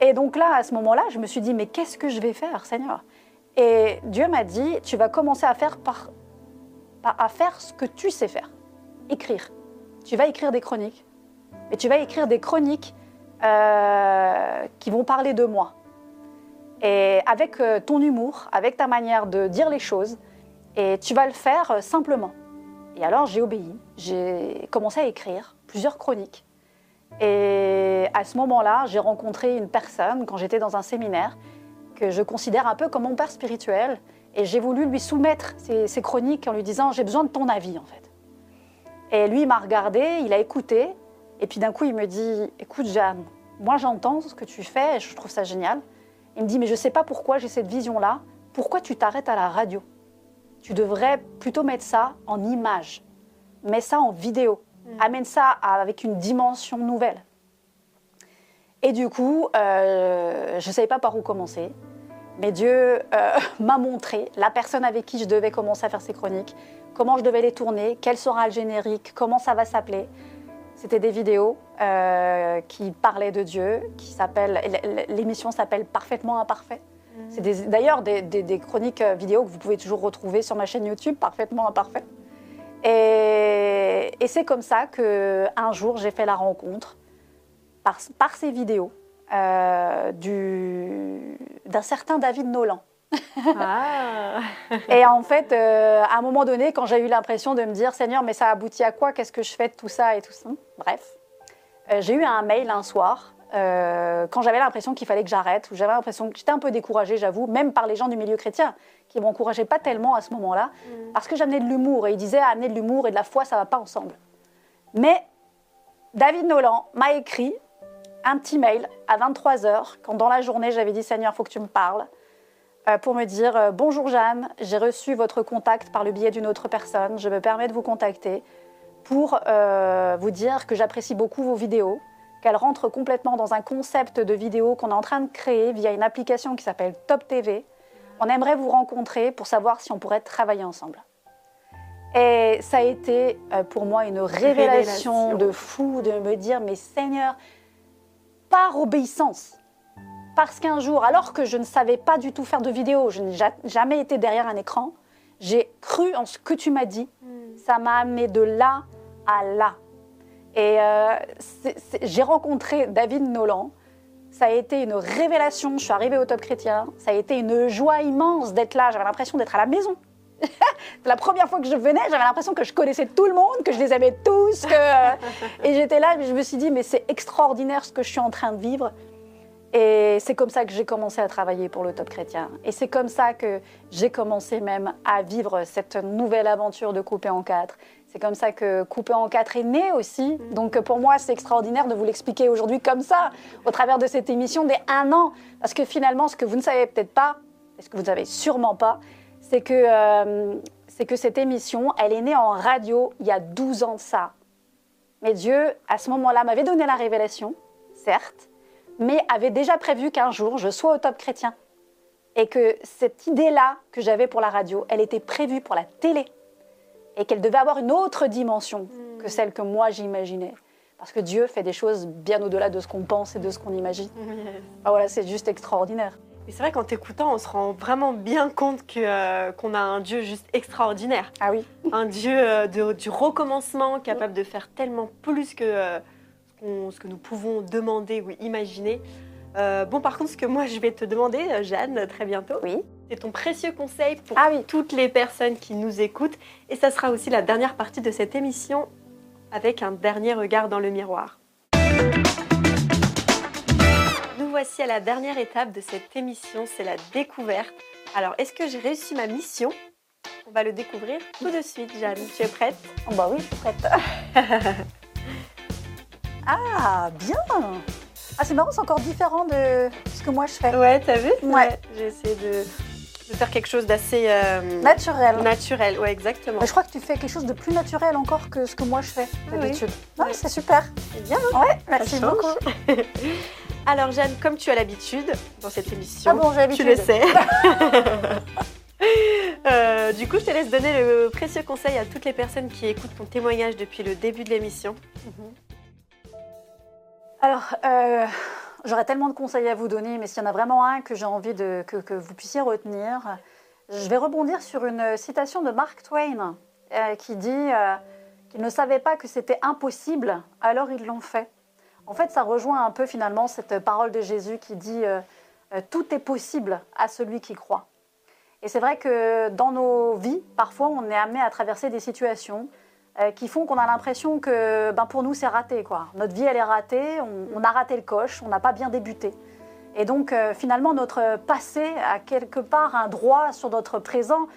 Et 0.00 0.12
donc 0.12 0.36
là, 0.36 0.56
à 0.56 0.62
ce 0.62 0.74
moment-là, 0.74 1.02
je 1.10 1.18
me 1.18 1.26
suis 1.26 1.40
dit, 1.40 1.54
mais 1.54 1.66
qu'est-ce 1.66 1.98
que 1.98 2.08
je 2.08 2.20
vais 2.20 2.32
faire, 2.32 2.66
Seigneur? 2.66 3.04
Et 3.56 4.00
Dieu 4.04 4.26
m'a 4.28 4.44
dit, 4.44 4.78
tu 4.82 4.96
vas 4.96 5.08
commencer 5.08 5.46
à 5.46 5.54
faire, 5.54 5.78
par, 5.78 6.10
à 7.04 7.28
faire 7.28 7.60
ce 7.60 7.72
que 7.72 7.84
tu 7.84 8.10
sais 8.10 8.28
faire, 8.28 8.50
écrire. 9.08 9.50
Tu 10.04 10.16
vas 10.16 10.26
écrire 10.26 10.52
des 10.52 10.60
chroniques, 10.60 11.04
mais 11.70 11.76
tu 11.76 11.88
vas 11.88 11.98
écrire 11.98 12.26
des 12.26 12.40
chroniques 12.40 12.94
euh, 13.42 14.66
qui 14.80 14.90
vont 14.90 15.04
parler 15.04 15.34
de 15.34 15.44
moi. 15.44 15.74
Et 16.82 17.20
avec 17.26 17.60
euh, 17.60 17.80
ton 17.80 18.00
humour, 18.00 18.48
avec 18.52 18.76
ta 18.76 18.86
manière 18.86 19.26
de 19.26 19.46
dire 19.48 19.70
les 19.70 19.78
choses, 19.78 20.18
et 20.76 20.98
tu 20.98 21.14
vas 21.14 21.26
le 21.26 21.32
faire 21.32 21.70
euh, 21.70 21.80
simplement. 21.80 22.32
Et 22.96 23.04
alors 23.04 23.26
j'ai 23.26 23.40
obéi, 23.40 23.74
j'ai 23.96 24.68
commencé 24.70 25.00
à 25.00 25.06
écrire 25.06 25.56
plusieurs 25.66 25.98
chroniques. 25.98 26.44
Et 27.20 28.06
à 28.12 28.24
ce 28.24 28.36
moment-là, 28.38 28.84
j'ai 28.86 28.98
rencontré 28.98 29.56
une 29.56 29.68
personne 29.68 30.26
quand 30.26 30.36
j'étais 30.36 30.58
dans 30.58 30.76
un 30.76 30.82
séminaire 30.82 31.36
que 31.94 32.10
je 32.10 32.22
considère 32.22 32.66
un 32.66 32.74
peu 32.74 32.88
comme 32.88 33.04
mon 33.04 33.14
père 33.14 33.30
spirituel. 33.30 34.00
Et 34.34 34.44
j'ai 34.44 34.58
voulu 34.58 34.86
lui 34.86 34.98
soumettre 34.98 35.54
ces 35.58 36.02
chroniques 36.02 36.48
en 36.48 36.52
lui 36.52 36.62
disant 36.62 36.90
J'ai 36.92 37.04
besoin 37.04 37.24
de 37.24 37.28
ton 37.28 37.48
avis 37.48 37.78
en 37.78 37.84
fait. 37.84 38.10
Et 39.12 39.28
lui, 39.28 39.42
il 39.42 39.46
m'a 39.46 39.58
regardé, 39.58 40.00
il 40.24 40.32
a 40.32 40.38
écouté. 40.38 40.88
Et 41.40 41.46
puis 41.46 41.60
d'un 41.60 41.72
coup, 41.72 41.84
il 41.84 41.94
me 41.94 42.06
dit 42.06 42.50
Écoute, 42.58 42.86
Jeanne, 42.86 43.24
moi 43.60 43.76
j'entends 43.76 44.20
ce 44.20 44.34
que 44.34 44.44
tu 44.44 44.64
fais 44.64 44.96
et 44.96 45.00
je 45.00 45.14
trouve 45.14 45.30
ça 45.30 45.44
génial. 45.44 45.80
Il 46.36 46.42
me 46.42 46.48
dit, 46.48 46.58
mais 46.58 46.66
je 46.66 46.72
ne 46.72 46.76
sais 46.76 46.90
pas 46.90 47.04
pourquoi 47.04 47.38
j'ai 47.38 47.48
cette 47.48 47.68
vision-là. 47.68 48.20
Pourquoi 48.52 48.80
tu 48.80 48.96
t'arrêtes 48.96 49.28
à 49.28 49.36
la 49.36 49.48
radio? 49.48 49.82
Tu 50.62 50.74
devrais 50.74 51.18
plutôt 51.38 51.62
mettre 51.62 51.84
ça 51.84 52.14
en 52.26 52.42
image. 52.42 53.04
Mets 53.62 53.80
ça 53.80 54.00
en 54.00 54.10
vidéo. 54.10 54.62
Mm. 54.84 54.88
Amène 55.00 55.24
ça 55.24 55.56
à- 55.62 55.80
avec 55.80 56.04
une 56.04 56.16
dimension 56.18 56.78
nouvelle. 56.78 57.22
Et 58.82 58.92
du 58.92 59.08
coup, 59.08 59.48
euh, 59.56 60.60
je 60.60 60.68
ne 60.68 60.72
savais 60.72 60.86
pas 60.86 60.98
par 60.98 61.16
où 61.16 61.22
commencer. 61.22 61.72
Mais 62.40 62.52
Dieu 62.52 62.70
euh, 62.70 63.00
m'a 63.60 63.78
montré 63.78 64.30
la 64.36 64.50
personne 64.50 64.84
avec 64.84 65.06
qui 65.06 65.18
je 65.18 65.24
devais 65.24 65.50
commencer 65.50 65.86
à 65.86 65.88
faire 65.88 66.00
ces 66.02 66.12
chroniques, 66.12 66.54
comment 66.94 67.16
je 67.16 67.22
devais 67.22 67.40
les 67.42 67.52
tourner, 67.52 67.96
quel 68.00 68.16
sera 68.16 68.46
le 68.46 68.52
générique, 68.52 69.12
comment 69.14 69.38
ça 69.38 69.54
va 69.54 69.64
s'appeler. 69.64 70.08
C'était 70.76 70.98
des 70.98 71.10
vidéos 71.12 71.56
euh, 71.80 72.60
qui 72.68 72.90
parlaient 72.90 73.30
de 73.32 73.42
Dieu, 73.44 73.80
qui 73.96 74.08
s'appellent. 74.12 74.60
L'émission 75.08 75.50
s'appelle 75.52 75.84
Parfaitement 75.86 76.40
imparfait. 76.40 76.80
C'est 77.30 77.40
des- 77.40 77.66
d'ailleurs 77.66 78.02
des, 78.02 78.22
des- 78.22 78.42
des 78.42 78.58
chroniques 78.58 79.00
vidéo 79.16 79.44
que 79.44 79.48
vous 79.48 79.58
pouvez 79.58 79.76
toujours 79.76 80.00
retrouver 80.00 80.42
sur 80.42 80.56
ma 80.56 80.66
chaîne 80.66 80.84
YouTube, 80.84 81.14
Parfaitement 81.16 81.68
imparfait. 81.68 82.04
Et, 82.84 84.12
et 84.20 84.26
c'est 84.28 84.44
comme 84.44 84.62
ça 84.62 84.86
que 84.86 85.46
un 85.56 85.72
jour 85.72 85.96
j'ai 85.96 86.10
fait 86.10 86.26
la 86.26 86.34
rencontre 86.34 86.96
par, 87.82 87.98
par 88.18 88.34
ces 88.36 88.50
vidéos 88.50 88.92
euh, 89.32 90.12
du- 90.12 91.38
d'un 91.66 91.82
certain 91.82 92.18
David 92.18 92.46
Nolan. 92.46 92.82
Ah. 93.58 94.40
Et 94.88 95.06
en 95.06 95.22
fait, 95.22 95.52
euh, 95.52 96.02
à 96.02 96.18
un 96.18 96.22
moment 96.22 96.44
donné, 96.44 96.72
quand 96.72 96.84
j'ai 96.86 96.98
eu 96.98 97.06
l'impression 97.06 97.54
de 97.54 97.62
me 97.62 97.72
dire 97.72 97.94
Seigneur, 97.94 98.22
mais 98.22 98.32
ça 98.32 98.48
aboutit 98.50 98.82
à 98.84 98.90
quoi? 98.92 99.12
Qu'est-ce 99.12 99.32
que 99.32 99.42
je 99.42 99.54
fais 99.54 99.68
de 99.68 99.74
tout 99.74 99.88
ça 99.88 100.16
et 100.16 100.22
tout 100.22 100.32
ça? 100.32 100.48
Bref, 100.78 101.14
Euh, 101.92 102.00
j'ai 102.00 102.14
eu 102.14 102.24
un 102.24 102.42
mail 102.42 102.70
un 102.70 102.82
soir 102.82 103.34
euh, 103.54 104.26
quand 104.28 104.42
j'avais 104.42 104.58
l'impression 104.58 104.94
qu'il 104.94 105.06
fallait 105.06 105.22
que 105.22 105.30
j'arrête, 105.30 105.70
ou 105.70 105.76
j'avais 105.76 105.92
l'impression 105.92 106.28
que 106.30 106.36
j'étais 106.36 106.50
un 106.50 106.58
peu 106.58 106.70
découragée, 106.70 107.16
j'avoue, 107.16 107.46
même 107.46 107.72
par 107.72 107.86
les 107.86 107.94
gens 107.94 108.08
du 108.08 108.16
milieu 108.16 108.36
chrétien 108.36 108.74
qui 109.08 109.20
m'encourageaient 109.20 109.64
pas 109.64 109.78
tellement 109.78 110.14
à 110.14 110.20
ce 110.22 110.32
moment-là, 110.34 110.70
parce 111.12 111.28
que 111.28 111.36
j'amenais 111.36 111.60
de 111.60 111.66
l'humour 111.66 112.08
et 112.08 112.12
ils 112.12 112.16
disaient 112.16 112.38
amener 112.38 112.68
de 112.68 112.74
l'humour 112.74 113.06
et 113.06 113.10
de 113.10 113.14
la 113.14 113.22
foi, 113.22 113.44
ça 113.44 113.56
va 113.56 113.64
pas 113.64 113.78
ensemble. 113.78 114.16
Mais 114.94 115.22
David 116.14 116.46
Nolan 116.46 116.86
m'a 116.94 117.12
écrit 117.12 117.54
un 118.24 118.38
petit 118.38 118.58
mail 118.58 118.88
à 119.06 119.18
23 119.18 119.56
h 119.56 119.96
quand 120.02 120.14
dans 120.14 120.28
la 120.28 120.40
journée 120.40 120.72
j'avais 120.72 120.92
dit 120.92 121.02
Seigneur, 121.02 121.34
faut 121.34 121.44
que 121.44 121.50
tu 121.50 121.60
me 121.60 121.66
parles 121.66 122.06
euh, 122.88 122.98
pour 122.98 123.14
me 123.14 123.24
dire 123.24 123.54
euh, 123.56 123.70
Bonjour 123.70 124.08
Jeanne, 124.08 124.48
j'ai 124.60 124.78
reçu 124.78 125.14
votre 125.14 125.42
contact 125.42 125.92
par 125.92 126.02
le 126.02 126.10
biais 126.10 126.30
d'une 126.30 126.46
autre 126.46 126.66
personne. 126.66 127.18
Je 127.18 127.28
me 127.28 127.40
permets 127.40 127.68
de 127.68 127.72
vous 127.72 127.82
contacter 127.82 128.42
pour 129.04 129.38
vous 130.18 130.30
dire 130.30 130.66
que 130.66 130.74
j'apprécie 130.74 131.14
beaucoup 131.14 131.42
vos 131.42 131.54
vidéos, 131.54 132.00
qu'elles 132.44 132.56
rentrent 132.56 132.90
complètement 132.90 133.36
dans 133.36 133.54
un 133.54 133.62
concept 133.62 134.20
de 134.20 134.34
vidéo 134.34 134.74
qu'on 134.76 134.90
est 134.90 134.92
en 134.92 135.00
train 135.00 135.20
de 135.20 135.30
créer 135.32 135.72
via 135.72 135.92
une 135.92 136.02
application 136.02 136.56
qui 136.56 136.62
s'appelle 136.62 136.94
Top 137.06 137.26
TV. 137.26 137.64
On 138.20 138.26
aimerait 138.26 138.54
vous 138.54 138.68
rencontrer 138.68 139.32
pour 139.32 139.46
savoir 139.46 139.80
si 139.80 139.90
on 139.92 139.98
pourrait 139.98 140.20
travailler 140.20 140.62
ensemble. 140.62 141.02
Et 142.14 142.58
ça 142.60 142.76
a 142.76 142.82
été 142.82 143.40
euh, 143.54 143.64
pour 143.64 143.86
moi 143.86 144.04
une 144.04 144.20
révélation, 144.20 145.28
Révélation. 145.30 145.34
de 145.38 145.50
fou 145.50 146.02
de 146.02 146.12
me 146.20 146.36
dire 146.36 146.60
Mais 146.60 146.76
Seigneur, 146.76 147.34
par 148.50 148.78
obéissance, 148.78 149.56
parce 150.36 150.60
qu'un 150.60 150.80
jour, 150.80 151.02
alors 151.02 151.32
que 151.32 151.46
je 151.46 151.56
ne 151.56 151.64
savais 151.64 151.96
pas 151.96 152.18
du 152.18 152.32
tout 152.32 152.44
faire 152.44 152.60
de 152.60 152.70
vidéo, 152.70 153.08
je 153.08 153.22
n'ai 153.22 153.32
ja- 153.32 153.54
jamais 153.64 154.00
été 154.00 154.18
derrière 154.18 154.46
un 154.46 154.56
écran, 154.56 154.92
j'ai 155.40 155.72
cru 155.80 156.14
en 156.14 156.26
ce 156.26 156.38
que 156.38 156.52
tu 156.52 156.70
m'as 156.70 156.84
dit. 156.84 157.08
Ça 157.56 157.78
m'a 157.78 157.96
amené 158.00 158.28
de 158.28 158.42
là 158.42 158.82
à 159.26 159.42
là. 159.44 159.74
Et 160.56 160.80
euh, 160.80 161.16
j'ai 162.02 162.22
rencontré 162.22 162.86
David 162.86 163.22
Nolan. 163.22 163.70
Ça 164.30 164.46
a 164.46 164.50
été 164.50 164.82
une 164.82 164.94
révélation. 164.94 165.78
Je 165.78 165.84
suis 165.84 165.92
arrivée 165.92 166.18
au 166.18 166.24
Top 166.24 166.40
Chrétien. 166.40 166.86
Ça 166.98 167.10
a 167.10 167.14
été 167.14 167.38
une 167.38 167.68
joie 167.68 168.02
immense 168.02 168.52
d'être 168.52 168.74
là. 168.74 168.90
J'avais 168.92 169.04
l'impression 169.04 169.38
d'être 169.38 169.54
à 169.54 169.58
la 169.58 169.66
maison. 169.66 169.96
La 171.04 171.16
première 171.16 171.48
fois 171.48 171.60
que 171.60 171.66
je 171.66 171.76
venais, 171.76 172.00
j'avais 172.10 172.24
l'impression 172.24 172.54
que 172.54 172.64
je 172.64 172.72
connaissais 172.72 173.06
tout 173.06 173.26
le 173.26 173.34
monde, 173.34 173.62
que 173.64 173.72
je 173.72 173.78
les 173.78 173.92
aimais 173.92 174.16
tous. 174.24 174.66
Que... 174.66 175.64
et 175.66 175.74
j'étais 175.74 176.00
là, 176.00 176.16
et 176.18 176.24
je 176.24 176.32
me 176.32 176.42
suis 176.42 176.56
dit, 176.56 176.70
mais 176.70 176.82
c'est 176.82 177.04
extraordinaire 177.08 177.84
ce 177.84 177.92
que 177.92 178.02
je 178.02 178.10
suis 178.10 178.20
en 178.20 178.30
train 178.30 178.52
de 178.52 178.58
vivre. 178.58 178.92
Et 179.72 180.18
c'est 180.20 180.36
comme 180.36 180.50
ça 180.50 180.64
que 180.64 180.72
j'ai 180.72 180.84
commencé 180.84 181.20
à 181.20 181.26
travailler 181.26 181.68
pour 181.68 181.82
le 181.82 181.92
Top 181.92 182.08
Chrétien. 182.08 182.48
Et 182.64 182.70
c'est 182.70 182.86
comme 182.86 183.08
ça 183.08 183.34
que 183.34 183.60
j'ai 183.90 184.08
commencé 184.08 184.60
même 184.60 184.94
à 185.04 185.22
vivre 185.22 185.64
cette 185.64 185.96
nouvelle 185.96 186.46
aventure 186.46 186.92
de 186.92 187.00
Coupé 187.00 187.28
en 187.28 187.42
quatre. 187.42 187.76
C'est 188.14 188.20
comme 188.20 188.36
ça 188.36 188.52
que 188.52 188.84
Coupé 188.84 189.12
en 189.12 189.28
quatre 189.28 189.56
est 189.56 189.64
né 189.64 189.90
aussi. 189.90 190.38
Donc 190.52 190.80
pour 190.82 191.00
moi, 191.00 191.18
c'est 191.18 191.32
extraordinaire 191.32 191.88
de 191.88 191.96
vous 191.96 192.04
l'expliquer 192.04 192.48
aujourd'hui 192.48 192.78
comme 192.78 193.00
ça, 193.00 193.30
au 193.66 193.72
travers 193.72 193.98
de 193.98 194.06
cette 194.06 194.30
émission 194.30 194.62
des 194.62 194.76
un 194.86 195.10
an. 195.10 195.32
Parce 195.60 195.74
que 195.74 195.84
finalement, 195.84 196.28
ce 196.28 196.36
que 196.36 196.44
vous 196.44 196.54
ne 196.54 196.62
savez 196.62 196.86
peut-être 196.86 197.12
pas, 197.12 197.38
et 197.76 197.82
ce 197.82 197.88
que 197.88 197.96
vous 197.96 198.02
ne 198.02 198.06
savez 198.06 198.24
sûrement 198.24 198.76
pas, 198.76 199.00
c'est 199.40 199.62
que, 199.62 199.74
euh, 199.74 200.54
c'est 200.86 201.06
que 201.06 201.16
cette 201.16 201.38
émission, 201.38 201.92
elle 201.98 202.12
est 202.12 202.20
née 202.20 202.36
en 202.36 202.50
radio 202.50 203.12
il 203.18 203.26
y 203.26 203.32
a 203.32 203.40
12 203.40 203.82
ans 203.82 203.94
de 203.94 204.00
ça. 204.00 204.30
Mais 205.22 205.34
Dieu, 205.34 205.74
à 205.88 205.98
ce 205.98 206.08
moment-là, 206.10 206.44
m'avait 206.44 206.62
donné 206.62 206.86
la 206.86 206.94
révélation, 206.94 207.56
certes, 207.94 208.48
mais 209.00 209.18
avait 209.28 209.50
déjà 209.50 209.76
prévu 209.76 210.12
qu'un 210.12 210.30
jour, 210.30 210.56
je 210.56 210.68
sois 210.68 210.94
au 210.94 210.98
top 210.98 211.18
chrétien. 211.18 211.52
Et 212.36 212.46
que 212.46 212.76
cette 212.84 213.26
idée-là 213.26 213.78
que 213.90 214.00
j'avais 214.00 214.28
pour 214.28 214.40
la 214.40 214.50
radio, 214.50 214.86
elle 214.88 215.00
était 215.00 215.18
prévue 215.18 215.60
pour 215.60 215.74
la 215.74 215.82
télé. 215.82 216.26
Et 217.16 217.24
qu'elle 217.24 217.40
devait 217.40 217.58
avoir 217.58 217.78
une 217.78 217.92
autre 217.92 218.26
dimension 218.26 218.88
que 219.20 219.28
celle 219.28 219.52
que 219.52 219.62
moi 219.62 219.90
j'imaginais. 219.90 220.54
Parce 220.98 221.12
que 221.12 221.20
Dieu 221.20 221.46
fait 221.46 221.62
des 221.62 221.72
choses 221.72 222.06
bien 222.06 222.40
au-delà 222.42 222.70
de 222.70 222.80
ce 222.80 222.88
qu'on 222.88 223.02
pense 223.02 223.36
et 223.36 223.38
de 223.38 223.50
ce 223.50 223.58
qu'on 223.58 223.72
imagine. 223.74 224.08
Ah, 224.84 224.90
voilà, 224.90 225.08
c'est 225.08 225.26
juste 225.26 225.48
extraordinaire. 225.48 226.18
Mais 226.46 226.52
c'est 226.52 226.62
vrai 226.62 226.72
qu'en 226.72 226.84
t'écoutant, 226.84 227.32
on 227.32 227.38
se 227.38 227.48
rend 227.48 227.72
vraiment 227.72 228.12
bien 228.12 228.50
compte 228.50 228.86
que, 228.86 229.00
euh, 229.00 229.50
qu'on 229.52 229.72
a 229.72 229.78
un 229.78 230.00
Dieu 230.00 230.20
juste 230.20 230.46
extraordinaire. 230.52 231.32
Ah 231.40 231.50
oui. 231.52 231.64
Un 231.92 232.04
Dieu 232.04 232.36
euh, 232.36 232.66
de- 232.66 232.92
du 232.92 233.08
recommencement, 233.08 233.98
capable 234.00 234.34
de 234.34 234.44
faire 234.44 234.68
tellement 234.74 235.08
plus 235.22 235.54
que 235.54 235.64
euh, 235.64 235.98
ce, 235.98 236.60
qu'on- 236.60 236.90
ce 236.90 237.00
que 237.00 237.08
nous 237.08 237.16
pouvons 237.16 237.62
demander 237.62 238.20
ou 238.20 238.30
imaginer. 238.40 239.00
Bon, 239.90 240.00
par 240.00 240.18
contre, 240.18 240.30
ce 240.32 240.36
que 240.36 240.46
moi 240.46 240.66
je 240.66 240.78
vais 240.80 240.90
te 240.90 241.04
demander, 241.04 241.62
Jeanne, 241.62 242.06
très 242.08 242.24
bientôt, 242.26 242.54
Oui. 242.62 242.82
C'est 243.10 243.16
ton 243.20 243.30
précieux 243.30 243.72
conseil 243.72 244.16
pour 244.16 244.38
Ah 244.38 244.48
oui. 244.52 244.64
toutes 244.66 244.92
les 244.92 245.08
personnes 245.08 245.56
qui 245.56 245.74
nous 245.74 246.00
écoutent. 246.00 246.38
Et 246.68 246.76
ça 246.76 246.90
sera 246.90 247.10
aussi 247.10 247.30
la 247.30 247.42
dernière 247.42 247.74
partie 247.76 248.00
de 248.00 248.10
cette 248.10 248.34
émission 248.34 248.88
avec 249.52 249.82
un 249.82 249.92
dernier 249.92 250.34
regard 250.34 250.68
dans 250.68 250.80
le 250.80 250.90
miroir. 250.90 251.38
Nous 254.38 254.48
voici 254.50 254.82
à 254.82 254.86
la 254.86 255.00
dernière 255.00 255.38
étape 255.38 255.72
de 255.72 255.80
cette 255.80 256.14
émission, 256.16 256.64
c'est 256.66 256.84
la 256.84 256.96
découverte. 257.12 257.72
Alors, 258.16 258.34
est-ce 258.38 258.52
que 258.52 258.68
j'ai 258.68 258.78
réussi 258.78 259.14
ma 259.14 259.26
mission? 259.26 259.70
On 260.46 260.50
va 260.50 260.62
le 260.62 260.72
découvrir 260.72 261.18
tout 261.38 261.50
de 261.50 261.62
suite, 261.62 261.90
Jeanne. 261.98 262.18
Tu 262.36 262.42
es 262.42 262.48
prête? 262.48 262.74
Oh 263.10 263.14
bah 263.14 263.28
oui, 263.30 263.38
je 263.38 263.44
suis 263.44 263.56
prête. 263.56 263.86
ah, 266.46 267.10
bien 267.18 267.36
Ah, 268.38 268.44
c'est 268.44 268.54
marrant, 268.54 268.70
c'est 268.72 268.80
encore 268.80 269.00
différent 269.00 269.44
de 269.44 269.88
ce 270.12 270.22
que 270.22 270.30
moi 270.30 270.46
je 270.46 270.52
fais. 270.54 270.74
Ouais, 270.76 271.00
t'as 271.00 271.16
vu? 271.18 271.30
Ouais. 271.42 271.80
J'ai 271.96 272.06
essayé 272.06 272.34
de, 272.36 272.64
de 273.30 273.36
faire 273.36 273.50
quelque 273.50 273.66
chose 273.68 273.86
d'assez 273.86 274.24
euh, 274.28 274.80
Naturel. 274.82 275.36
naturel. 275.42 275.98
Ouais, 275.98 276.12
exactement. 276.12 276.58
Mais 276.60 276.66
je 276.66 276.70
crois 276.72 276.82
que 276.82 276.90
tu 276.92 277.00
fais 277.00 277.14
quelque 277.16 277.30
chose 277.30 277.46
de 277.46 277.52
plus 277.54 277.72
naturel 277.72 278.16
encore 278.16 278.50
que 278.50 278.66
ce 278.66 278.76
que 278.76 278.84
moi 278.84 279.00
je 279.00 279.08
fais 279.08 279.26
oui. 279.52 279.58
d'habitude. 279.60 279.90
Ah, 280.18 280.24
Ouais. 280.24 280.32
c'est 280.32 280.48
super. 280.48 280.84
C'est 281.14 281.22
bien. 281.24 281.38
Ouais, 281.54 281.78
merci 281.88 282.20
beaucoup. 282.20 282.46
Alors, 283.86 284.12
Jeanne, 284.12 284.34
comme 284.42 284.56
tu 284.56 284.70
as 284.70 284.74
l'habitude 284.74 285.30
dans 285.60 285.70
cette 285.70 285.92
émission, 285.92 286.30
Ah 286.30 286.34
bon, 286.66 286.74
tu 286.74 286.84
le 286.84 286.96
sais. 286.96 287.20
Euh, 289.66 290.12
du 290.12 290.26
coup, 290.28 290.38
je 290.38 290.44
te 290.44 290.50
laisse 290.50 290.70
donner 290.70 290.92
le 291.00 291.28
précieux 291.30 291.62
conseil 291.62 291.98
à 291.98 292.04
toutes 292.04 292.24
les 292.24 292.32
personnes 292.32 292.68
qui 292.68 292.86
écoutent 292.86 293.14
ton 293.16 293.24
témoignage 293.24 293.76
depuis 293.76 294.02
le 294.02 294.14
début 294.14 294.44
de 294.44 294.50
l'émission. 294.50 294.94
Alors, 297.42 297.74
euh, 297.84 298.24
j'aurais 298.84 299.04
tellement 299.04 299.28
de 299.28 299.34
conseils 299.34 299.68
à 299.68 299.74
vous 299.74 299.88
donner, 299.88 300.18
mais 300.18 300.26
s'il 300.26 300.42
y 300.42 300.46
en 300.46 300.48
a 300.48 300.52
vraiment 300.52 300.84
un 300.84 301.00
que 301.00 301.14
j'ai 301.14 301.24
envie 301.24 301.54
que 301.54 302.14
vous 302.14 302.34
puissiez 302.34 302.60
retenir, 302.60 303.38
je 303.88 304.08
vais 304.08 304.16
rebondir 304.16 304.62
sur 304.62 304.84
une 304.86 305.16
citation 305.16 305.62
de 305.62 305.70
Mark 305.70 306.02
Twain 306.02 306.56
euh, 306.92 307.14
qui 307.16 307.36
dit 307.36 307.50
euh, 307.50 307.96
qu'ils 308.50 308.62
ne 308.62 308.70
savaient 308.70 308.98
pas 308.98 309.16
que 309.16 309.28
c'était 309.28 309.58
impossible, 309.62 310.42
alors 310.60 310.90
ils 310.90 311.04
l'ont 311.04 311.20
fait. 311.20 311.50
En 312.06 312.14
fait, 312.14 312.30
ça 312.30 312.42
rejoint 312.42 312.84
un 312.84 312.90
peu 312.90 313.06
finalement 313.06 313.46
cette 313.46 313.78
parole 313.78 314.10
de 314.10 314.20
Jésus 314.20 314.58
qui 314.58 314.76
dit 314.76 315.04
euh, 315.04 315.20
euh, 315.74 315.80
Tout 315.90 316.14
est 316.14 316.18
possible 316.18 316.80
à 316.96 317.08
celui 317.08 317.40
qui 317.40 317.54
croit. 317.54 317.86
Et 318.62 318.68
c'est 318.68 318.80
vrai 318.80 318.96
que 318.96 319.48
dans 319.50 319.72
nos 319.72 320.14
vies, 320.14 320.42
parfois, 320.56 320.88
on 320.88 321.10
est 321.10 321.16
amené 321.16 321.40
à 321.40 321.50
traverser 321.50 321.90
des 321.90 322.00
situations 322.00 322.68
euh, 323.20 323.30
qui 323.30 323.46
font 323.46 323.64
qu'on 323.64 323.78
a 323.78 323.86
l'impression 323.86 324.40
que 324.40 324.90
ben, 324.90 325.06
pour 325.06 325.22
nous, 325.22 325.34
c'est 325.34 325.46
raté. 325.46 325.84
Quoi. 325.84 326.08
Notre 326.14 326.34
vie, 326.34 326.42
elle 326.42 326.56
est 326.56 326.62
ratée, 326.62 327.20
on, 327.54 327.62
a 327.62 327.70
raté 327.70 327.94
le 327.94 328.02
coche, 328.02 328.42
on 328.44 328.48
n'a 328.48 328.58
pas 328.58 328.72
bien 328.72 328.88
débuté. 328.88 329.30
Et 329.94 330.04
donc, 330.04 330.32
euh, 330.32 330.52
finalement, 330.52 330.94
notre 330.94 331.38
passé 331.46 331.84
a 332.04 332.18
quelque 332.18 332.58
part 332.58 332.96
un 332.96 333.06
droit 333.06 333.52
sur 333.52 333.70
notre 333.70 334.00
présent 334.00 334.48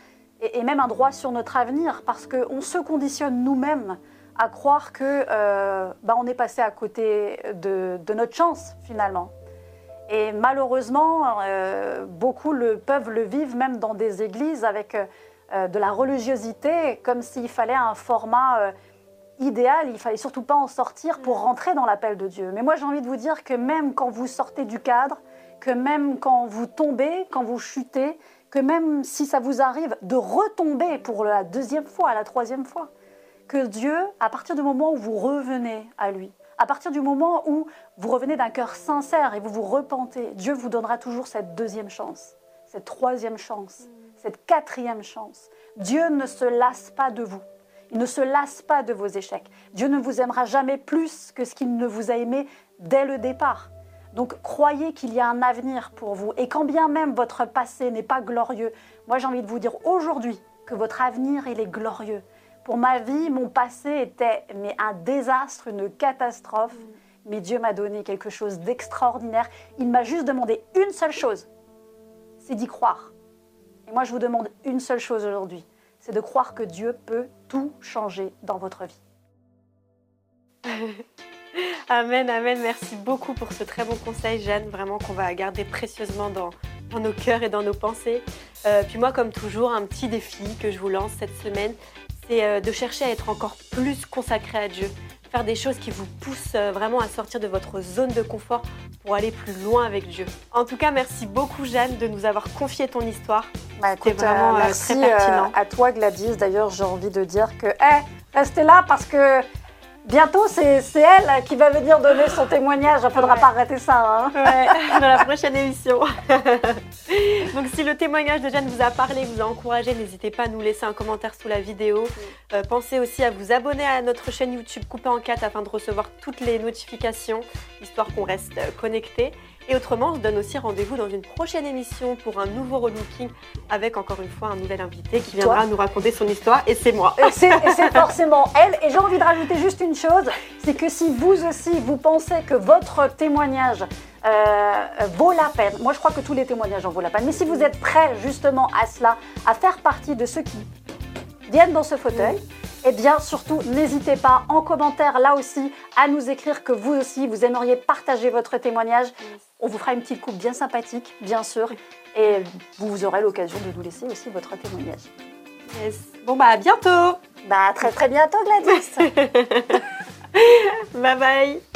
et, 0.41 0.63
même 0.63 0.79
un 0.79 0.87
droit 0.87 1.11
sur 1.11 1.31
notre 1.31 1.55
avenir, 1.55 2.01
parce 2.03 2.25
qu'on 2.25 2.61
se 2.61 2.79
conditionne 2.79 3.43
nous-mêmes 3.43 3.99
à 4.39 4.49
croire 4.49 4.91
que 4.91 5.25
euh, 5.29 5.93
bah, 6.01 6.15
on 6.17 6.25
est 6.25 6.33
passé 6.33 6.59
à 6.59 6.71
côté 6.71 7.39
de, 7.53 7.99
de, 8.03 8.13
notre 8.15 8.35
chance 8.35 8.73
finalement. 8.81 9.29
Et 10.09 10.31
malheureusement, 10.31 11.37
beaucoup 12.07 12.53
le, 12.53 12.79
peuvent 12.79 13.09
le 13.09 13.23
vivre 13.23 13.55
même 13.55 13.77
dans 13.77 13.93
des 13.93 14.23
églises 14.23 14.63
avec 14.63 14.95
euh, 15.53 15.67
de 15.67 15.79
la 15.79 15.91
religiosité, 15.91 16.99
comme 17.03 17.21
s'il 17.21 17.49
fallait 17.49 17.73
un 17.73 17.95
format 17.95 18.73
idéal, 19.39 19.89
il 19.89 19.99
fallait 19.99 20.17
surtout 20.17 20.41
pas 20.41 20.55
en 20.55 20.67
sortir 20.67 21.21
pour 21.21 21.41
rentrer 21.41 21.73
dans 21.73 21.85
l'appel 21.85 22.17
de 22.17 22.27
Dieu. 22.27 22.51
Mais 22.51 22.63
moi 22.63 22.75
j'ai 22.75 22.85
envie 22.85 23.01
de 23.01 23.07
vous 23.07 23.15
dire 23.15 23.43
que 23.43 23.53
même 23.53 23.93
quand 23.93 24.09
vous 24.09 24.27
sortez 24.27 24.65
du 24.65 24.79
cadre, 24.79 25.17
que 25.59 25.71
même 25.71 26.19
quand 26.19 26.47
vous 26.47 26.65
tombez, 26.65 27.27
quand 27.31 27.43
vous 27.43 27.59
chutez, 27.59 28.17
que 28.49 28.59
même 28.59 29.03
si 29.03 29.25
ça 29.25 29.39
vous 29.39 29.61
arrive 29.61 29.95
de 30.01 30.15
retomber 30.15 30.99
pour 30.99 31.25
la 31.25 31.43
deuxième 31.43 31.85
fois, 31.85 32.13
la 32.13 32.23
troisième 32.23 32.65
fois, 32.65 32.89
que 33.47 33.65
Dieu, 33.65 33.95
à 34.19 34.29
partir 34.29 34.55
du 34.55 34.61
moment 34.61 34.91
où 34.91 34.97
vous 34.97 35.17
revenez 35.17 35.89
à 35.97 36.11
lui, 36.11 36.31
à 36.57 36.65
partir 36.65 36.91
du 36.91 37.01
moment 37.01 37.47
où 37.47 37.67
vous 37.97 38.09
revenez 38.09 38.35
d'un 38.35 38.49
cœur 38.49 38.75
sincère 38.75 39.35
et 39.35 39.39
vous 39.39 39.49
vous 39.49 39.61
repentez, 39.61 40.31
Dieu 40.33 40.53
vous 40.53 40.69
donnera 40.69 40.97
toujours 40.97 41.27
cette 41.27 41.55
deuxième 41.55 41.89
chance, 41.89 42.35
cette 42.65 42.85
troisième 42.85 43.37
chance, 43.37 43.87
cette 44.27 44.45
quatrième 44.45 45.03
chance. 45.03 45.49
Dieu 45.77 46.09
ne 46.09 46.25
se 46.25 46.43
lasse 46.43 46.91
pas 46.91 47.11
de 47.11 47.23
vous. 47.23 47.39
Il 47.91 47.97
ne 47.97 48.05
se 48.05 48.19
lasse 48.19 48.61
pas 48.61 48.83
de 48.83 48.91
vos 48.91 49.07
échecs. 49.07 49.49
Dieu 49.71 49.87
ne 49.87 49.97
vous 49.97 50.19
aimera 50.19 50.43
jamais 50.43 50.77
plus 50.77 51.31
que 51.31 51.45
ce 51.45 51.55
qu'il 51.55 51.77
ne 51.77 51.87
vous 51.87 52.11
a 52.11 52.17
aimé 52.17 52.45
dès 52.79 53.05
le 53.05 53.19
départ. 53.19 53.69
Donc 54.13 54.41
croyez 54.41 54.91
qu'il 54.91 55.13
y 55.13 55.21
a 55.21 55.29
un 55.29 55.41
avenir 55.41 55.91
pour 55.91 56.13
vous. 56.13 56.33
Et 56.35 56.49
quand 56.49 56.65
bien 56.65 56.89
même 56.89 57.15
votre 57.15 57.45
passé 57.45 57.89
n'est 57.89 58.03
pas 58.03 58.19
glorieux, 58.19 58.73
moi 59.07 59.17
j'ai 59.17 59.27
envie 59.27 59.41
de 59.41 59.47
vous 59.47 59.59
dire 59.59 59.77
aujourd'hui 59.85 60.37
que 60.65 60.75
votre 60.75 61.01
avenir, 61.01 61.47
il 61.47 61.61
est 61.61 61.71
glorieux. 61.71 62.21
Pour 62.65 62.75
ma 62.75 62.99
vie, 62.99 63.29
mon 63.29 63.47
passé 63.47 64.01
était 64.01 64.43
mais 64.55 64.75
un 64.77 64.91
désastre, 64.91 65.69
une 65.69 65.89
catastrophe. 65.89 66.75
Mais 67.25 67.39
Dieu 67.39 67.59
m'a 67.59 67.71
donné 67.71 68.03
quelque 68.03 68.29
chose 68.29 68.59
d'extraordinaire. 68.59 69.49
Il 69.79 69.87
m'a 69.87 70.03
juste 70.03 70.25
demandé 70.25 70.61
une 70.75 70.91
seule 70.91 71.13
chose, 71.13 71.47
c'est 72.39 72.55
d'y 72.55 72.67
croire. 72.67 73.13
Et 73.87 73.91
moi, 73.91 74.03
je 74.03 74.11
vous 74.11 74.19
demande 74.19 74.49
une 74.65 74.81
seule 74.81 74.99
chose 74.99 75.25
aujourd'hui, 75.25 75.63
c'est 75.99 76.11
de 76.13 76.19
croire 76.19 76.53
que 76.53 76.63
Dieu 76.63 76.95
peut 77.05 77.27
tout 77.47 77.71
changer 77.79 78.33
dans 78.43 78.57
votre 78.57 78.83
vie. 78.85 78.99
amen, 81.89 82.29
amen. 82.29 82.59
Merci 82.61 82.97
beaucoup 82.97 83.33
pour 83.33 83.53
ce 83.53 83.63
très 83.63 83.85
bon 83.85 83.95
conseil, 83.95 84.41
Jeanne. 84.41 84.67
Vraiment 84.69 84.97
qu'on 84.99 85.13
va 85.13 85.33
garder 85.33 85.63
précieusement 85.63 86.29
dans, 86.29 86.49
nos 86.99 87.13
cœurs 87.13 87.43
et 87.43 87.49
dans 87.49 87.63
nos 87.63 87.73
pensées. 87.73 88.21
Euh, 88.65 88.83
puis 88.83 88.99
moi, 88.99 89.13
comme 89.13 89.31
toujours, 89.31 89.71
un 89.71 89.85
petit 89.85 90.09
défi 90.09 90.43
que 90.59 90.69
je 90.69 90.79
vous 90.79 90.89
lance 90.89 91.11
cette 91.17 91.35
semaine, 91.37 91.73
c'est 92.27 92.43
euh, 92.43 92.59
de 92.59 92.71
chercher 92.73 93.05
à 93.05 93.09
être 93.09 93.29
encore 93.29 93.55
plus 93.71 94.05
consacré 94.05 94.57
à 94.57 94.67
Dieu. 94.67 94.89
Faire 95.37 95.43
des 95.43 95.53
choses 95.53 95.77
qui 95.77 95.91
vous 95.91 96.07
poussent 96.19 96.55
euh, 96.55 96.71
vraiment 96.71 96.99
à 96.99 97.07
sortir 97.07 97.39
de 97.39 97.45
votre 97.45 97.79
zone 97.79 98.09
de 98.09 98.23
confort 98.23 98.63
pour 99.05 99.13
aller 99.13 99.29
plus 99.29 99.53
loin 99.63 99.85
avec 99.85 100.07
Dieu. 100.07 100.25
En 100.51 100.65
tout 100.65 100.77
cas, 100.77 100.89
merci 100.89 101.27
beaucoup 101.27 101.63
Jeanne 101.63 101.95
de 101.97 102.07
nous 102.07 102.25
avoir 102.25 102.51
confié 102.55 102.87
ton 102.87 103.01
histoire. 103.01 103.45
Bah, 103.79 103.89
C'était 103.97 104.13
vraiment 104.13 104.55
euh, 104.55 104.61
merci 104.63 104.95
très 104.95 105.09
pertinent. 105.09 105.51
à 105.53 105.65
toi 105.65 105.91
Gladys. 105.91 106.37
D'ailleurs, 106.37 106.71
j'ai 106.71 106.83
envie 106.83 107.11
de 107.11 107.23
dire 107.23 107.55
que, 107.59 107.67
hé, 107.67 108.03
restez 108.33 108.63
là 108.63 108.83
parce 108.87 109.05
que 109.05 109.41
Bientôt, 110.07 110.47
c'est 110.47 110.81
elle 110.95 111.43
qui 111.43 111.57
va 111.57 111.69
venir 111.69 111.99
donner 111.99 112.29
son 112.29 112.45
témoignage. 112.45 113.01
Il 113.01 113.07
ne 113.07 113.09
faudra 113.09 113.35
pas 113.35 113.47
arrêter 113.47 113.77
ça. 113.77 114.23
Hein. 114.25 114.31
dans 115.01 115.07
la 115.07 115.25
prochaine 115.25 115.53
émission. 115.53 115.99
Donc, 117.53 117.67
si 117.73 117.83
le 117.83 117.97
témoignage 117.97 118.39
de 118.39 118.47
Jeanne 118.47 118.67
vous 118.69 118.81
a 118.81 118.89
parlé, 118.89 119.25
vous 119.25 119.41
a 119.41 119.45
encouragé, 119.45 119.93
n'hésitez 119.93 120.31
pas 120.31 120.43
à 120.43 120.47
nous 120.47 120.61
laisser 120.61 120.85
un 120.85 120.93
commentaire 120.93 121.33
sous 121.35 121.49
la 121.49 121.59
vidéo. 121.59 122.07
Euh, 122.53 122.63
pensez 122.63 122.99
aussi 122.99 123.21
à 123.21 123.31
vous 123.31 123.51
abonner 123.51 123.85
à 123.85 124.01
notre 124.01 124.31
chaîne 124.31 124.53
YouTube 124.53 124.83
Coupé 124.87 125.09
en 125.09 125.19
4 125.19 125.43
afin 125.43 125.61
de 125.61 125.67
recevoir 125.67 126.09
toutes 126.21 126.39
les 126.39 126.57
notifications, 126.57 127.41
histoire 127.81 128.07
qu'on 128.15 128.23
reste 128.23 128.53
connecté. 128.79 129.33
Et 129.69 129.75
autrement, 129.75 130.11
on 130.11 130.15
se 130.15 130.19
donne 130.19 130.37
aussi 130.37 130.57
rendez-vous 130.57 130.95
dans 130.95 131.09
une 131.09 131.21
prochaine 131.21 131.65
émission 131.65 132.15
pour 132.15 132.39
un 132.39 132.45
nouveau 132.45 132.79
relooking 132.79 133.29
avec 133.69 133.97
encore 133.97 134.21
une 134.21 134.29
fois 134.29 134.49
un 134.49 134.55
nouvel 134.55 134.79
invité 134.79 135.19
qui 135.19 135.35
viendra 135.35 135.65
nous 135.65 135.75
raconter 135.75 136.11
son 136.11 136.25
histoire 136.25 136.61
et 136.67 136.73
c'est 136.73 136.93
moi. 136.93 137.15
Et 137.27 137.31
c'est 137.31 137.51
forcément 137.93 138.45
elle. 138.55 138.79
Et 138.81 138.91
j'ai 138.91 138.97
envie 138.97 139.17
de 139.17 139.23
rajouter 139.23 139.57
juste 139.57 139.81
une 139.81 139.95
chose, 139.95 140.23
c'est 140.63 140.73
que 140.73 140.87
si 140.87 141.13
vous 141.13 141.45
aussi 141.45 141.71
vous 141.79 141.97
pensez 141.97 142.41
que 142.47 142.53
votre 142.53 143.13
témoignage 143.15 143.83
euh, 144.25 144.87
vaut 145.17 145.33
la 145.33 145.49
peine, 145.55 145.73
moi 145.81 145.91
je 145.91 145.99
crois 145.99 146.11
que 146.11 146.21
tous 146.21 146.33
les 146.33 146.45
témoignages 146.45 146.85
en 146.85 146.89
vaut 146.89 147.01
la 147.01 147.09
peine, 147.09 147.25
mais 147.25 147.33
si 147.33 147.43
vous 147.43 147.61
êtes 147.61 147.77
prêt 147.79 148.15
justement 148.23 148.67
à 148.81 148.85
cela, 148.85 149.17
à 149.45 149.53
faire 149.53 149.79
partie 149.79 150.15
de 150.15 150.25
ceux 150.25 150.43
qui 150.43 150.57
viennent 151.51 151.73
dans 151.73 151.83
ce 151.83 151.97
fauteuil, 151.97 152.37
eh 152.87 152.91
bien, 152.93 153.19
surtout, 153.19 153.61
n'hésitez 153.65 154.15
pas 154.15 154.43
en 154.47 154.61
commentaire, 154.61 155.19
là 155.19 155.35
aussi, 155.35 155.73
à 155.97 156.07
nous 156.07 156.29
écrire 156.29 156.63
que 156.63 156.71
vous 156.71 156.93
aussi, 156.93 157.27
vous 157.27 157.43
aimeriez 157.43 157.75
partager 157.75 158.29
votre 158.29 158.57
témoignage. 158.57 159.07
On 159.59 159.67
vous 159.67 159.77
fera 159.77 159.93
une 159.93 160.01
petite 160.01 160.21
coupe 160.21 160.37
bien 160.37 160.53
sympathique, 160.53 161.13
bien 161.21 161.43
sûr. 161.43 161.69
Et 162.15 162.43
vous, 162.77 163.03
aurez 163.03 163.21
l'occasion 163.21 163.57
de 163.59 163.75
nous 163.75 163.83
laisser 163.83 164.05
aussi 164.05 164.29
votre 164.29 164.55
témoignage. 164.57 165.01
Bon, 166.25 166.37
bah, 166.37 166.45
à 166.45 166.57
bientôt 166.57 167.17
Bah, 167.49 167.73
très 167.75 167.91
très 167.91 168.07
bientôt, 168.07 168.37
Gladys 168.45 169.11
Bye 170.93 171.17
bye 171.17 171.66